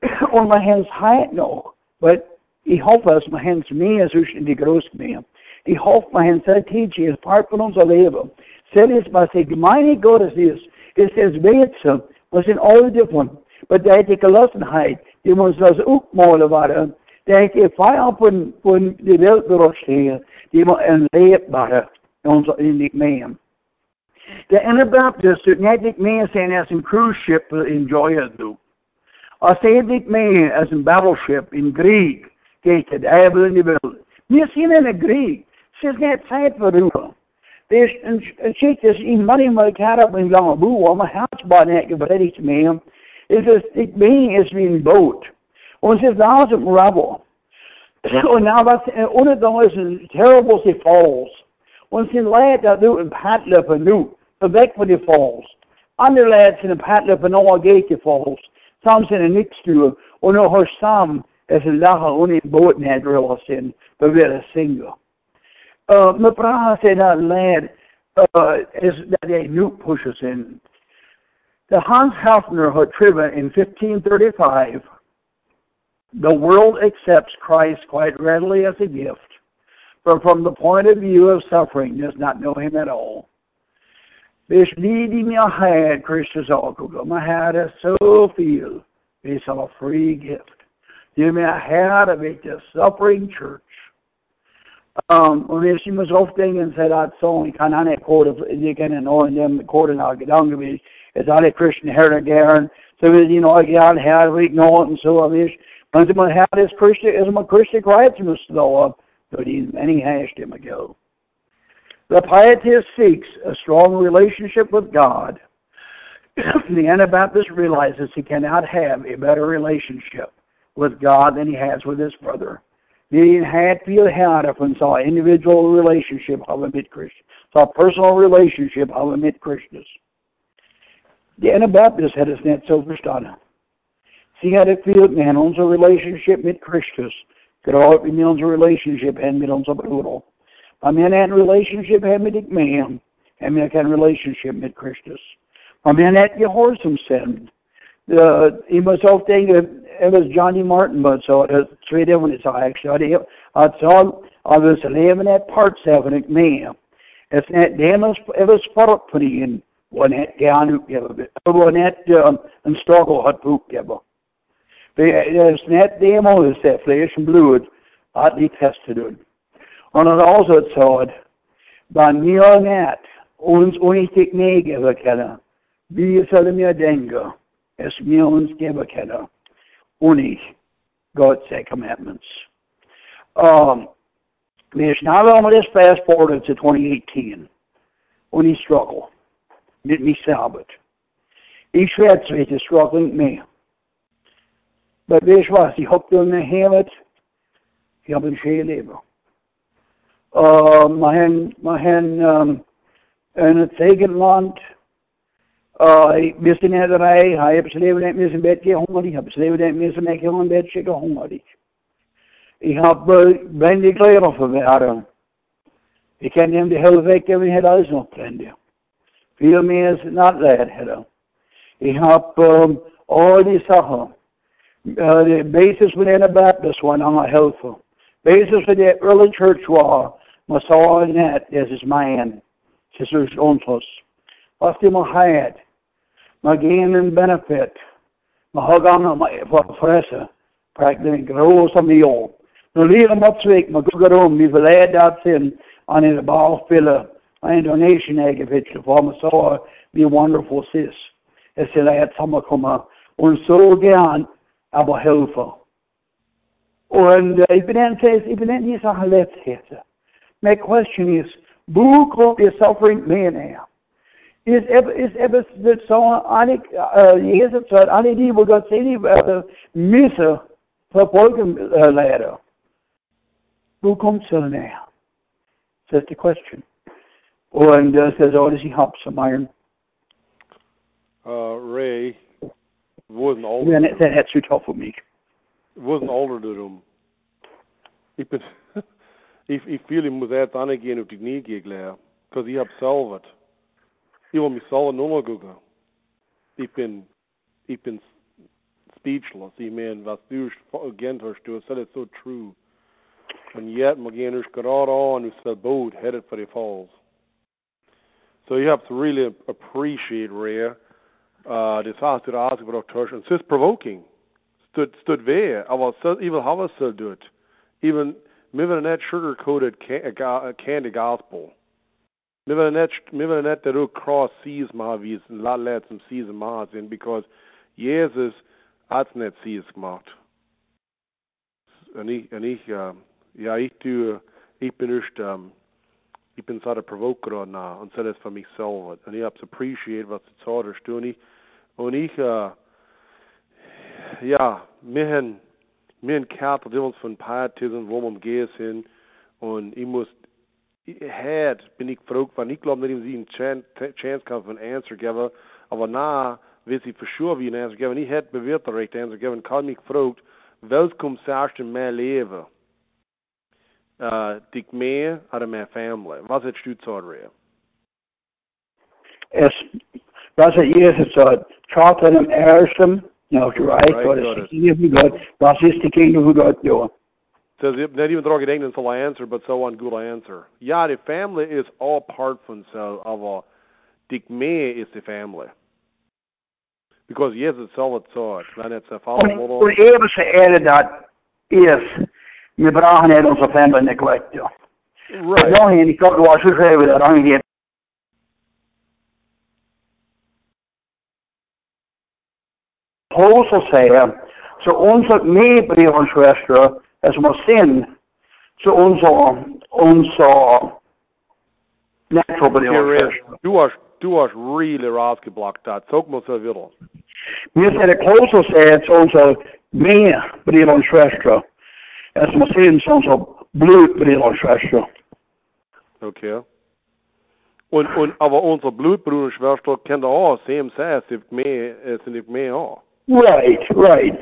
und 0.32 0.48
my 0.48 0.62
hands 0.62 0.86
height 0.92 1.32
noch, 1.32 1.74
but 2.00 2.38
ich 2.64 2.80
hoffe, 2.80 3.06
dass 3.06 3.26
mein 3.26 3.44
hands 3.44 3.68
mehr 3.72 4.06
ist, 4.06 4.14
in 4.14 4.46
die 4.46 4.54
Großgemeinde. 4.54 5.24
Ich 5.64 5.84
hoffe, 5.84 6.06
mein 6.12 6.40
hands 6.46 6.68
teaching 6.68 7.06
ist 7.06 7.20
part 7.22 7.48
von 7.48 7.60
unser 7.60 7.84
Leben. 7.84 8.30
Selbst 8.72 9.12
was 9.12 9.28
die 9.32 9.44
Gemeinde 9.44 9.96
Gottes 9.96 10.32
ist, 10.34 10.62
ist 10.94 11.16
das 11.16 11.32
Beste, 11.42 12.04
was 12.30 12.46
in 12.46 12.60
alle 12.60 12.92
different. 12.92 13.32
Aber 13.68 13.80
da 13.80 14.04
die 14.04 14.16
Gelassenheit, 14.16 15.00
die 15.24 15.34
muss 15.34 15.56
das 15.56 15.80
aufmalen 15.80 16.48
werden, 16.48 16.94
da 17.26 17.44
die 17.48 17.68
Feier 17.70 18.14
von, 18.18 18.54
von 18.62 18.96
der 18.98 19.18
Welt 19.18 19.48
berücksichtigen, 19.48 20.20
die 20.52 20.64
muss 20.64 20.78
ein 20.78 21.08
Lebbare 21.12 21.88
in 22.22 22.78
die 22.78 22.90
Gemeinde. 22.90 23.36
The 24.50 24.64
Anabaptists 24.64 25.44
did 25.44 25.60
nicht 25.60 25.98
mehr 25.98 26.28
sein 26.32 26.52
als 26.52 26.70
ein 26.70 26.82
cruise 26.82 27.18
ship 27.24 27.50
enjoyen 27.52 28.30
du. 28.38 28.56
Als 29.40 29.60
sie 29.60 29.82
nicht 29.82 30.08
mehr 30.08 30.56
als 30.56 30.70
battleship 30.72 31.52
in 31.52 31.74
Greek 31.74 32.30
Krieg 32.62 32.88
geht, 32.88 33.02
der 33.02 33.26
in 33.34 33.66
Welt. 33.66 33.80
Wir 34.28 34.48
sind 34.54 34.70
in 34.70 34.84
der 34.84 34.94
Krieg. 34.94 35.46
Es 35.82 35.90
ist 35.90 35.98
nicht 35.98 36.28
Zeit 36.28 36.56
für 36.56 36.72
Ruhe. 36.72 37.14
Dus 37.68 37.90
een, 38.02 38.24
een 38.36 38.54
ziekte 38.54 38.94
in 38.94 39.24
money 39.24 39.48
my 39.48 39.72
cat 39.72 39.98
up 40.04 40.16
in 40.16 40.30
lang 40.30 40.58
boe 40.58 40.88
om 40.88 41.00
een 41.00 41.06
huisbaan 41.06 41.66
net 41.66 41.86
gebredigd 41.88 42.38
mee 42.38 42.64
hem. 42.64 42.80
Is 43.26 43.44
het 43.44 43.68
ik 43.72 43.94
ben 43.94 44.30
is 44.30 44.52
wie 44.52 44.68
een 44.68 44.82
boot. 44.82 45.30
Alles 45.80 46.50
im 46.50 46.68
Rubble. 46.68 47.20
Und 48.02 48.44
now 48.44 48.64
was 48.64 48.80
ohne 49.08 49.36
da 49.36 49.62
ist 49.62 49.76
ein 49.76 50.08
terrible 50.08 50.60
sie 50.64 50.74
Und 51.94 52.10
sie 52.10 52.18
lädt 52.18 52.64
da 52.64 52.74
du 52.74 52.96
in 52.96 53.08
Patlippe 53.08 53.78
nu, 53.78 54.16
weg 54.40 54.74
von 54.74 54.88
die 54.88 54.98
falls. 54.98 55.46
Andere 55.96 56.28
lädt 56.28 56.64
in 56.64 56.76
Patlippe 56.76 57.30
noch 57.30 57.62
geht 57.62 57.88
die 57.88 57.96
falls. 57.96 58.40
Some 58.82 59.06
sind 59.06 59.32
nichts 59.32 59.56
tun. 59.62 59.96
Und 60.18 60.34
noch 60.34 60.50
hör 60.50 60.66
sam 60.80 61.22
es 61.46 61.62
ein 61.62 61.78
Lacher 61.78 62.12
und 62.12 62.30
in 62.30 62.50
Booten 62.50 62.84
hat 62.84 63.06
real 63.06 63.38
sind, 63.46 63.76
beweer 63.98 64.32
een 64.32 64.44
single. 64.52 64.92
Uh, 65.88 66.12
me 66.18 66.32
praten 66.32 66.88
ze 66.88 66.94
dat 66.96 67.18
leid 67.18 67.70
uh, 68.14 68.56
dat 69.06 69.30
hij 69.30 69.46
nu 69.46 69.68
pushes 69.68 70.20
in. 70.20 70.60
The 71.68 71.78
Hans 71.78 72.14
Hafner 72.14 72.72
had 72.72 72.92
triven 72.92 73.32
in 73.32 73.52
1535. 73.54 74.82
The 76.20 76.34
world 76.34 76.78
accepts 76.82 77.36
Christ 77.38 77.86
quite 77.86 78.20
readily 78.20 78.66
as 78.66 78.80
a 78.80 78.86
gift, 78.86 79.33
but 80.04 80.22
from 80.22 80.44
the 80.44 80.52
point 80.52 80.86
of 80.86 80.98
view 80.98 81.28
of 81.28 81.42
suffering 81.50 81.98
does 81.98 82.14
not 82.16 82.40
know 82.40 82.54
him 82.54 82.76
at 82.76 82.88
all. 82.88 83.28
Vi 84.48 84.64
de 84.74 85.22
mir 85.22 85.48
had 85.48 86.04
Christus 86.04 86.50
alkohol, 86.50 87.06
my 87.06 87.24
had 87.24 87.56
a 87.56 87.72
so 87.80 88.30
feel, 88.36 88.84
is 89.22 89.40
a 89.48 89.66
free 89.78 90.16
gift. 90.16 90.50
You 91.16 91.32
may 91.32 91.42
had 91.42 92.08
of 92.08 92.22
it 92.22 92.42
the 92.42 92.60
suffering 92.74 93.32
church. 93.38 93.62
Um, 95.08 95.48
when 95.48 95.62
hvis 95.62 95.86
vi 95.86 95.92
måste 95.92 96.14
ofta 96.14 96.44
ingen 96.44 96.72
säga 96.72 96.96
att 96.96 97.18
sån 97.20 97.52
kan 97.52 97.72
han 97.72 97.88
är 97.88 97.96
kod 97.96 98.26
det 98.50 98.74
kan 98.74 98.92
en 98.92 99.08
och 99.08 99.32
dem 99.32 99.66
koden 99.66 99.98
har 99.98 100.16
gedanke 100.16 100.56
vi 100.56 100.80
är 101.14 101.30
alle 101.30 101.52
Christian 101.52 102.68
så 103.00 103.08
vi 103.08 103.18
you 103.18 103.40
know 103.40 103.70
jag 103.70 103.96
här 103.96 104.30
vi 104.30 104.48
know 104.48 104.82
and 104.82 104.98
so 104.98 105.18
of 105.18 105.34
is 105.34 105.50
men 105.92 106.06
det 106.06 106.16
man 106.16 106.30
har 106.30 106.46
this 106.56 106.78
Christian 106.78 107.14
is 107.14 107.34
man 107.34 107.46
Christian 107.46 107.82
know 108.46 108.94
of 109.34 109.38
so 109.38 109.44
these 109.44 109.68
many 109.72 110.00
hashed 110.00 110.38
him 110.38 110.52
ago 110.52 110.96
the 112.08 112.20
pietist 112.20 112.86
seeks 112.96 113.28
a 113.46 113.54
strong 113.62 113.94
relationship 113.94 114.72
with 114.72 114.92
God 114.92 115.38
the 116.36 116.88
Anabaptist 116.88 117.50
realizes 117.50 118.10
he 118.14 118.22
cannot 118.22 118.66
have 118.66 119.04
a 119.06 119.16
better 119.16 119.46
relationship 119.46 120.32
with 120.76 121.00
God 121.00 121.36
than 121.36 121.46
he 121.46 121.54
has 121.54 121.84
with 121.84 121.98
his 121.98 122.14
brother 122.22 122.60
happy 123.44 123.96
här 124.10 124.52
från 124.52 124.74
så 124.74 124.98
individual 124.98 125.76
relationship 125.76 126.40
vi 126.48 126.56
med 126.56 126.90
Kristus. 126.90 127.26
Så 127.52 127.66
personal 127.66 128.18
relationship 128.18 128.88
vi 128.88 129.16
med 129.16 129.40
Kristus. 129.40 129.86
The 131.42 131.54
Anabaptists 131.54 132.16
hade 132.16 132.36
det 132.36 132.60
så 132.66 132.82
förstått. 132.82 133.24
Sie 134.40 134.58
hade 134.58 134.72
feeling 134.72 135.14
med 135.14 135.36
unser 135.36 135.62
relationship 135.62 136.44
med 136.44 136.60
Kristus. 136.60 137.14
Gerade 137.64 138.08
in 138.08 138.24
unser 138.24 138.46
relationship 138.46 139.18
haben 139.18 139.38
mit 139.38 139.50
unser 139.50 139.74
Bruder. 139.74 140.22
Om 140.80 140.98
jag 140.98 141.10
har 141.10 141.24
en 141.24 141.34
relationship 141.34 142.02
med 142.02 142.32
dig 142.32 142.44
med 142.48 142.66
him, 142.66 143.00
har 143.40 143.50
jag 143.50 143.74
en 143.74 143.92
relationship 143.92 144.54
med 144.54 144.74
Kristus. 144.76 145.36
Om 145.82 145.98
jag 145.98 146.12
har 146.12 146.38
gehör 146.38 146.74
som 146.74 146.96
sänd, 146.98 147.48
i 148.68 148.80
måste 148.80 149.10
ofta 149.10 149.32
it 150.00 150.12
was 150.12 150.26
John 150.26 150.54
D. 150.54 150.62
Martin, 150.62 151.02
but 151.02 151.22
so 151.24 151.44
it 151.44 151.50
was 151.50 151.66
three 151.88 152.04
different. 152.04 152.42
So 152.42 152.50
actually, 152.50 153.14
I 153.54 153.68
saw 153.80 154.22
I 154.44 154.58
was 154.58 154.78
living 154.84 155.28
at 155.28 155.48
part 155.48 155.78
seven 155.84 156.14
at 156.14 156.28
me. 156.28 156.66
It's 157.30 157.50
net 157.50 157.76
demas 157.78 158.16
it 158.38 158.46
was 158.46 158.60
på 158.74 159.18
in 159.18 159.62
var 159.90 160.08
net 160.08 160.34
gärna. 160.40 160.78
Det 161.44 161.52
var 161.52 161.70
net 161.70 161.94
en 162.64 162.74
struggle 162.74 163.28
att 163.28 163.40
uppgiva. 163.44 163.82
Det 163.84 164.13
är 165.02 165.70
net 165.70 166.00
demo 166.00 166.50
is 166.50 166.56
det 166.62 166.84
flesh 166.84 167.18
and 167.18 167.26
blood 167.26 167.66
att 168.12 168.36
de 168.36 168.48
testade. 168.48 169.14
Och 169.80 170.04
det 170.04 170.24
också 170.24 170.68
så 170.74 171.06
by 171.88 172.12
mer 172.12 172.60
net 172.60 173.00
uns 173.38 173.76
unitik 173.76 174.32
negeva 174.32 174.94
känna. 174.94 175.38
Vi 175.88 176.26
skulle 176.26 176.52
mer 176.52 176.74
denga. 176.74 177.32
Es 177.76 178.00
mir 178.00 178.24
uns 178.24 178.60
geba 178.60 178.84
känna 178.84 179.28
only 180.00 180.40
God's 181.16 181.68
commandments. 181.68 182.24
Um, 183.36 183.88
now 184.74 185.22
I'm 185.28 185.42
going 185.42 185.62
to 185.62 185.70
fast 185.72 186.00
forward 186.06 186.44
to 186.46 186.54
2018. 186.54 187.48
Only 188.32 188.58
struggle. 188.64 189.10
Did 189.86 190.00
me 190.00 190.16
salvage. 190.26 190.66
Ich 191.72 191.90
werde 191.98 192.24
zwar 192.26 192.58
struggling 192.60 193.16
mehr. 193.16 193.42
Aber 193.42 193.53
weißt 195.06 195.48
du 195.48 195.52
was? 195.52 195.78
Ich 195.78 195.90
hab 195.90 196.10
in 196.12 196.30
der 196.30 196.42
Heimat, 196.42 196.90
ich 198.04 198.14
hab 198.14 198.24
ein 198.24 198.36
schönes 198.36 198.66
Leben. 198.66 198.92
Uh, 200.34 200.88
wir 200.88 201.12
haben, 201.12 201.54
wir 201.58 201.78
haben 201.78 202.24
um, 202.24 202.64
in 203.34 203.42
einem 203.42 203.70
Zegenland, 203.76 204.58
Uh, 205.80 206.14
hvis 206.38 206.58
det 206.58 206.74
er 206.74 207.00
rei, 207.00 207.36
har 207.36 207.50
jeg 207.50 207.64
beslevet 207.64 208.02
den 208.02 208.16
med 208.16 208.30
sin 208.30 208.42
bed, 208.42 208.56
jeg 208.64 208.76
hungrig, 208.76 209.14
har 209.14 209.20
beslevet 209.20 209.58
den 209.58 209.78
med 209.78 209.92
sin 209.92 210.08
ikke 210.08 210.30
hun 210.30 210.48
bed, 210.48 210.64
jeg 210.74 210.84
hungrig. 210.84 211.42
Jeg 212.62 212.76
har 212.76 213.04
veldig 213.58 213.94
glede 213.94 214.32
for 214.36 214.46
verden. 214.46 215.02
Jeg 216.20 216.32
kan 216.32 216.50
nemlig 216.50 216.80
hele 216.80 217.04
vekk, 217.04 217.28
jeg 217.28 217.40
vil 217.40 217.52
hele 217.52 217.78
eisen 217.78 217.94
opprendig. 217.94 218.52
Fire 219.38 219.62
med 219.62 219.98
nattlært 220.04 220.70
her. 220.70 221.02
Jeg 221.80 221.94
har 221.94 222.32
um, 222.36 222.78
alle 223.08 223.44
de 223.44 223.60
saker. 223.66 224.10
Uh, 224.86 225.24
the 225.24 225.42
basis 225.50 225.90
for 225.94 226.04
the 226.04 226.12
Anabaptist 226.12 226.82
one 226.82 227.00
I'm 227.00 227.16
a 227.16 227.26
helpful. 227.26 227.82
Basis 228.22 228.64
for 228.66 228.74
the 228.74 228.92
early 229.00 229.30
church 229.36 229.62
war, 229.66 230.14
Messiah 230.46 231.06
net, 231.06 231.46
this 231.50 231.68
is 231.70 231.80
man. 231.86 232.42
Jesus 232.98 233.30
ontos. 233.38 233.80
Was 234.60 234.76
die 234.82 234.90
Mahat. 234.90 235.56
Magain 236.44 236.98
and 236.98 237.14
benefit. 237.14 237.72
Mahagana 238.54 239.16
fresse. 239.80 240.28
Praktiken 240.76 241.26
grå 241.26 241.68
som 241.68 241.90
i 241.90 242.02
år. 242.02 242.30
Nu 242.74 242.84
lider 242.84 243.14
motsvik, 243.14 243.70
man 243.70 243.82
går 243.82 244.12
om, 244.12 244.38
vi 244.38 244.46
vill 244.46 244.66
äda 244.66 245.16
sin, 245.22 245.58
on 245.86 246.04
in 246.04 246.16
the 246.16 246.22
ball 246.22 246.66
filler, 246.68 247.06
en 247.42 247.64
donation 247.64 248.18
äger 248.18 248.46
pitcher 248.46 248.82
för 248.82 249.02
man 249.02 249.14
så 249.14 249.66
be 249.92 250.04
wonderful 250.04 250.64
sis. 250.72 250.94
Jag 251.54 251.68
ser 251.68 252.02
att 252.02 252.14
samma 252.14 252.40
kommer, 252.40 252.80
och 253.16 253.38
så 253.46 253.80
gärna 253.82 254.26
aber 254.74 254.98
helfen. 254.98 255.52
Und 256.88 257.38
äh, 257.38 257.54
ich 257.56 257.66
bin 257.66 257.76
says, 258.00 258.22
ich 258.26 258.36
bin 258.36 258.48
in 258.48 258.64
dieser 258.64 259.06
Letzte. 259.06 259.82
My 260.42 260.56
question 260.56 261.20
is, 261.20 261.26
wo 261.66 262.06
kommt 262.06 262.38
der 262.38 262.52
Suffering 262.52 263.06
man 263.06 263.34
her? 263.34 263.66
Is 264.46 264.62
is 264.64 265.14
etwas 265.16 265.46
so 265.88 266.22
einig, 266.28 266.60
äh, 266.72 267.16
Jesus 267.18 267.66
sagt, 267.70 267.88
alle 267.88 268.14
die, 268.14 268.34
wo 268.34 268.44
Gott 268.44 268.68
sie 268.68 268.94
äh, 268.94 269.42
müssen 269.72 270.38
verfolgen 270.90 271.56
äh, 271.72 271.90
leider. 271.90 272.38
Wo 273.80 273.96
kommt 273.96 274.22
sie 274.28 274.50
her? 274.50 274.86
That's 275.90 276.06
the 276.08 276.14
question. 276.14 276.62
Und 277.50 277.96
uh, 277.96 278.10
says, 278.18 278.34
oh, 278.34 278.50
does 278.50 278.60
he 278.60 278.68
help 278.68 278.94
some 279.04 279.18
iron? 279.18 279.48
Uh, 281.24 281.54
Ray, 281.54 282.16
wasn't 283.06 283.44
older. 283.44 283.72
Ja, 283.72 283.88
dat, 283.88 284.14
dat 284.14 284.28
zu 284.28 284.40
tough 284.40 284.64
for 284.64 284.76
me. 284.76 284.86
It 284.86 285.82
wasn't 285.82 286.10
older 286.10 286.40
than 286.40 286.54
him. 286.54 286.82
Ik 288.14 288.28
ben, 288.28 288.42
ik, 289.46 289.64
ik 289.64 289.80
viel 289.86 290.10
moet 290.10 290.30
uit 290.30 290.54
aangehen 290.54 290.98
op 290.98 291.08
die 291.08 291.18
knie 291.18 291.42
gegleden. 291.44 291.98
Because 292.28 292.50
ik 292.50 292.56
heb 292.56 292.70
zelf 292.78 293.12
het. 293.12 293.24
Ik 294.30 294.40
wil 294.40 294.50
mezelf 294.50 294.92
nog 294.92 295.08
nog 295.08 295.24
gucken. 295.24 295.56
Ik 296.54 296.72
ben, 296.72 297.08
ik 297.64 297.82
ben 297.82 298.00
speechless. 298.96 299.56
Ik 299.56 299.72
meen, 299.72 300.02
wat 300.02 300.20
du 300.28 300.50
again 300.72 301.20
hast, 301.20 301.44
du 301.44 301.60
said 301.66 301.78
it 301.78 301.88
so 301.92 302.06
true. 302.22 302.54
And 303.54 303.72
yet, 303.72 303.96
got 304.52 304.66
out 304.66 304.88
on 304.88 305.22
who 305.22 305.32
said 305.42 305.62
boat 305.62 305.92
headed 305.92 306.24
for 306.28 306.36
the 306.36 306.46
falls. 306.46 306.90
So 308.48 308.56
you 308.56 308.68
have 308.68 308.86
to 308.88 308.94
really 308.94 309.34
appreciate 309.46 310.30
Ray. 310.30 310.74
Uh, 311.48 311.82
det 311.82 311.94
for 311.98 312.82
Dr. 312.82 313.14
And 313.14 313.22
sis 313.28 313.42
provoking. 313.48 314.02
Stood 314.72 314.94
stood. 315.02 315.20
I 315.28 315.74
was 315.74 315.94
so 316.02 316.16
even 316.20 316.42
how 316.42 316.56
was 316.56 316.70
so 316.78 316.90
do 316.90 317.10
it. 317.10 317.22
Even 317.82 318.14
maybe 318.54 318.80
net 318.80 319.00
sugar 319.10 319.34
coated 319.34 319.76
candy 319.78 320.90
gospel. 320.90 321.52
Maybe 322.46 322.70
net 322.70 322.90
maybe 323.12 323.42
net 323.42 323.62
der 323.62 323.86
cross 323.88 324.30
sees 324.42 324.68
ma 324.72 324.96
wie 324.96 325.16
es 325.16 325.20
lot 325.28 325.60
let 325.60 325.82
some 325.88 326.00
sees 326.08 326.24
ma 326.32 326.64
in 326.72 326.88
because 326.88 327.24
Jesus 327.76 328.32
hat's 328.88 329.10
net 329.14 329.34
sees 329.44 329.64
gemacht. 329.74 330.08
En 331.94 332.08
ik 332.08 332.30
en 332.30 332.44
ik 332.44 332.66
uh, 332.66 332.90
ja 333.32 333.54
ik 333.54 333.72
doe 333.78 334.20
ik 334.58 334.76
ben 334.76 334.96
echt 334.96 335.18
um, 335.18 335.52
ik 336.34 336.44
ben 336.44 336.60
zat 336.62 336.84
provoker 336.84 337.46
na 337.46 337.78
en 337.80 337.90
zet 337.94 338.04
het 338.04 338.16
voor 338.20 338.32
mezelf 338.32 338.96
en 339.04 339.14
ik 339.14 339.22
heb 339.22 339.36
appreciate 339.42 340.06
wat 340.06 340.22
ze 340.24 340.32
zouden 340.44 340.76
doen 340.82 341.16
und 341.76 341.94
ich, 341.94 342.16
äh, 342.18 342.50
ja, 344.22 344.66
wir 344.82 345.08
haben, 345.08 345.40
wir 346.02 346.16
haben 346.16 346.28
Kerl, 346.28 346.60
die 346.70 346.78
uns 346.78 346.96
von 346.96 347.16
Pietism, 347.16 347.88
wo 347.88 348.00
man 348.00 348.20
geht 348.20 348.50
hin, 348.56 348.84
und 349.40 349.76
ich 349.76 349.86
muss, 349.86 350.08
ich 350.86 351.00
hätte, 351.00 351.64
bin 351.76 351.88
ich 351.88 352.00
verrückt, 352.06 352.32
weil 352.36 352.50
ich 352.50 352.60
glaube 352.60 352.88
dass 352.88 353.04
ich 353.04 353.14
eine 353.14 353.94
Chance 353.94 354.24
kann 354.24 354.44
von 354.44 354.58
Answer 354.58 354.96
geben, 354.96 355.30
aber 355.70 355.86
na, 355.86 356.38
weiß 356.66 356.80
ich 356.84 356.96
für 356.96 357.06
sure, 357.18 357.38
wie 357.38 357.48
ein 357.48 357.54
Answer 357.54 357.76
geben, 357.76 357.96
ich 357.96 358.08
hätte 358.08 358.32
bewirrt, 358.32 358.66
der 358.66 358.74
rechte 358.74 359.02
Answer 359.02 359.18
geben, 359.18 359.42
kann 359.42 359.66
mich 359.66 359.78
verrückt, 359.80 360.22
welches 360.62 360.96
kommt 360.98 361.20
zuerst 361.24 361.58
in 361.58 361.72
mein 361.72 361.94
Leben? 361.94 362.46
Uh, 364.00 364.40
dich 364.52 364.70
mehr 364.72 365.20
oder 365.32 365.46
mehr 365.46 365.68
Family? 365.68 366.20
Was 366.26 366.42
hättest 366.42 366.66
du 366.66 366.76
zu 366.78 366.90
sagen? 366.90 367.30
Es, 369.30 369.52
was 370.36 370.54
er 370.56 370.64
Jesus 370.64 371.12
sagt, 371.14 371.52
Tottenham 371.74 372.26
Ersham, 372.26 373.02
no, 373.30 373.50
right, 373.50 373.86
got 373.86 374.36
the 374.36 374.46
kingdom 374.48 374.84
of 374.84 374.94
God, 374.94 375.20
was 375.40 375.56
is 375.62 375.82
the 375.82 375.90
kingdom 375.90 376.28
of 376.28 376.36
God 376.36 376.62
doing? 376.62 376.88
Says 377.60 377.74
nicht 377.76 378.10
even 378.10 378.24
drauf 378.24 378.40
gedenken 378.40 378.72
soll 378.74 378.90
er 378.90 379.06
answer, 379.06 379.26
but 379.26 379.42
so 379.46 379.56
one 379.56 379.76
good 379.76 379.94
answer. 379.94 380.46
Ja, 380.60 380.86
die 380.86 380.96
family 381.06 381.44
is 381.44 381.66
all 381.78 382.00
part 382.00 382.38
von 382.46 382.64
so, 382.72 383.00
aber 383.04 383.44
dich 384.10 384.28
mehr 384.28 384.74
ist 384.76 384.94
die 384.94 385.00
family. 385.00 385.48
Because 387.06 387.34
Jesus 387.34 387.70
selber 387.74 388.02
sagt, 388.14 388.56
wenn 388.56 388.72
jetzt 388.72 388.90
der 388.90 389.00
Vater 389.00 389.24
Und, 389.24 389.38
oder 389.38 389.54
und 389.54 389.78
eben 389.78 390.08
så 390.08 390.20
det 390.20 390.64
dat, 390.64 390.86
is, 391.50 392.08
vi 392.56 392.70
brauchen 392.70 393.10
nicht 393.10 393.24
unsere 393.24 393.48
Family 393.50 393.82
neglect, 393.82 394.34
right. 394.34 395.54
Jag 395.54 395.62
har 395.62 395.70
inte 395.70 395.92
klart 395.92 396.18
vad 396.18 396.40
så 396.40 396.56
säger 396.56 396.76
vi 396.76 396.86
det, 396.86 397.04
han 397.04 397.42
Paulus 403.14 403.70
säger, 403.70 404.10
så 404.64 404.70
unser 404.94 405.24
medbröder 405.24 405.98
och 405.98 406.06
systrar 406.06 406.74
är 407.00 407.12
som 407.12 407.24
har 407.24 407.42
sin, 407.46 407.84
så 408.62 408.70
unser, 408.70 409.44
unser 409.70 410.70
natural 412.08 412.50
bröder 412.50 412.80
och 412.80 412.86
Here 412.86 412.96
is, 412.96 413.02
systrar. 413.02 413.38
du 413.42 413.50
hast 413.50 413.74
du 413.98 414.08
hast 414.10 414.34
really 414.34 414.88
rausgeblockt 414.88 415.64
dat. 415.64 415.84
Sag 415.90 416.08
mal 416.08 416.22
so 416.26 416.38
wieder. 416.38 416.68
Vi 417.52 417.70
säger 417.70 417.94
Paulus 417.94 418.46
säger, 418.46 418.86
så 418.86 418.94
unser 418.94 419.36
medbröder 419.70 420.74
och 420.74 420.84
systrar 420.84 421.42
är 422.14 422.26
som 422.26 422.40
har 422.40 422.48
sin, 422.48 422.80
så 422.80 422.92
unser 422.92 423.26
blodbröder 423.52 424.26
och 424.26 424.36
systrar. 424.36 424.90
Okay. 426.00 426.40
Und, 427.70 427.96
und, 427.96 428.14
aber 428.18 428.42
unsere 428.42 428.72
Blutbruder 428.72 429.24
und 429.24 429.32
Schwester 429.32 429.76
kennen 429.84 430.04
auch 430.04 430.38
same 430.46 430.70
size, 430.76 431.02
if 431.10 431.30
mehr, 431.30 431.74
sind 432.04 432.14
nicht 432.14 432.28
mehr 432.28 432.54
auch. 432.54 432.83
Right, 433.06 433.60
right. 433.70 434.18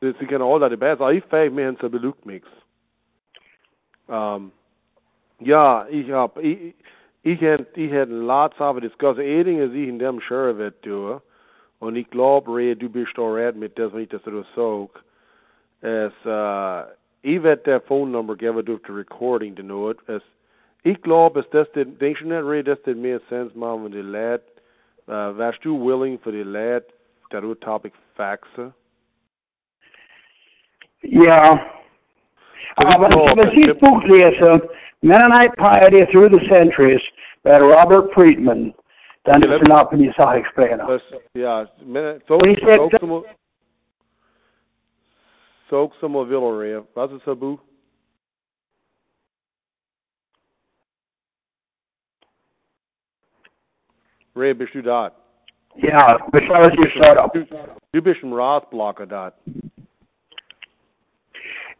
Sie 0.00 0.26
kennen 0.26 0.42
alle 0.42 0.68
die 0.68 0.76
Beste. 0.76 1.12
Ich 1.12 1.24
fähig 1.24 1.52
mir 1.52 1.66
hin 1.66 1.78
zu 1.78 1.88
Belugmix. 1.88 2.46
Um, 4.06 4.52
ja, 5.40 5.86
ich 5.88 6.10
hab, 6.10 6.36
ich, 6.38 6.74
ich 7.22 7.40
hätte, 7.40 7.80
ich 7.80 7.92
lots 8.08 8.60
of 8.60 8.80
discuss. 8.80 9.18
Eating 9.18 9.60
ist 9.60 9.72
ich 9.72 9.88
in 9.88 9.98
dem 9.98 10.20
wird 10.28 10.82
tun. 10.82 11.20
Und 11.78 11.96
ich 11.96 12.10
glaube, 12.10 12.76
du 12.76 12.88
bist 12.88 13.18
auch 13.18 13.34
red 13.34 13.56
mit 13.56 13.78
das, 13.78 13.92
wenn 13.92 14.02
ich 14.02 14.08
das 14.08 14.22
so 14.24 14.44
sag. 14.54 15.02
Es, 15.80 16.12
äh, 16.24 16.82
ich 17.22 17.42
werde 17.42 17.62
der 17.62 17.80
Phone 17.82 18.10
Number 18.10 18.36
geben 18.36 18.64
durch 18.64 18.82
die 18.82 18.92
Recording, 18.92 19.54
to 19.54 19.62
know. 19.62 19.90
Es, 20.06 20.22
ich 20.82 21.00
glaube, 21.02 21.40
es 21.40 21.50
das 21.50 21.70
den, 21.72 21.98
denkst 21.98 22.20
du 22.20 22.28
nicht, 22.28 22.44
Ray, 22.44 22.62
das 22.62 22.80
den 22.82 23.00
mehr 23.00 23.20
Sense 23.28 23.56
machen, 23.56 23.84
wenn 23.84 23.92
die 23.92 24.02
Lad, 24.02 24.42
äh, 25.06 25.38
wärst 25.38 25.64
du 25.64 25.78
willing 25.78 26.18
für 26.18 26.32
die 26.32 26.42
Lad, 26.42 26.84
der 27.32 27.42
Topic 27.60 27.94
Ja. 31.02 31.66
Aber 32.76 33.10
So, 33.12 33.36
wenn 33.36 33.50
Sie 33.50 33.66
das 33.68 33.78
Buch 33.78 34.02
lesen, 34.04 34.62
Mennonite 35.02 35.54
Piety 35.56 36.06
Through 36.10 36.38
the 36.38 36.46
Centuries, 36.48 37.02
bei 37.42 37.60
Robert 37.60 38.12
Friedmann, 38.14 38.74
dann 39.24 39.42
Ja, 39.42 39.54
ist 39.54 39.62
es 39.62 39.68
noch 39.68 39.90
die 39.90 40.12
Sache 40.16 40.44
später. 40.50 40.78
Das, 40.78 41.02
ja, 41.34 41.68
men, 41.84 42.20
so, 42.26 42.34
Und 42.34 42.46
ich 42.46 42.64
sag, 42.64 42.78
so, 42.78 42.90
so, 43.00 43.24
so, 45.70 45.92
so, 46.00 46.08
mal 46.08 46.28
Villeray. 46.28 46.82
Was 46.94 47.12
ist 47.12 47.26
das 54.96 55.23
Ja, 55.76 56.18
bevor 56.30 56.70
Sie 56.70 56.90
starten. 56.90 57.48
Du, 57.92 58.02
bist 58.02 58.22
im 58.22 58.32
Ratsblocker 58.32 59.06
da. 59.06 59.32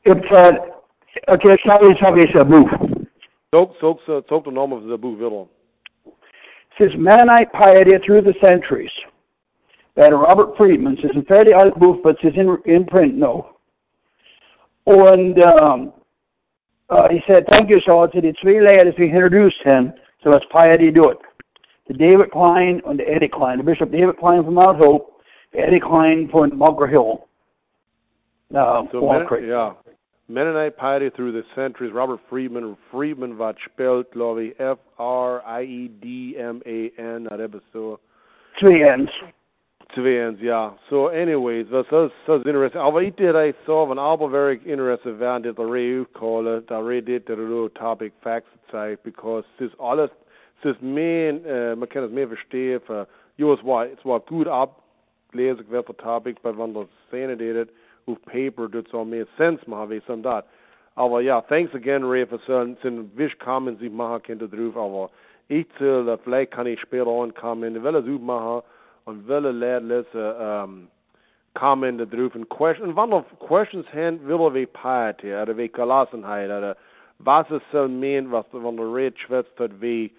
It's 0.05 0.31
uh, 0.31 0.53
okay, 1.29 1.57
sage 1.65 2.25
ich 2.25 2.37
ein 2.37 2.49
Buch. 2.49 2.71
So, 3.53 3.75
so, 3.81 4.01
so, 4.07 4.23
so, 4.29 4.41
der 4.41 4.53
Name 4.53 4.77
von 4.77 4.89
dem 4.89 5.01
Buch 5.01 5.17
Villel. 5.19 5.49
It 6.07 6.13
says 6.79 6.99
Mennonite 6.99 7.53
Piety 7.53 7.99
Through 8.05 8.25
the 8.25 8.35
Centuries. 8.41 8.93
bij 9.95 10.11
Robert 10.11 10.57
Friedmann. 10.57 10.97
Is 10.97 11.15
een 11.15 11.25
fairly 11.25 11.53
oud 11.53 11.75
boek, 11.75 12.03
but 12.03 12.23
is 12.23 12.35
in, 12.35 12.59
in 12.63 12.85
print 12.85 13.17
now. 13.17 13.47
And 14.87 15.39
um, 15.39 15.93
uh, 16.91 17.09
he 17.09 17.21
said, 17.27 17.47
thank 17.51 17.71
you, 17.71 17.81
so 17.81 18.07
to 18.07 18.21
the 18.21 18.33
twee 18.43 18.61
leiders 18.61 18.95
we 18.99 19.09
introduced 19.09 19.63
him, 19.63 19.93
so 20.23 20.31
let's 20.31 20.45
piety 20.51 20.91
do 20.91 21.11
it. 21.11 21.19
The 21.87 21.95
David 21.95 22.31
Klein 22.31 22.81
and 22.87 22.99
the 22.99 23.05
Eddie 23.09 23.29
Klein. 23.29 23.59
The 23.59 23.65
Bishop 23.65 23.91
David 23.91 24.17
Klein 24.19 24.43
from 24.45 24.55
Mount 24.55 24.79
Hope, 24.79 25.21
Eddie 25.53 25.81
Klein 25.81 26.29
from 26.31 26.59
Bunker 26.59 26.87
Hill. 26.87 27.27
Uh, 28.55 28.83
So 28.93 29.01
Wall 29.03 29.19
Men- 29.19 29.27
Creek. 29.27 29.45
ja. 29.49 29.75
Mennonite 30.29 30.77
piety 30.79 31.11
through 31.11 31.33
the 31.33 31.45
centuries. 31.55 31.93
Robert 31.93 32.19
Friedmann. 32.31 32.77
Friedmann 32.91 33.37
wat 33.37 33.57
spelt, 33.59 34.11
glaube 34.13 34.43
ich, 34.45 34.55
F-R-I-E-D-M-A-N. 35.95 37.23
Dat 37.29 37.39
hebben 37.39 37.63
zo 37.73 37.99
Twee 38.55 38.85
ends. 38.85 39.23
twee 39.87 40.21
eens, 40.27 40.41
ja. 40.41 40.73
So 40.89 41.09
anyways, 41.09 41.69
dat 41.69 41.85
is, 41.93 42.11
dat 42.25 42.47
interesting. 42.47 42.83
Aber 42.83 43.03
ik 43.03 43.17
deed 43.17 43.33
hij 43.33 43.55
zo 43.67 43.85
van 43.87 43.99
Albert 43.99 44.31
very 44.31 44.61
interested 44.65 45.19
waren 45.19 45.43
dit 45.43 45.57
de 45.57 45.67
reu 45.71 46.05
callen, 46.13 46.63
dat 46.67 46.87
reu 46.87 47.03
dit 47.03 47.27
de 47.27 47.35
reu 47.35 47.69
topic 47.73 48.13
facts 48.21 48.49
zeigt, 48.71 49.03
because 49.03 49.45
ist 49.59 49.79
alles, 49.79 50.11
es 50.61 50.71
ist 50.71 50.83
mehr, 50.83 51.35
äh, 51.45 51.77
man 51.77 51.89
kann 51.89 52.05
es 52.05 52.11
mehr 52.11 52.29
verstehen, 52.29 52.81
für, 52.81 53.07
jo, 53.37 53.55
es 53.55 53.65
war, 53.65 53.87
es 53.87 54.05
war 54.05 54.21
gut 54.21 54.47
ablesen, 54.47 55.65
wer 55.69 55.83
der 55.83 55.97
topic, 55.97 56.41
bei 56.43 56.57
wenn 56.57 56.75
das 56.75 56.89
Szene 57.09 57.67
auf 58.07 58.23
paper, 58.27 58.69
das 58.69 58.85
soll 58.91 59.05
mehr 59.05 59.27
sense 59.37 59.69
machen, 59.69 59.91
wie 59.91 60.01
som 60.07 60.23
dat. 60.23 60.47
Aber 60.97 61.21
ja, 61.21 61.41
thanks 61.41 61.75
again, 61.75 62.05
Ray, 62.05 62.27
für 62.27 62.39
so, 62.47 62.65
sind 62.83 63.17
wisch 63.17 63.37
Comments, 63.39 63.83
ich 63.83 63.91
machen 63.91 64.23
könnte 64.23 64.49
drauf, 64.49 64.77
aber 64.77 65.11
ich 65.49 65.67
zähle, 65.79 66.19
vielleicht 66.19 66.53
kann 66.53 66.67
ich 66.67 66.81
später 66.81 67.09
ankommen, 67.09 67.83
will 67.83 67.97
es 67.97 68.21
machen, 68.21 68.63
und 69.05 69.29
leer 69.29 69.81
lezen 69.81 70.33
um, 70.41 70.89
commenten 71.55 72.11
erop 72.13 72.35
en 72.35 72.49
question, 72.49 72.89
en 72.89 72.97
wanneer 72.97 73.25
questions 73.39 73.87
hen 73.93 74.19
willen 74.27 74.55
we 74.55 74.67
piety, 74.67 75.33
oder 75.35 75.57
we 75.57 75.69
Gelassenheit, 75.69 76.51
oder 76.51 76.77
was 77.19 77.47
es 77.51 77.63
so 77.71 77.87
mean, 77.87 78.31
was 78.31 78.45
van 78.51 78.77
de 78.77 78.85
red 78.85 79.19
schwätzt, 79.19 79.59
we, 79.81 80.11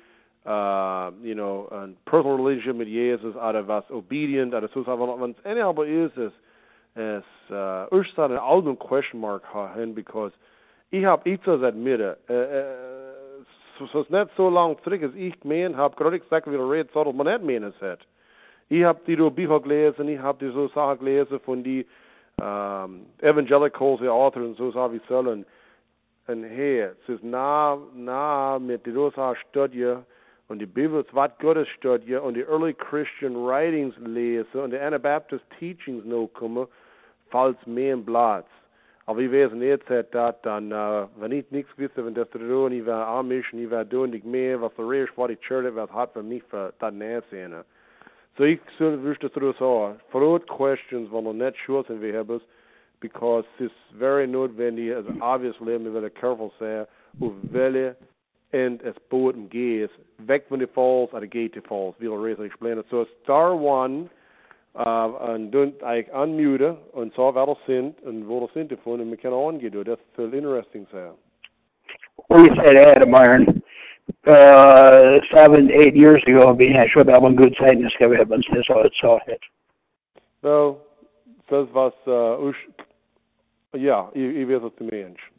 uh, 0.45 1.11
you 1.21 1.33
know, 1.33 1.67
een 1.71 1.97
personal 2.03 2.37
relationship 2.37 2.75
mit 2.75 2.87
Jesus, 2.87 3.35
oder 3.35 3.65
was 3.65 3.83
obedient, 3.89 4.53
oder 4.53 4.69
so, 4.73 4.85
wenn 4.85 5.31
es 5.31 5.45
eine 5.45 5.65
aber 5.65 5.85
ist, 5.85 6.17
ist, 6.17 6.35
es, 6.95 7.23
uh, 7.49 7.87
ich 7.99 8.17
oude 8.17 8.75
question 8.75 9.19
mark 9.19 9.43
hin, 9.75 9.93
because 9.93 10.31
ich 10.91 11.05
hab, 11.05 11.25
ich 11.25 11.41
soll 11.43 11.63
admitten, 11.65 12.15
uh, 12.29 12.33
uh, 12.33 13.87
so, 13.91 14.01
ist 14.01 14.09
nicht 14.09 14.29
so 14.37 14.49
lang 14.49 14.77
zurück, 14.83 15.03
als 15.03 15.15
ich 15.15 15.39
gemeint 15.39 15.75
hab, 15.75 15.97
gerade 15.97 16.19
gesagt, 16.19 16.47
wie 16.47 16.57
der 16.57 16.69
Red 16.69 16.91
sagt, 16.93 17.13
man 17.13 17.27
nicht 17.27 17.43
meinen 17.43 17.73
hat. 17.81 17.99
Ich 18.69 18.83
habe 18.83 18.99
die 19.05 19.15
Bücher 19.15 19.59
gelesen, 19.59 20.07
ich 20.07 20.19
habe 20.19 20.43
die 20.43 20.51
so 20.51 20.67
Sachen 20.69 20.99
gelesen 20.99 21.39
von 21.41 21.63
die 21.63 21.85
ähm, 22.41 23.05
Evangelicals, 23.21 23.99
die 23.99 24.09
Author 24.09 24.43
und 24.43 24.57
so 24.57 24.71
Sachen 24.71 24.93
wie 24.93 25.01
sollen. 25.07 25.45
Und 26.27 26.43
hey, 26.43 26.81
es 26.81 27.09
ist 27.09 27.23
nah, 27.23 27.77
nah 27.93 28.57
mit 28.57 28.85
die 28.85 28.91
Sachen 28.91 29.35
Studie 29.49 29.95
und 30.47 30.59
die 30.59 30.65
Bibel 30.65 31.05
was 31.11 31.31
Gottes 31.39 31.67
Studie 31.69 32.15
und 32.15 32.35
die 32.35 32.43
Early 32.43 32.73
Christian 32.73 33.35
Writings 33.35 33.95
lesen 33.99 34.59
und 34.61 34.71
die 34.71 34.77
Anabaptist 34.77 35.43
Teachings 35.57 36.05
noch 36.05 36.27
kommen, 36.33 36.67
falls 37.29 37.57
mehr 37.65 37.93
im 37.93 38.05
Platz. 38.05 38.47
Aber 39.07 39.19
ich 39.19 39.31
weiß 39.31 39.51
nicht, 39.53 39.83
dass 39.89 40.41
dann, 40.41 40.71
äh, 40.71 41.07
wenn 41.17 41.31
ich 41.31 41.49
nichts 41.51 41.77
wüsste, 41.77 42.05
wenn 42.05 42.15
das 42.15 42.29
tun, 42.31 42.71
ich 42.71 42.85
wäre 42.85 43.05
Amish, 43.05 43.53
ich 43.53 43.69
wäre 43.69 43.87
tun, 43.87 44.09
nicht 44.09 44.25
mehr, 44.25 44.59
was 44.61 44.73
der 44.75 44.85
Reich 44.87 45.15
war, 45.17 45.27
die 45.27 45.37
Church, 45.37 45.73
was 45.75 45.91
hat 45.91 46.13
für 46.13 46.23
mich 46.23 46.43
für 46.45 46.73
das. 46.79 46.93
So 48.37 48.43
ich 48.43 48.59
wüsste 48.79 49.29
du 49.29 49.53
so, 49.53 49.95
fraud 50.11 50.47
questions, 50.47 51.11
wenn 51.11 51.23
wir 51.23 51.33
nicht 51.33 51.57
sure 51.65 51.85
sind, 51.87 52.01
haben 52.13 52.41
because 52.99 53.45
it's 53.59 53.73
very 53.99 54.27
notwendig, 54.27 54.95
also 54.95 55.09
obviously, 55.21 55.77
wir 55.77 55.93
werden 55.93 56.09
careful 56.19 56.51
sein, 56.59 56.87
auf 57.21 57.33
welche 57.51 57.95
End 58.51 58.81
es 58.83 58.95
Boden 59.09 59.49
geht, 59.49 59.89
weg 60.17 60.45
von 60.47 60.59
den 60.59 60.69
Falls, 60.69 61.13
oder 61.13 61.27
geht 61.27 61.55
die 61.55 61.61
Falls, 61.61 61.95
wie 61.99 62.09
wir 62.09 62.39
explain 62.39 62.79
it. 62.79 62.85
So 62.89 63.05
star 63.23 63.53
one, 63.53 64.09
uh, 64.75 65.33
und 65.33 65.51
dann 65.51 65.73
ich 65.95 66.11
unmute, 66.13 66.77
und 66.93 67.13
so 67.15 67.33
wer 67.33 67.45
das 67.45 67.57
sind, 67.65 68.01
und 68.03 68.27
wo 68.27 68.41
das 68.41 68.53
sind 68.53 68.71
davon, 68.71 69.01
und 69.01 69.09
wir 69.09 69.17
können 69.17 69.35
angehen, 69.35 69.83
das 69.83 69.99
viel 70.15 70.33
interesting 70.33 70.87
sein. 70.91 71.11
We 72.29 72.49
said 72.55 72.77
Adam 72.77 73.13
Iron 73.13 73.61
uh, 74.25 75.19
seven, 75.31 75.69
eight 75.71 75.95
years 75.95 76.23
ago, 76.25 76.53
här 76.53 76.87
köpte 76.87 77.15
av 77.15 77.25
en 77.25 77.35
god 77.35 77.55
sägning 77.55 77.89
ska 77.89 78.07
vi 78.07 78.17
även 78.17 78.41
se 78.41 78.63
så 78.63 78.83
ett 78.83 78.93
så 78.93 79.19
het. 79.25 79.41
So, 80.41 80.77
das 81.49 81.67
was, 81.73 81.93
uh, 82.07 82.53
ja, 83.73 84.09
ich, 84.13 84.35
ich 84.35 84.47
weiß, 84.47 84.61
was 84.61 84.75
du 84.77 84.83
meinst. 84.83 85.34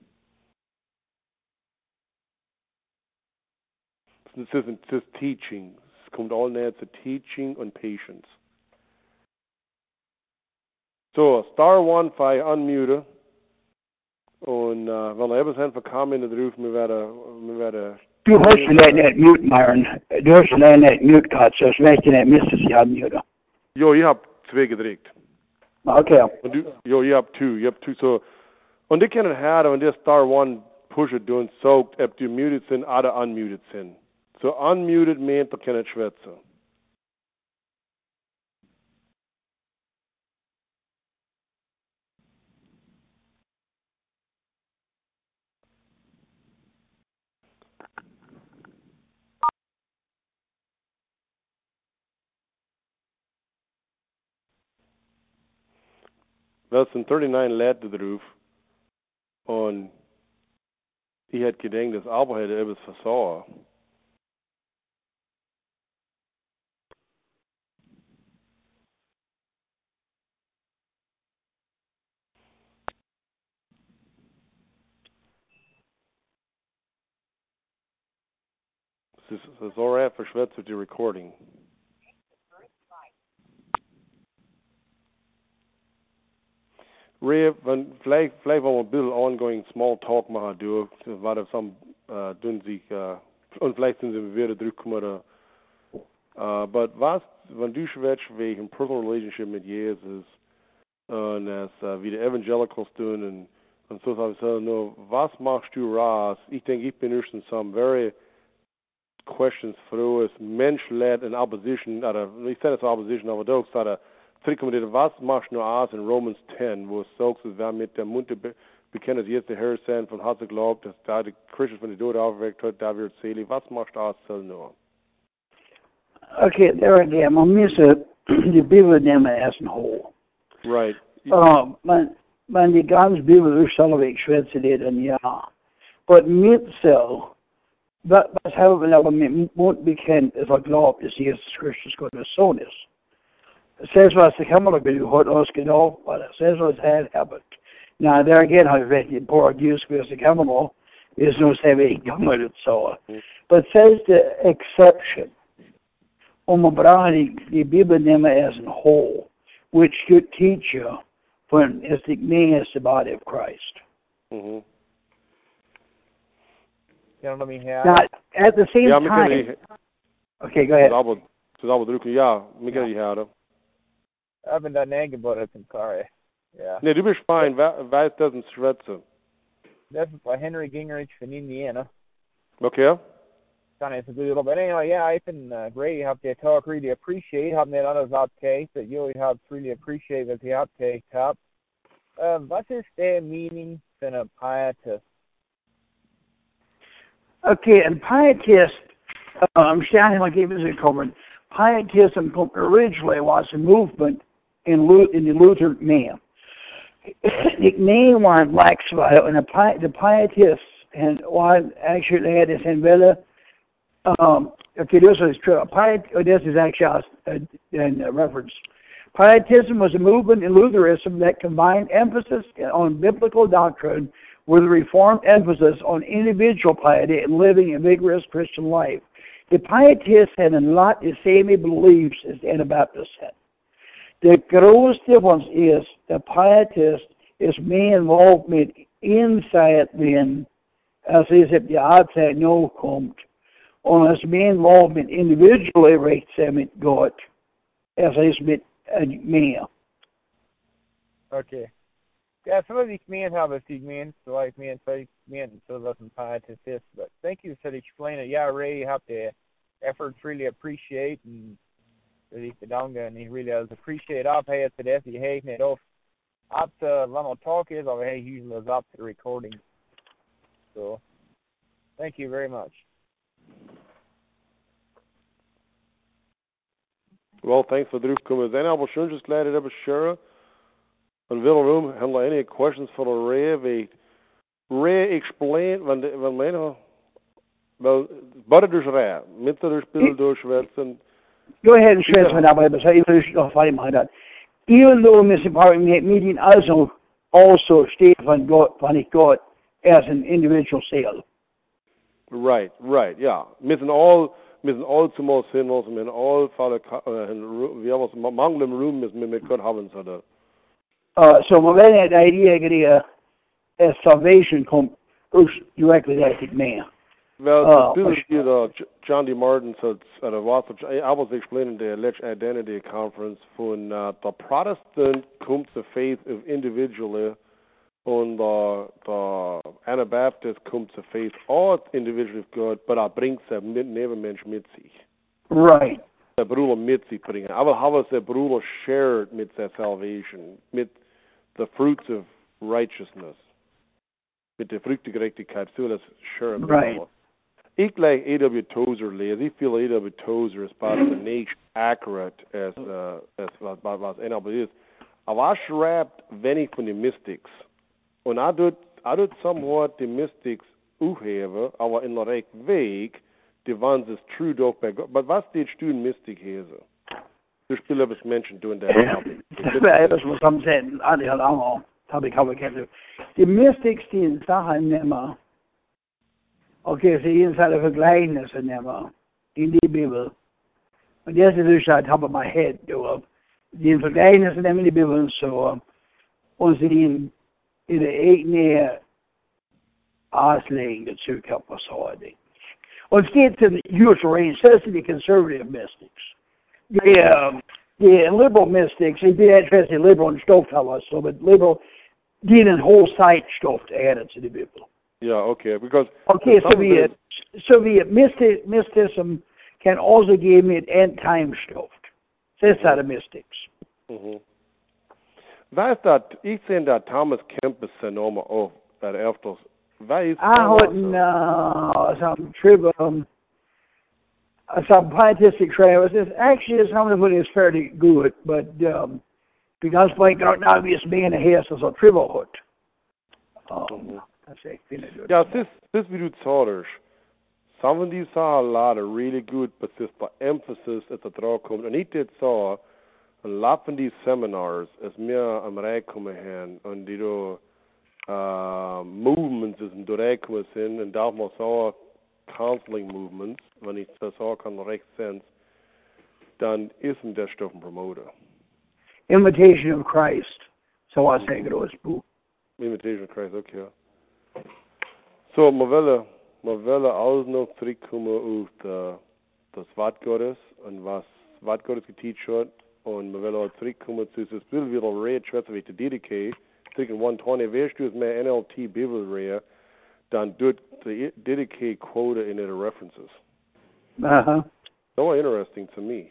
Ist, 4.37 4.55
es 4.55 4.67
ist 4.67 5.15
Teaching. 5.19 5.75
Es 6.05 6.13
kommt 6.13 6.33
all 6.33 6.51
näher 6.51 6.77
zu 6.77 6.87
Teaching 7.03 7.57
und 7.57 7.73
Patience. 7.75 8.27
So, 11.15 11.47
Star 11.55 11.83
One, 11.83 12.11
fei 12.11 12.45
unmute. 12.45 13.05
Und 14.41 14.89
uh, 14.89 15.19
wenn 15.19 15.31
er 15.31 15.41
etwas 15.41 15.57
haben 15.57 15.73
für 15.73 15.81
Comment 15.81 16.23
drauf, 16.25 16.53
wir 16.57 16.73
werden, 16.73 17.09
wir 17.47 17.59
werden, 17.59 17.99
Du 18.25 18.39
hörst 18.39 18.59
ju 18.59 18.75
den 18.75 18.97
net 18.97 19.17
mute 19.17 19.43
Myron. 19.43 19.87
Du 20.23 20.33
hörst 20.33 20.51
ju 20.51 20.59
den 20.59 20.81
net 20.81 21.01
mute 21.01 21.29
cut 21.29 21.55
så 21.55 21.73
smäck 21.73 22.03
den 22.03 22.13
net 22.13 22.29
misses 22.29 22.61
jag 22.69 22.83
unmute. 22.83 23.21
jo, 23.77 23.95
ich 23.95 24.05
hab 24.05 24.27
zwei 24.51 24.67
gedrückt. 24.67 25.07
Okay. 25.85 26.23
Und 26.43 26.55
du, 26.55 26.65
jo, 26.85 27.03
ich 27.03 27.15
hab 27.15 27.33
two, 27.35 27.57
ich 27.57 27.67
hab 27.67 27.81
two, 27.81 27.95
so, 27.95 28.21
und 28.89 29.01
die 29.01 29.09
können 29.09 29.37
haben, 29.37 29.73
wenn 29.73 29.81
der 29.81 29.95
Star 29.95 30.27
One 30.27 30.63
pusher 30.91 31.21
doing 31.21 31.49
soaked, 31.63 32.01
ob 32.01 32.17
du 32.17 32.29
muted 32.29 32.67
sind 32.69 32.85
oder 32.85 33.15
unmuted 33.17 33.61
sind. 33.73 33.97
So 34.41 34.53
unmuted 34.53 35.19
meint, 35.19 35.53
da 35.53 35.57
kann 35.57 35.81
ich 35.81 35.89
schwätzen. 35.89 36.39
Das 56.77 56.93
sind 56.93 57.09
39 57.09 57.57
Leute 57.57 57.89
drauf. 57.89 58.23
Und 59.45 59.91
ich 61.29 61.41
hätte 61.41 61.71
gedacht, 61.71 62.05
das 62.05 62.13
Albert 62.13 62.39
hätte 62.39 62.61
etwas 62.61 62.79
versaut. 62.81 63.47
Es 79.29 79.33
ist, 79.33 79.45
es 79.61 79.73
ist 79.73 79.79
alright 79.79 80.13
für 80.15 80.25
Recording. 80.79 81.33
Ray, 87.21 87.53
wenn, 87.65 87.93
vielleicht, 88.03 88.35
vielleicht 88.43 88.63
wollen 88.63 88.77
ongoing 89.13 89.65
small 89.73 89.97
talk 89.99 90.31
machen 90.31 90.59
durch, 90.59 90.89
weil 91.07 91.35
das 91.35 91.51
some, 91.51 91.75
äh, 92.09 92.35
tun 92.37 92.61
sich, 92.61 92.89
äh, 92.91 93.17
und 93.59 93.75
vielleicht 93.75 94.01
but 96.67 96.93
was, 97.01 97.23
wenn 97.49 97.73
du 97.73 97.87
schwätzt 97.89 98.23
wegen 98.37 98.69
personal 98.69 99.03
relationship 99.03 99.49
mit 99.49 99.65
Jesus, 99.65 100.25
und 101.09 101.47
das, 101.47 101.71
äh, 101.83 101.87
uh, 101.87 102.03
wie 102.03 102.11
die 102.11 102.19
Evangelicals 102.19 102.93
tun, 102.95 103.49
und, 103.89 104.03
so, 104.05 104.17
ich 104.33 104.39
gesagt, 104.39 104.63
nur, 104.63 104.95
was 105.09 105.33
machst 105.41 105.75
du 105.75 105.97
raus? 105.97 106.39
Ich 106.51 106.63
denke, 106.63 106.87
ich 106.87 106.95
bin 106.97 107.13
in 107.33 107.43
some 107.49 107.73
very 107.73 108.13
questions 109.27 109.77
through 109.91 110.25
as 110.25 110.31
Mensch-led 110.41 111.23
in 111.23 111.35
opposition, 111.35 112.03
oder, 112.05 112.29
ich 112.47 112.59
sage 112.61 112.77
es 112.77 112.83
opposition, 112.83 113.29
aber 113.29 113.45
doch, 113.45 113.67
oder, 113.75 113.99
zurückkommen, 114.45 114.93
was 114.93 115.13
machst 115.21 115.53
du 115.53 115.61
aus 115.61 115.93
in 115.93 116.07
Romans 116.07 116.39
10, 116.57 116.89
wo 116.89 117.03
es 117.03 117.07
sagt, 117.19 117.45
dass 117.45 117.59
wir 117.59 117.73
mit 117.73 117.97
der 117.97 118.05
Munde 118.05 118.37
be 118.37 118.55
dass 118.93 119.27
jetzt 119.27 119.51
der 119.51 119.57
Herr 119.57 119.77
sein 119.87 120.07
von 120.07 120.25
hat 120.25 120.39
geglaubt, 120.39 120.87
dass 120.87 120.95
da 121.05 121.23
die 121.23 121.35
Christus 121.53 121.79
von 121.81 121.91
der 121.91 121.99
Tod 121.99 122.17
aufweckt 122.17 122.63
hat, 122.63 122.77
da 122.79 122.97
wird 122.97 123.13
selig. 123.21 123.47
Was 123.51 123.69
machst 123.69 123.95
du 123.95 124.01
aus, 124.01 124.17
soll 124.27 124.43
nur? 124.43 124.73
Okay, 126.41 126.73
there 126.79 127.03
again, 127.03 127.35
man 127.35 127.53
missar 127.53 127.97
die 128.29 128.63
Bibel 128.63 128.99
nehmen 128.99 129.27
ein 129.27 129.69
Whole. 129.69 130.05
Right. 130.65 130.97
Uh, 131.27 131.75
man, 131.83 132.17
man 132.49 132.73
die 132.73 132.87
ganze 132.87 133.23
Bibel 133.23 133.53
durchsalvig 133.55 134.19
schwätze 134.21 134.61
det 134.61 134.81
en 134.81 135.03
ja. 135.03 135.49
But 136.07 136.27
mitt 138.07 138.11
så, 138.11 138.15
vad 138.15 138.27
vad 138.43 138.53
har 138.53 138.77
vi 138.77 138.87
när 138.87 139.11
med 139.11 139.49
mot 139.55 139.81
bekant 139.85 140.37
är 140.37 140.45
vad 140.45 140.65
glad 140.65 140.95
att 141.05 141.21
Jesus 141.21 141.57
Kristus 141.61 141.95
Gottes 141.97 142.29
son 142.35 142.59
är. 142.59 142.87
Sägs 143.93 144.15
vara 144.15 144.31
så 144.31 144.45
kan 144.45 144.63
man 144.63 144.73
nog 144.73 144.83
bli 144.83 144.99
hårt 144.99 145.27
önskemål, 145.27 145.93
vad 146.05 146.21
det 146.21 146.29
sägs 146.39 146.61
vara 146.61 146.75
här 146.83 147.09
habit. 147.13 147.43
Now 147.99 148.25
there 148.25 148.41
again 148.41 148.89
vet 148.89 149.27
på 149.27 149.53
Gud 149.59 149.81
skulle 149.81 150.05
så 150.05 150.17
kan 150.17 150.37
man 150.37 150.47
nog 150.47 150.71
is 151.17 151.39
no 151.41 151.55
say 151.55 151.75
vi 151.75 151.95
gammal 152.05 152.43
ut 152.43 152.57
så. 152.57 152.97
But 153.49 153.65
says 153.73 154.01
the 154.07 154.21
exception. 154.45 155.31
Om 156.45 156.61
man 156.61 156.75
bara 156.75 157.15
i, 157.15 157.37
i 157.51 157.65
Bibeln 157.65 158.27
as 158.27 158.55
a 158.67 158.71
whole, 158.71 159.29
which 159.73 159.95
should 160.07 160.33
teach 160.33 160.75
you 160.75 160.99
when 161.51 161.81
it's 161.83 162.05
the 162.07 162.17
me 162.17 162.61
is 162.61 162.69
the 162.73 162.81
body 162.81 163.15
of 163.15 163.21
Christ. 163.25 163.81
Mm-hmm. 164.33 164.76
Mhm. 167.27 167.39
Kan 167.39 167.49
de 167.49 167.59
här? 167.59 167.85
Now, 167.85 167.97
at 168.47 168.55
the 168.55 168.67
same 168.73 168.89
Ja, 168.89 169.01
men 169.01 169.09
kan 169.09 169.29
time, 169.29 169.43
vi 169.43 169.57
okay, 170.47 170.67
go 170.67 170.75
ahead. 170.75 170.91
så 170.91 171.03
då 171.03 171.19
så 171.61 171.67
då 171.67 171.85
drucken 171.85 172.13
ja, 172.13 172.47
men 172.61 172.73
kan 172.73 172.89
ju 172.89 172.95
här 172.95 173.17
då. 173.17 173.29
Även 174.47 174.73
den 174.73 174.93
egen 174.93 175.21
bara 175.21 175.47
som 175.47 175.65
kare. 175.65 176.09
Ja. 176.59 176.79
Nej, 176.83 176.95
du 176.95 177.03
blir 177.03 177.15
fine. 177.15 177.57
Vet 177.91 178.19
doesn't 178.19 178.45
schwätze. 178.55 179.01
Det 179.89 179.99
är 179.99 180.07
på 180.23 180.35
Henry 180.35 180.67
Gingrich 180.67 181.19
från 181.19 181.33
Indiana. 181.33 181.87
Okay? 182.59 182.97
Kind 183.79 183.95
of 183.95 184.09
a 184.09 184.13
good 184.13 184.27
little 184.27 184.43
bit. 184.43 184.59
Anyway, 184.59 184.89
yeah, 184.89 185.05
I've 185.05 185.25
been 185.25 185.53
uh, 185.53 185.69
great. 185.69 186.05
Have 186.07 186.21
to 186.23 186.35
talk. 186.35 186.67
Really 186.67 186.91
appreciate 186.91 187.55
having 187.55 187.73
that 187.73 187.85
others 187.85 188.13
out 188.13 188.31
case 188.41 188.69
that 188.75 188.89
you 188.89 189.13
have 189.19 189.39
really 189.51 189.73
appreciate 189.73 190.29
that 190.29 190.41
the 190.41 190.55
out 190.55 190.71
case 190.79 191.03
top. 191.13 191.37
Um, 192.23 192.49
what 192.49 192.65
is 192.71 192.85
their 192.97 193.21
meaning 193.21 193.81
in 194.01 194.15
a 194.15 194.25
pietist? 194.41 195.03
Okay, 197.47 197.81
and 197.85 198.03
pietist, 198.03 198.73
uh, 199.41 199.61
I'm 199.61 199.83
standing 199.89 200.19
like 200.19 200.35
was 200.35 200.63
a 200.65 200.81
comment. 200.81 201.15
Pietism 201.57 202.33
originally 202.57 203.21
was 203.21 203.47
a 203.55 203.59
movement 203.59 204.21
in, 204.65 204.81
in 205.15 205.25
the 205.25 205.33
Lutheran 205.33 205.79
man. 205.81 206.19
the 207.23 207.71
name 207.79 208.23
one 208.23 208.51
blacks 208.51 208.85
about 208.93 209.29
and 209.29 209.37
the, 209.37 209.43
pi- 209.43 209.79
the 209.81 209.89
pietists, 209.89 210.65
and 210.93 211.21
one 211.25 211.71
actually 211.87 212.37
had 212.37 212.49
this 212.49 212.61
in 212.65 212.83
Villa. 212.83 213.17
Um, 214.19 214.53
okay, 214.81 214.99
this 214.99 215.17
is 215.21 215.37
true. 215.45 215.63
Piet, 215.73 216.03
oh, 216.17 216.25
this 216.25 216.43
is 216.45 216.57
actually 216.57 217.05
a, 217.27 217.35
a, 217.79 218.09
a 218.09 218.13
reference. 218.13 218.53
Pietism 219.17 219.79
was 219.79 219.95
a 219.95 220.01
movement 220.01 220.43
in 220.43 220.53
Lutheranism 220.53 221.21
that 221.21 221.39
combined 221.39 221.91
emphasis 221.93 222.45
on 222.75 223.01
biblical 223.01 223.47
doctrine 223.47 224.13
with 224.47 224.63
a 224.63 224.67
reformed 224.67 225.21
emphasis 225.27 225.81
on 225.85 226.03
individual 226.03 226.75
piety 226.75 227.19
and 227.19 227.37
living 227.37 227.75
a 227.75 227.79
vigorous 227.79 228.23
Christian 228.31 228.65
life. 228.65 229.01
The 229.51 229.59
Pietists 229.59 230.35
had 230.37 230.55
a 230.55 230.61
lot 230.61 231.01
the 231.01 231.13
same 231.25 231.47
beliefs 231.47 232.17
as 232.29 232.41
the 232.43 232.51
Anabaptists 232.51 233.15
had. 233.21 233.33
The 234.23 234.39
gross 234.49 234.97
difference 235.07 235.45
is 235.53 235.85
the 236.09 236.21
Pietist 236.21 237.07
is 237.39 237.55
mer 237.61 237.99
involvement 237.99 238.75
inside 239.03 239.89
den, 239.99 240.47
alltså 241.09 241.35
det 241.35 241.69
the 241.69 241.79
outside 241.79 242.37
no 242.37 242.69
komt, 242.69 243.17
och 243.83 244.11
as 244.11 244.25
mer 244.25 244.51
involvement 244.51 245.11
individually 245.11 246.27
sig 246.37 246.51
mot 246.51 246.69
God, 246.81 247.13
as 247.97 248.17
is 248.17 248.37
som 248.37 248.49
ett 248.49 249.25
mer. 249.25 249.67
Okay. 251.31 251.67
Yeah, 252.47 252.61
some 252.69 252.77
of 252.77 252.87
these 252.87 253.01
men 253.09 253.33
have 253.33 253.51
a 253.51 253.61
few 253.63 253.81
men, 253.81 254.15
so 254.25 254.33
like 254.33 254.57
men, 254.57 254.79
so 254.85 255.05
men, 255.29 255.61
so 255.67 255.79
listen 255.79 256.13
pietist 256.17 256.59
this, 256.65 256.81
but 256.97 257.11
thank 257.21 257.41
you 257.43 257.57
for 257.61 257.75
explaining. 257.75 258.31
Yeah, 258.31 258.45
Ray, 258.45 258.79
you 258.79 258.87
have 258.87 259.01
the 259.09 259.33
efforts 259.83 260.19
really 260.23 260.47
appreciate 260.47 261.19
and 261.25 261.59
really 262.33 262.55
bedonga 262.63 263.09
and 263.09 263.17
he 263.17 263.27
really 263.27 263.51
does 263.51 263.67
appreciate 263.73 264.27
up 264.27 264.47
here 264.47 264.71
to 264.77 264.83
this. 264.85 265.03
He 265.05 265.19
hating 265.19 265.51
it 265.51 265.61
off 265.61 265.81
uh, 266.55 266.59
up 266.59 266.73
to 266.79 267.07
Lamo 267.07 267.35
Talk 267.43 267.69
is 267.71 267.89
over 267.89 268.05
here 268.05 268.15
usually 268.15 268.57
is 268.57 268.69
up 268.69 268.87
to 268.93 268.97
the 268.99 269.03
recording. 269.03 269.55
So 270.75 271.01
thank 271.99 272.17
you 272.17 272.31
very 272.31 272.49
much. 272.49 272.71
Well, 277.43 277.65
thanks 277.69 277.91
for 277.91 277.99
the 277.99 278.09
roof 278.09 278.19
coming. 278.27 278.53
Then 278.53 278.67
I 278.67 278.73
will 278.73 278.89
sure 278.95 279.11
just 279.11 279.27
glad 279.27 279.47
it 279.47 279.55
ever 279.55 279.73
sure. 279.85 280.17
And 281.31 281.43
Will 281.43 281.63
Room, 281.63 281.93
have 281.99 282.33
any 282.33 282.45
questions 282.45 282.89
for 282.95 283.05
the 283.05 283.89
Ray? 284.71 285.17
Explain 285.17 285.85
when 285.85 286.01
the 286.01 286.09
when 286.17 286.37
men 286.37 286.75
wel 287.79 288.07
bara 288.49 288.67
dus 288.69 288.87
Ray, 288.87 289.21
mit 289.39 289.61
der 289.61 289.83
Spiel 289.83 290.15
durchschwätzen. 290.17 290.99
Go 291.65 291.75
ahead 291.75 291.97
and 291.97 292.05
of 292.17 292.43
that, 292.43 292.73
but 292.73 292.81
say 292.83 292.97
you 292.97 293.35
noch 293.35 293.55
weiter 293.55 293.73
machen 293.73 293.93
that. 293.93 294.09
Even 294.69 295.03
though 295.03 295.23
Mr. 295.23 295.53
Park 295.53 295.79
meeting 295.79 296.39
also 296.39 296.91
also 297.33 297.87
steht 297.95 298.17
von 298.25 298.47
Gott, 298.47 298.79
von 298.81 298.97
ich 298.97 299.11
Gott 299.11 299.41
as 299.85 300.05
an 300.09 300.25
individual 300.25 300.83
sale. 300.91 301.23
Right, 302.31 302.73
right, 302.81 303.17
yeah. 303.19 303.45
ja. 303.45 303.47
Müssen 303.61 303.91
all 303.91 304.31
müssen 304.63 304.83
all 304.83 305.13
zum 305.13 305.27
Mal 305.27 305.45
sehen, 305.53 305.69
was 305.69 305.87
wir 305.87 306.13
all 306.13 306.49
falle 306.57 306.81
wir 307.83 308.01
was 308.01 308.15
mangel 308.15 308.63
im 308.63 308.73
Room 308.73 309.01
mit 309.01 309.49
Gott 309.49 309.63
haben 309.63 309.91
so 309.93 310.03
da. 310.03 310.21
Uh, 311.17 311.41
so 311.49 311.61
väl 311.61 311.95
en 311.95 312.13
idea 312.13 313.03
uh, 313.81 313.93
salvation 314.03 314.65
kom 314.65 314.91
directly 315.77 316.23
out 316.23 316.43
of 316.43 316.53
man. 316.53 316.85
Well, 317.39 317.67
Oh, 317.67 317.93
this 317.95 318.19
is 318.19 318.25
you 318.29 318.43
know, 318.43 318.71
John 319.07 319.27
D. 319.27 319.35
Martin 319.35 319.75
said 319.81 319.99
at 320.23 320.33
a 320.33 320.41
was 320.41 320.65
I 320.83 321.13
was 321.13 321.29
explaining 321.33 321.77
the 321.77 321.95
alleged 321.95 322.25
identity 322.25 322.81
conference 322.81 323.39
von 323.57 323.93
uh, 323.93 324.13
the 324.23 324.33
Protestant 324.33 325.25
comes 325.47 325.67
to 325.75 325.83
faith 325.95 326.19
of 326.27 326.43
individually 326.47 327.35
and 328.07 328.39
the 328.39 328.89
the 329.05 329.61
Anabaptist 329.87 330.59
comes 330.71 330.89
to 330.97 331.03
faith 331.13 331.33
all 331.49 331.79
individually 331.93 332.41
of 332.41 332.51
God, 332.55 332.79
but 332.87 332.97
er 332.99 333.09
bringt 333.09 333.41
der 333.51 333.61
mit 333.61 333.87
Nebenmensch 333.87 334.47
mit 334.47 334.65
sich. 334.75 334.93
Right. 335.51 336.01
Der 336.39 336.45
Bruder 336.45 336.77
mit 336.77 337.07
sich 337.09 337.21
bringen. 337.21 337.51
Aber 337.51 337.79
how 337.79 337.93
was 337.93 338.07
der 338.11 338.21
Bruder 338.21 338.63
shared 338.85 339.33
mit 339.33 339.57
der 339.59 339.71
salvation, 339.77 340.59
mit 340.73 340.91
the 341.57 341.67
fruits 341.77 342.05
of 342.09 342.25
righteousness, 342.61 343.37
mit 344.59 344.71
der 344.71 344.81
Früchte 344.81 345.11
Gerechtigkeit, 345.11 345.69
so 345.77 345.89
das 345.89 346.01
Right. 346.41 347.01
Ik 347.79 347.99
like 347.99 348.25
A.W. 348.27 348.63
Tozer 348.63 349.13
lees. 349.13 349.39
Ik 349.39 349.53
feel 349.59 349.77
A.W. 349.77 350.11
Tozer 350.25 350.65
is 350.65 350.71
about 350.81 350.97
the 350.97 351.47
accurate 351.75 352.41
as 352.55 352.73
uh, 352.79 353.19
as 353.39 353.51
wat 353.61 353.79
wat 353.83 354.01
wat 354.01 354.19
en 354.19 354.33
aber 354.33 354.53
is. 354.53 354.69
Aber 355.27 355.51
er 355.51 355.57
schreibt 355.57 356.23
wenig 356.31 356.71
von 356.75 356.87
den 356.87 357.01
Mystics. 357.01 357.51
Und 358.23 358.39
er 358.39 358.57
tut 358.57 358.77
er 359.05 359.17
tut 359.17 359.33
somewhat 359.43 359.99
die 359.99 360.07
Mystics 360.07 360.65
uhebe, 361.01 361.73
aber 361.79 362.03
in 362.03 362.15
der 362.15 362.27
Weg, 362.67 363.23
die 363.67 363.81
waren 363.81 364.09
es 364.09 364.19
true 364.37 364.55
doch 364.55 364.75
bei 364.77 364.93
Gott. 364.93 365.09
Aber 365.11 365.29
was 365.29 365.45
steht 365.51 365.69
du 365.79 365.91
in 365.91 366.03
Mystic 366.03 366.39
hese? 367.69 367.77
Du 367.77 367.77
spielst 367.77 368.03
etwas 368.03 368.25
Menschen 368.25 368.61
doing 368.61 368.81
that. 368.81 368.95
Das 369.63 369.83
wäre 369.83 369.99
etwas, 369.99 370.21
was 370.25 370.41
haben 370.41 370.61
sie 370.61 371.01
alle 371.03 371.31
halt 371.31 371.41
auch 371.41 371.83
habe 372.09 372.29
ich 372.29 372.37
aber 372.37 372.55
keine. 372.55 372.89
Die 373.37 373.47
Mystics, 373.47 374.05
die 374.13 374.25
in 374.25 374.41
Sachen 374.47 374.89
nehmen, 374.89 375.37
okay, 376.85 377.19
sie 377.23 377.43
in 377.43 377.55
seine 377.55 377.81
Vergleichnisse 377.81 378.63
nehmen, 378.63 379.13
in 379.55 379.73
die 379.73 379.89
Bibel. 379.89 380.31
Und 381.25 381.37
das 381.37 381.57
ist 381.57 381.67
durch 381.67 381.85
top 382.07 382.23
of 382.23 382.31
my 382.31 382.49
head, 382.49 382.79
du. 382.87 383.23
Die 383.73 383.91
in 383.91 384.01
Vergleichnisse 384.01 384.61
nehmen 384.61 384.81
in 384.81 384.85
die 384.85 384.91
Bibel 384.93 385.19
und 385.19 385.33
so, 385.33 385.81
und 386.59 386.79
sie 386.79 386.87
in, 386.87 387.33
in 387.89 388.01
der 388.01 388.13
eigene 388.13 389.01
Auslegen 390.31 391.07
dazu 391.07 391.41
kappen, 391.43 391.77
so 391.89 392.09
I 392.09 392.17
think. 392.17 392.37
Und 393.09 393.27
es 393.27 393.33
geht 393.33 393.59
zu 393.59 393.71
den 393.71 393.81
usual 393.91 394.35
range, 394.35 394.57
says 394.61 394.83
to 394.85 394.91
the 394.91 395.03
conservative 395.03 395.71
mystics. 395.71 396.16
The, 396.91 397.21
um, 397.21 397.63
the 397.99 398.29
liberal 398.33 398.67
mystics, 398.67 399.21
did 399.21 399.41
interested 399.41 400.01
liberal 400.01 400.29
and 400.29 400.41
Stoff 400.43 400.67
tell 400.71 400.91
us 400.91 401.03
so, 401.11 401.21
but 401.21 401.43
liberal 401.43 401.81
did 402.45 402.69
a 402.69 402.77
whole 402.77 403.09
site 403.17 403.45
Stoff 403.59 403.81
added 403.91 404.31
to 404.35 404.41
the 404.41 404.49
Bible. 404.49 404.89
Yeah, 405.21 405.35
okay, 405.35 405.77
because 405.79 406.07
Okay, 406.29 406.61
so 406.63 406.79
the 406.79 407.09
the 407.81 408.05
mystic, 408.05 408.67
mysticism 408.69 409.43
can 409.83 409.99
also 409.99 410.37
give 410.37 410.65
me 410.65 410.77
an 410.77 410.87
end 410.91 411.19
time 411.23 411.55
Stoff. 411.69 411.89
Says 412.61 412.77
that 412.85 412.99
of 412.99 413.07
mystics. 413.07 413.57
Mhm. 414.11 414.41
Weißt 415.73 416.05
du, 416.05 416.21
ich 416.43 416.61
sehe 416.69 416.81
da 416.83 417.01
Thomas 417.01 417.41
Kempis 417.49 417.91
auf 418.03 418.73
bei 419.01 419.13
der 419.13 419.29
Öfters. 419.29 419.59
Weiß 419.99 420.37
I 420.41 420.69
wouldn't 420.69 421.15
uh 421.15 422.15
some 422.21 422.53
trib 422.61 422.85
um 422.99 423.27
some 424.89 425.11
pietistic 425.11 425.73
trails. 425.73 426.11
It's 426.13 426.31
actually 426.39 426.79
some 426.93 427.11
of 427.11 427.23
it 427.23 427.35
is 427.35 427.47
fairly 427.55 427.93
good, 427.99 428.33
but 428.45 428.69
um 428.85 429.21
because 429.81 430.11
like 430.19 430.39
an 430.41 430.65
obvious 430.65 431.01
man 431.07 431.33
has 431.33 431.65
is 431.71 431.83
a 431.83 431.93
trivial 431.99 432.29
hood. 432.33 432.49
Um 433.71 434.21
a. 434.49 434.79
Ja, 435.29 435.43
es 435.43 435.55
ist, 435.55 435.69
ist 435.93 436.11
wie 436.11 436.19
du 436.19 436.31
zahlst. 436.45 436.89
Some 437.83 438.01
of 438.01 438.11
these 438.11 438.29
are 438.37 438.61
a 438.61 438.63
lot 438.63 438.97
of 438.97 439.15
really 439.15 439.43
good, 439.43 439.71
but 439.81 439.91
it's 439.99 440.13
the 440.19 440.29
emphasis 440.41 441.05
at 441.11 441.23
the 441.23 441.31
draw 441.31 441.59
kommt. 441.59 441.85
Und 441.85 441.95
ich 441.95 442.09
did 442.11 442.31
saw, 442.41 442.79
ein 443.45 443.61
lot 443.61 443.85
von 443.85 443.97
die 443.97 444.11
Seminars 444.25 444.89
ist 445.01 445.19
mir 445.19 445.63
am 445.65 445.79
Reich 445.79 446.07
kommen 446.07 446.35
hin 446.35 446.81
und 446.85 447.07
die 447.07 447.17
do 447.17 447.59
uh, 448.29 449.05
movements 449.05 449.81
ist 449.81 449.93
im 449.93 450.05
Reich 450.09 450.41
kommen 450.41 450.65
sind 450.75 451.01
und 451.01 451.13
da 451.13 451.25
auch 451.25 451.95
counseling 452.47 453.09
movements, 453.09 453.63
wenn 453.81 453.97
ich 453.99 454.09
das 454.21 454.35
kann 454.63 454.77
dann 456.59 456.91
ist 457.01 457.19
der 457.23 457.49
Stoff 457.49 457.75
ein 457.75 457.81
Promoter. 457.81 458.33
Imitation 459.29 460.01
of 460.01 460.07
Christ. 460.07 460.61
So 461.15 461.31
I 461.33 461.39
say 461.47 461.63
das 461.63 461.91
Buch. 462.03 462.23
Imitation 462.79 463.25
of 463.25 463.31
Christ, 463.31 463.55
okay. 463.55 463.87
So, 465.55 465.71
man 465.71 465.91
will, 465.91 466.27
man 466.63 466.85
will 466.85 467.07
alles 467.07 467.47
noch 467.47 467.69
zurückkommen 467.79 468.69
auf 468.83 469.17
das 469.73 469.87
Wort 469.97 470.21
Gottes 470.23 470.57
und 470.85 471.05
was 471.05 471.25
Wort 471.63 471.85
Gottes 471.85 472.07
geteacht 472.07 472.47
hat 472.49 472.69
und 473.05 473.33
man 473.33 473.43
will 473.43 473.55
auch 473.55 473.71
zurückkommen 473.79 474.29
zu 474.35 474.45
das 474.45 474.63
Bild 474.65 474.91
wieder 474.91 475.23
reden, 475.23 475.45
wie 475.69 475.85
zu 475.85 475.93
Didache, 475.93 476.53
circa 476.95 477.13
120, 477.13 477.73
weißt 477.73 477.99
du, 477.99 478.05
ist 478.05 478.15
mehr 478.15 478.43
NLT 478.45 478.93
Bibel 478.93 479.33
reden, 479.33 479.61
dann 480.31 480.55
dort 480.59 480.79
the 481.05 481.33
Didache 481.43 481.99
quota 481.99 482.41
in 482.41 482.57
the 482.57 482.73
references. 482.73 483.31
Uh-huh. 484.23 484.63
So 485.17 485.35
interesting 485.35 485.89
to 485.95 486.01
me. 486.01 486.31